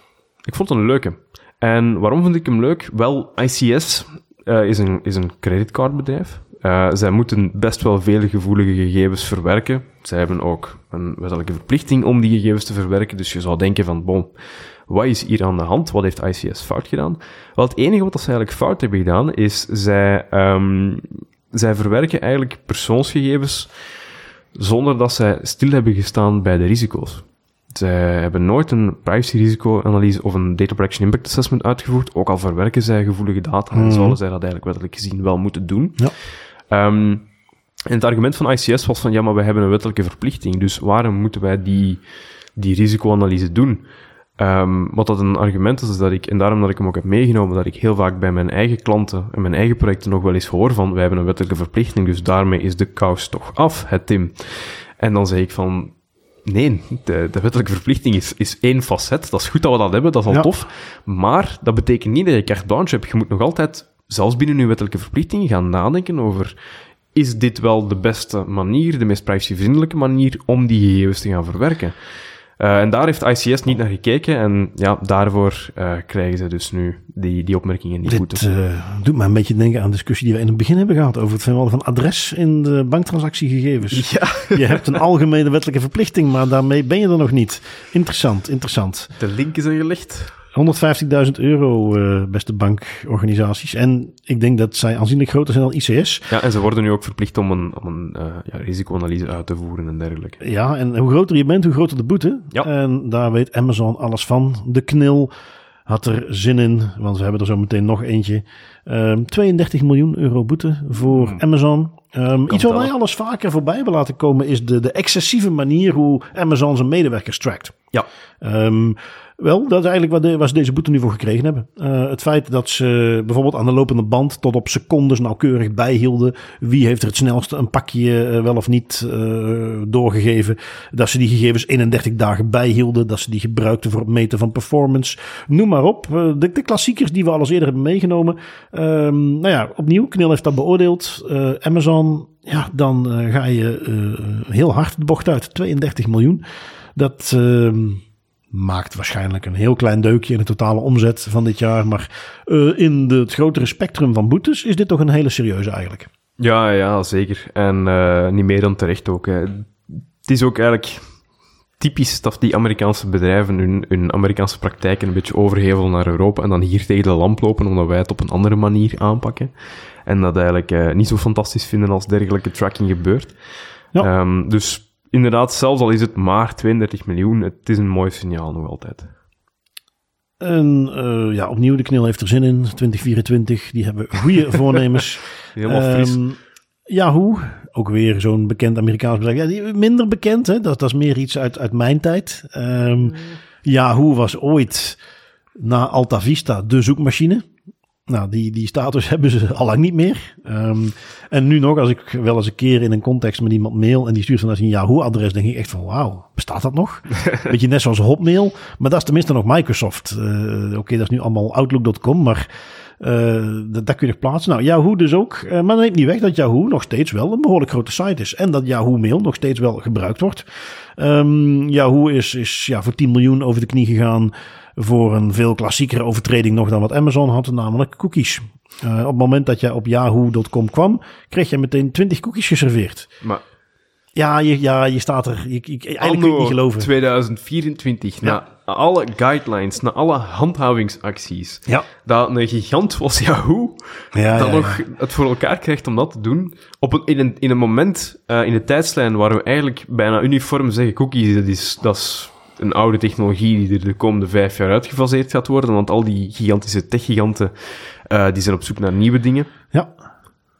[0.49, 1.16] Ik vond het een leuke.
[1.59, 2.90] En waarom vond ik hem leuk?
[2.94, 4.07] Wel, ICS
[4.44, 6.40] eh, is, een, is een creditcardbedrijf.
[6.61, 9.84] Eh, zij moeten best wel veel gevoelige gegevens verwerken.
[10.03, 13.16] Zij hebben ook een wettelijke verplichting om die gegevens te verwerken.
[13.16, 14.26] Dus je zou denken van, bon,
[14.86, 15.90] wat is hier aan de hand?
[15.90, 17.18] Wat heeft ICS fout gedaan?
[17.55, 20.96] Wel, het enige wat ze eigenlijk fout hebben gedaan, is zij, ehm,
[21.51, 23.68] zij verwerken eigenlijk persoonsgegevens
[24.53, 27.24] zonder dat zij stil hebben gestaan bij de risico's.
[27.87, 33.05] Hebben nooit een privacy-risico-analyse of een data protection impact assessment uitgevoerd, ook al verwerken zij
[33.05, 35.93] gevoelige data en zouden zij dat eigenlijk wettelijk gezien wel moeten doen.
[35.95, 36.09] Ja.
[36.68, 37.16] Ehm,
[37.85, 40.79] en het argument van ICS was van, ja, maar wij hebben een wettelijke verplichting, dus
[40.79, 41.99] waarom moeten wij die,
[42.55, 43.87] die risicoanalyse doen?
[44.37, 46.95] Ehm, wat dat een argument is, is dat ik, en daarom dat ik hem ook
[46.95, 50.22] heb meegenomen, dat ik heel vaak bij mijn eigen klanten en mijn eigen projecten nog
[50.22, 53.55] wel eens hoor van, wij hebben een wettelijke verplichting, dus daarmee is de kous toch
[53.55, 54.33] af, het Tim.
[54.97, 55.93] En dan zeg ik van,
[56.53, 59.30] nee, de, de wettelijke verplichting is, is één facet.
[59.30, 60.40] Dat is goed dat we dat hebben, dat is al Ja.
[60.40, 60.66] tof.
[61.05, 63.11] Maar dat betekent niet dat je carte blanche hebt.
[63.11, 66.57] Je moet nog altijd, zelfs binnen je wettelijke verplichting, gaan nadenken over,
[67.12, 71.44] is dit wel de beste manier, de meest privacyvriendelijke manier om die gegevens te gaan
[71.44, 71.92] verwerken?
[72.59, 76.72] Eh, en daar heeft ICS niet naar gekeken en ja, daarvoor eh, krijgen ze dus
[76.72, 78.40] nu die, die opmerkingen niet goed.
[78.40, 80.76] Dit eh, doet me een beetje denken aan de discussie die we in het begin
[80.76, 84.11] hebben gehad over het vermelden van adres in de banktransactiegegevens.
[84.18, 87.61] Ja, Je hebt een algemene wettelijke verplichting, maar daarmee ben je er nog niet.
[87.92, 89.09] Interessant, interessant.
[89.18, 90.36] de link is er gelegd.
[90.53, 93.74] 150.000 euro, eh, beste bankorganisaties.
[93.74, 96.22] En ik denk dat zij aanzienlijk groter zijn dan ICS.
[96.30, 99.46] Ja, en ze worden nu ook verplicht om een, om een eh, ja, risicoanalyse uit
[99.46, 100.51] te voeren en dergelijke.
[100.51, 102.40] Ja, en hoe groter je bent, hoe groter de boete.
[102.49, 102.64] Ja.
[102.64, 104.55] En daar weet Amazon alles van.
[104.66, 105.30] De knil
[105.84, 108.42] had er zin in, want we hebben er zo meteen nog eentje.
[108.84, 111.90] Ehm 32 miljoen euro boete voor Amazon.
[112.11, 115.92] Ehm, iets wat wij alles vaker voorbij hebben laten komen is de, de excessieve manier
[115.92, 117.72] hoe Amazon zijn medewerkers trackt.
[117.90, 118.05] Ja,
[118.38, 118.92] Ehm,
[119.43, 121.68] wel, dat is eigenlijk de, waar ze deze boete nu voor gekregen hebben.
[121.74, 126.34] Eh, het feit dat ze bijvoorbeeld aan de lopende band tot op secondes nauwkeurig bijhielden.
[126.61, 130.57] Wie heeft er het snelste een pakje eh, wel of niet eh, doorgegeven.
[130.91, 133.07] Dat ze die gegevens 31 dagen bijhielden.
[133.07, 135.18] Dat ze die gebruikten voor het meten van performance.
[135.49, 136.07] Noem maar op.
[136.39, 138.36] De, de klassiekers die we al eens eerder hebben meegenomen.
[138.70, 141.24] Ehm, nou ja, opnieuw, Knil heeft dat beoordeeld.
[141.61, 143.80] Amazon, ja, dan ga je
[144.49, 145.55] heel hard de bocht uit.
[145.55, 146.45] 32 miljoen.
[146.95, 147.86] Dat ehm,
[148.51, 151.86] maakt waarschijnlijk een heel klein deukje in de totale omzet van dit jaar.
[151.86, 155.70] Maar eh, in de, het grotere spectrum van boetes is dit toch een hele serieuze
[155.70, 156.09] eigenlijk.
[156.34, 157.46] Ja, ja, zeker.
[157.53, 159.26] En eh, niet meer dan terecht ook.
[159.26, 159.40] Hè.
[160.20, 160.99] Het is ook eigenlijk
[161.78, 166.49] typisch dat die Amerikaanse bedrijven hun, hun Amerikaanse praktijken een beetje overhevelen naar Europa en
[166.49, 169.51] dan hier tegen de lamp lopen omdat wij het op een andere manier aanpakken.
[170.05, 173.34] En dat eigenlijk eh, niet zo fantastisch vinden als dergelijke tracking gebeurt.
[173.92, 174.03] Ja.
[174.05, 178.52] Ehm, dus inderdaad, zelfs al is het maar 32 miljoen, het is een mooi signaal
[178.52, 179.06] nog altijd.
[180.36, 182.62] En eh, ja, opnieuw, de knil heeft er zin in.
[182.62, 185.20] 2024, die hebben goede voornemens.
[185.54, 186.14] Helemaal fris.
[186.14, 186.28] Ehm,
[186.82, 187.38] Yahoo,
[187.72, 189.38] ook weer zo'n bekend Amerikaans bedrijf.
[189.38, 190.61] Ja, die, minder bekend, hè?
[190.61, 192.44] Dat, dat is meer iets uit, uit mijn tijd.
[192.48, 193.11] Ehm,
[193.62, 194.98] Yahoo was ooit
[195.52, 197.44] na Alta Vista, de zoekmachine.
[198.09, 200.34] Nou, die, die status hebben ze al lang niet meer.
[200.44, 200.86] Ehm,
[201.30, 204.09] en nu nog, als ik wel eens een keer in een context met iemand mail
[204.09, 207.00] en die stuurt vanuit een Yahoo-adres, denk ik echt van wauw, bestaat dat nog?
[207.50, 210.11] Beetje net zoals Hotmail, maar dat is tenminste nog Microsoft.
[210.11, 212.48] Eh, Oké, dat is nu allemaal Outlook.com, maar
[212.98, 214.50] eh, dat, dat kun je nog plaatsen.
[214.50, 215.34] Nou, Yahoo dus ook.
[215.34, 218.22] Eh, maar dat neemt niet weg dat Yahoo nog steeds wel een behoorlijk grote site
[218.22, 218.34] is.
[218.34, 220.44] En dat Yahoo Mail nog steeds wel gebruikt wordt.
[220.94, 224.30] Ehm, Yahoo is, is ja, voor 10 miljoen over de knie gegaan
[224.81, 228.41] voor een veel klassiekere overtreding nog dan wat Amazon had, namelijk cookies.
[228.83, 233.09] Eh, op het moment dat je op yahoo.com kwam, kreeg je meteen 20 cookies geserveerd.
[233.22, 233.41] Maar
[234.12, 235.45] Ja, je, ja, je staat er.
[235.49, 236.81] Ik, ik, eigenlijk kun je niet geloven.
[236.81, 238.49] 2024, Ja.
[238.66, 241.85] na alle guidelines, na alle handhavingsacties, Ja.
[242.05, 243.74] dat een gigant zoals Yahoo
[244.12, 246.55] Ja, ja, nog het voor elkaar krijgt om dat te doen.
[246.79, 250.20] Op een, in, een, in een moment, eh, in de tijdslijn, waar we eigenlijk bijna
[250.22, 254.56] uniform zeggen, cookies, dat is, dat is een oude technologie die er de komende vijf
[254.56, 257.52] jaar uitgefaseerd gaat worden, want al die gigantische techgiganten,
[258.06, 259.46] eh die zijn op zoek naar nieuwe dingen.
[259.70, 259.94] Ja.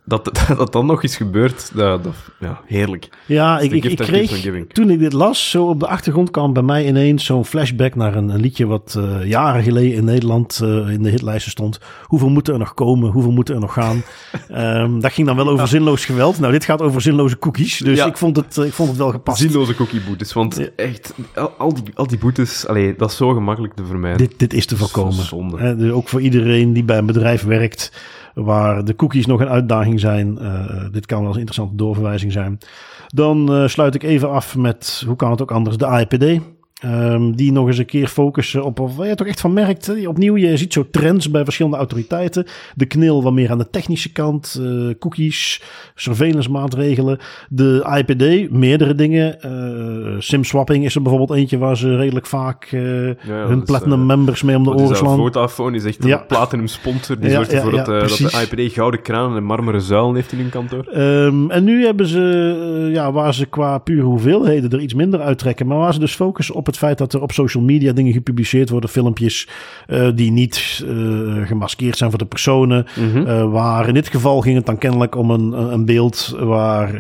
[0.09, 3.09] Dat, dat, dan nog eens gebeurt, dat, dat, ja, heerlijk.
[3.27, 6.87] Ja, ik, ik, kreeg, toen ik dit las, zo op de achtergrond kwam bij mij
[6.87, 11.03] ineens zo'n flashback naar een, een liedje wat eh, jaren geleden in Nederland eh, in
[11.03, 11.79] de hitlijsten stond.
[12.05, 13.11] Hoeveel moeten er nog komen?
[13.11, 14.03] Hoeveel moeten er nog gaan?
[14.49, 16.39] Ehm, dat ging dan wel over zinloos geweld.
[16.39, 17.79] Nou, dit gaat over zinloze cookies.
[17.79, 18.07] Dus Ja.
[18.07, 19.41] ik, vond het, eh, ik vond het wel gepast.
[19.41, 23.75] Zinloze cookieboetes, want echt, al, al die, al die boetes, allee, dat is zo gemakkelijk
[23.75, 24.19] te vermijden.
[24.19, 25.13] Dit, dit is te voorkomen.
[25.25, 25.57] Zonde.
[25.57, 27.93] Eh, dus ook voor iedereen die bij een bedrijf werkt,
[28.45, 30.39] waar de cookies nog een uitdaging zijn.
[30.39, 32.59] eh, dit kan wel eens een interessante doorverwijzing zijn.
[33.07, 36.41] Dan eh, sluit ik even af met, hoe kan het ook anders, de AIPD.
[36.83, 40.07] Ehm, die nog eens een keer focussen op, of waar je toch echt van merkt.
[40.07, 42.47] Opnieuw, je ziet zo trends bij verschillende autoriteiten.
[42.75, 44.59] De knil wat meer aan de technische kant.
[44.63, 45.63] eh, cookies,
[45.95, 47.19] surveillance maatregelen.
[47.49, 49.41] De AIPD, meerdere dingen.
[49.43, 52.81] eh SIM-swapping is er bijvoorbeeld eentje waar ze redelijk vaak eh,
[53.27, 55.17] hun platinum members mee om de oren slaan.
[55.17, 56.21] Vodafone is echt Ja.
[56.21, 57.19] een platinum sponsor.
[57.21, 60.15] Die Ja, zorgt ja, ervoor ja, dat, dat de IPD gouden kranen en marmeren zuilen
[60.15, 60.85] heeft in hun kantoor.
[60.93, 65.67] Ehm, en nu hebben ze, ja, waar ze qua pure hoeveelheden er iets minder uittrekken,
[65.67, 68.71] maar waar ze dus focussen op het feit dat er op social media dingen gepubliceerd
[68.71, 69.49] worden, filmpjes
[69.87, 72.87] eh, die niet eh, gemaskeerd zijn voor de personen.
[72.97, 73.27] Mhm.
[73.27, 76.95] Eh, waar in dit geval ging het dan kennelijk om een, een beeld waar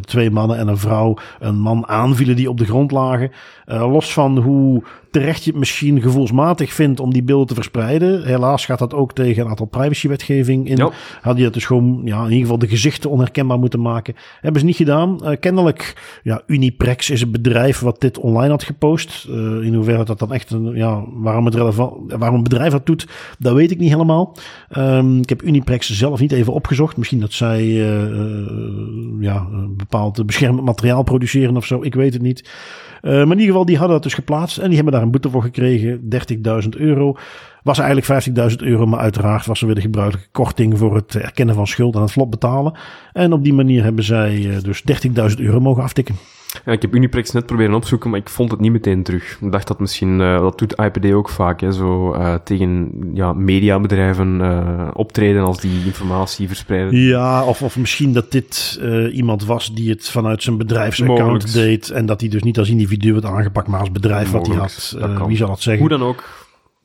[0.00, 3.30] twee mannen en een vrouw een man aanvielen die op de grond lagen.
[3.66, 8.24] Los van hoe terecht je het misschien gevoelsmatig vindt om die beelden te verspreiden.
[8.24, 10.76] Helaas gaat dat ook tegen een aantal privacywetgeving in.
[10.76, 10.90] Ja.
[11.20, 14.14] Had je dat dus gewoon, ja, in ieder geval de gezichten onherkenbaar moeten maken.
[14.40, 15.24] Hebben ze niet gedaan.
[15.24, 19.26] Eh, kennelijk, ja, Uniprex is een bedrijf wat dit online had gepost.
[19.28, 22.86] Eh, in hoeverre dat dan echt, een, ja, waarom het relevant, waarom een bedrijf dat
[22.86, 23.06] doet,
[23.38, 24.36] dat weet ik niet helemaal.
[24.68, 26.96] Ehm, ik heb Uniprex zelf niet even opgezocht.
[26.96, 28.06] Misschien dat zij, eh,
[29.20, 29.46] ja,
[29.76, 31.82] bepaald beschermend materiaal produceren of zo.
[31.82, 32.50] Ik weet het niet.
[33.00, 34.58] Eh, maar in ieder geval, die hadden dat dus geplaatst.
[34.58, 36.00] En die hebben daar een boete voor gekregen.
[36.62, 37.16] 30.000 euro.
[37.62, 38.86] Was eigenlijk 50.000 euro.
[38.86, 42.12] Maar uiteraard was er weer de gebruikelijke korting voor het erkennen van schuld en het
[42.12, 42.72] vlot betalen.
[43.12, 44.82] En op die manier hebben zij eh, dus
[45.30, 46.14] 30.000 euro mogen aftikken.
[46.64, 49.38] Ik heb Uniprex net proberen opzoeken, maar ik vond het niet meteen terug.
[49.40, 53.32] Ik dacht dat misschien, eh, dat doet IPD ook vaak, hè, zo eh, tegen ja,
[53.32, 57.00] mediabedrijven eh, optreden als die informatie verspreiden.
[57.00, 58.80] Ja, of, of misschien dat dit
[59.12, 61.90] iemand was die het vanuit zijn bedrijfsaccount deed.
[61.90, 64.96] En dat hij dus niet als individu werd aangepakt, maar als bedrijf wat hij had.
[64.98, 65.88] Dat wie zal het zeggen?
[65.88, 66.24] Hoe dan ook,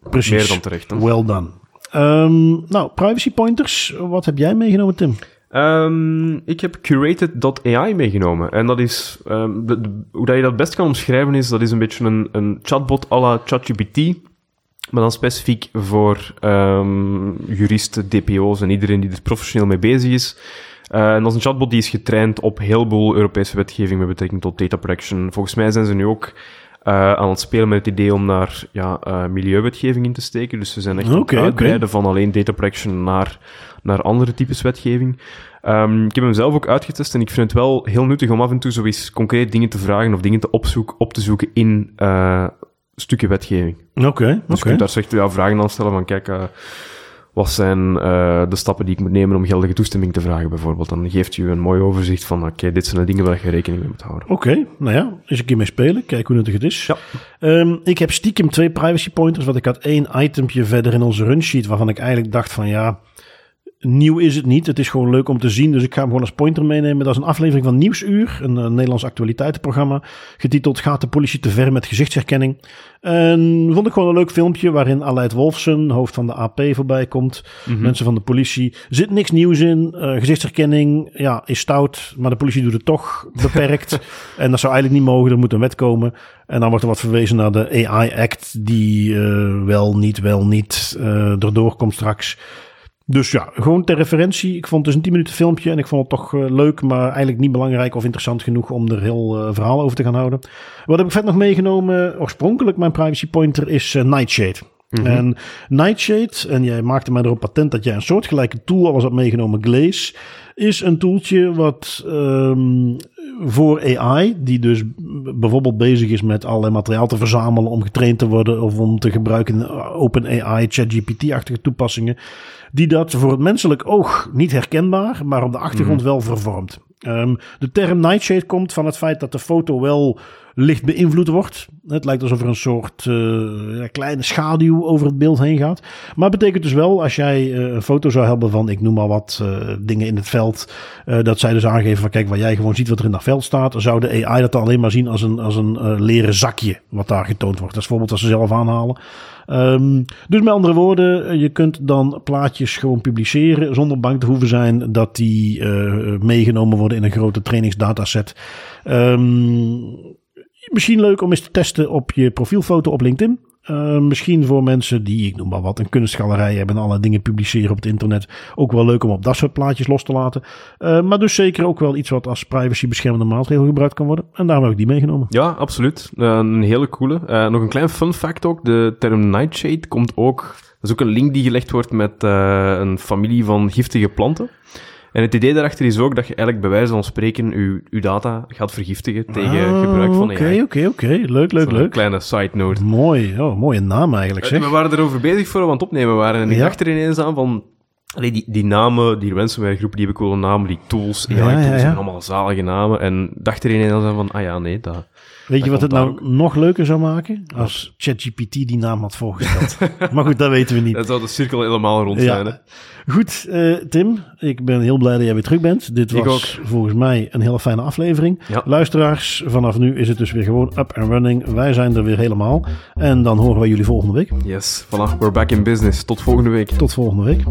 [0.09, 0.31] Precies.
[0.31, 0.89] meer dan terecht.
[0.91, 0.99] hè.
[0.99, 1.47] Well done.
[1.91, 3.93] Ehm, nou, privacy pointers.
[3.99, 5.15] Wat heb jij meegenomen, Tim?
[5.53, 8.49] Ehm, ik heb curated.ai meegenomen.
[8.49, 9.51] En dat is, ehm,
[10.11, 13.11] hoe dat je dat best kan omschrijven is, dat is een beetje een, een chatbot
[13.11, 13.97] à la ChatGPT.
[14.89, 20.37] Maar dan specifiek voor ehm, juristen, DPO's en iedereen die er professioneel mee bezig is.
[20.87, 24.07] Eh, en dat is een chatbot die is getraind op heel veel Europese wetgeving met
[24.07, 25.33] betrekking tot data protection.
[25.33, 26.33] Volgens mij zijn ze nu ook
[26.83, 30.59] eh, aan het spelen met het idee om naar ja, eh, milieuwetgeving in te steken.
[30.59, 33.39] Dus ze zijn echt aan het uitbreiden van alleen data protection naar,
[33.83, 35.19] naar andere types wetgeving.
[35.61, 38.41] Ehm, ik heb hem zelf ook uitgetest en ik vind het wel heel nuttig om
[38.41, 41.21] af en toe zo eens concreet dingen te vragen of dingen te opzoeken, op te
[41.21, 42.47] zoeken in eh,
[42.95, 43.75] stukken wetgeving.
[43.95, 44.41] Oké, oké.
[44.47, 46.29] Dus je kunt daar echt ja, vragen aan stellen van, kijk,
[47.33, 50.89] wat zijn eh, de stappen die ik moet nemen om geldige toestemming te vragen, bijvoorbeeld.
[50.89, 53.81] Dan geeft je een mooi overzicht van, oké, dit zijn de dingen waar je rekening
[53.81, 54.29] mee moet houden.
[54.29, 56.05] Oké, nou ja, eens een keer mee spelen.
[56.05, 56.85] Kijk hoe nuttig het is.
[56.85, 56.95] Ja.
[57.39, 61.23] Ehm, ik heb stiekem twee privacy pointers, want ik had één itempje verder in onze
[61.23, 62.99] runsheet waarvan ik eigenlijk dacht van ja,
[63.83, 64.67] nieuw is het niet.
[64.67, 65.71] Het is gewoon leuk om te zien.
[65.71, 67.05] Dus ik ga hem gewoon als pointer meenemen.
[67.05, 68.39] Dat is een aflevering van Nieuwsuur.
[68.41, 70.01] Een, eh, Nederlands actualiteitenprogramma.
[70.37, 72.57] Getiteld Gaat de politie te ver met gezichtsherkenning?
[73.01, 77.07] En vond ik gewoon een leuk filmpje waarin Aleid Wolfsen, hoofd van de AP, voorbij
[77.07, 77.43] komt.
[77.77, 78.75] Mensen van de politie.
[78.89, 79.93] Zit niks nieuws in.
[79.93, 83.99] Eh, gezichtsherkenning ja, is stout, maar de politie doet het toch beperkt.
[84.37, 85.31] en dat zou eigenlijk niet mogen.
[85.31, 86.13] Er moet een wet komen.
[86.45, 90.45] En dan wordt er wat verwezen naar de AI Act, die eh, wel niet, wel
[90.45, 92.37] niet uh, erdoor komt straks.
[93.05, 94.55] Dus ja, gewoon ter referentie.
[94.55, 96.81] Ik vond het dus een 10 minuten filmpje en ik vond het toch uh, leuk,
[96.81, 100.15] maar eigenlijk niet belangrijk of interessant genoeg om er heel uh, verhaal over te gaan
[100.15, 100.39] houden.
[100.85, 102.19] Wat heb ik vet nog meegenomen?
[102.19, 104.59] Oorspronkelijk mijn privacy pointer is uh, Nightshade.
[104.89, 105.15] Mm -hmm.
[105.15, 105.35] En
[105.69, 109.11] Nightshade, en jij maakte mij erop patent dat jij een soortgelijke tool al eens had
[109.11, 110.13] meegenomen, Glaze,
[110.55, 112.95] is een toeltje wat um,
[113.39, 114.83] voor AI, die dus
[115.35, 119.11] bijvoorbeeld bezig is met allerlei materiaal te verzamelen om getraind te worden of om te
[119.11, 122.17] gebruiken in OpenAI, ChatGPT-achtige toepassingen,
[122.73, 126.05] die dat voor het menselijk oog niet herkenbaar, maar op de achtergrond mm.
[126.05, 126.79] wel vervormt.
[127.07, 130.19] Um, de term nightshade komt van het feit dat de foto wel
[130.55, 131.67] licht beïnvloed wordt.
[131.87, 135.81] Het lijkt alsof er een soort uh, kleine schaduw over het beeld heen gaat.
[136.15, 138.93] Maar het betekent dus wel, als jij uh, een foto zou hebben van, ik noem
[138.93, 140.73] maar wat, uh, dingen in het veld,
[141.21, 143.43] dat zij dus aangeven van, kijk, waar jij gewoon ziet wat er in dat veld
[143.43, 146.79] staat, zou de AI dat dan alleen maar zien als een, als een leren zakje
[146.89, 147.73] wat daar getoond wordt.
[147.73, 148.97] Dat is bijvoorbeeld als ze zelf aanhalen.
[149.47, 154.47] Um, dus met andere woorden, je kunt dan plaatjes gewoon publiceren zonder bang te hoeven
[154.47, 155.65] zijn dat die
[156.19, 158.35] meegenomen worden in een grote trainingsdataset.
[158.85, 160.15] Um,
[160.71, 163.39] misschien leuk om eens te testen op je profielfoto op LinkedIn.
[163.69, 167.21] Uh, misschien voor mensen die, ik noem maar wat, een kunstgalerij hebben en alle dingen
[167.21, 168.27] publiceren op het internet.
[168.55, 170.41] Ook wel leuk om op dat soort plaatjes los te laten.
[170.79, 174.25] Uh, maar dus zeker ook wel iets wat als privacy beschermende maatregel gebruikt kan worden.
[174.33, 175.27] En daarom heb ik die meegenomen.
[175.29, 176.11] Ja, absoluut.
[176.15, 177.49] Uh, een hele coole.
[177.49, 178.65] nog een klein fun fact ook.
[178.65, 180.41] De term nightshade komt ook...
[180.61, 184.49] Dat is ook een link die gelegd wordt met een familie van giftige planten.
[185.13, 188.01] En het idee daarachter is ook dat je eigenlijk bij wijze van spreken je, je
[188.01, 191.07] data gaat vergiftigen tegen ah, gebruik van Oké, oké, oké.
[191.07, 191.83] Leuk, leuk, leuk.
[191.83, 192.83] Een kleine side note.
[192.83, 193.39] Mooi.
[193.39, 194.59] Oh, mooie naam eigenlijk, zeg.
[194.59, 196.41] We waren erover bezig voor we aan het opnemen waren.
[196.41, 196.63] En ik ja.
[196.63, 197.63] dacht er ineens aan van...
[198.15, 200.67] Allee, die, die namen, die ransomware-groepen, die hebben coole namen.
[200.67, 201.79] Die tools, AI-tools, ja, ja, ja.
[201.79, 202.99] zijn allemaal zalige namen.
[202.99, 205.07] En dacht er ineens aan van, ah ja, nee, dat...
[205.47, 206.21] Weet je wat het nou ook.
[206.21, 207.43] nog leuker zou maken?
[207.55, 209.91] Als ChatGPT die naam had voorgesteld.
[210.13, 210.95] maar goed, dat weten we niet.
[210.95, 212.45] Dat zou de cirkel helemaal rond zijn.
[212.45, 212.61] Ja.
[213.07, 215.95] Goed, uh, Tim, ik ben heel blij dat jij weer terug bent.
[215.95, 216.67] Dit ik was ook.
[216.67, 218.39] volgens mij een hele fijne aflevering.
[218.47, 218.61] Ja.
[218.65, 221.45] Luisteraars, vanaf nu is het dus weer gewoon up and running.
[221.45, 222.65] Wij zijn er weer helemaal.
[222.93, 224.31] En dan horen wij jullie volgende week.
[224.45, 226.03] Yes, voilà, we're back in business.
[226.03, 226.69] Tot volgende week.
[226.69, 227.43] Tot volgende week.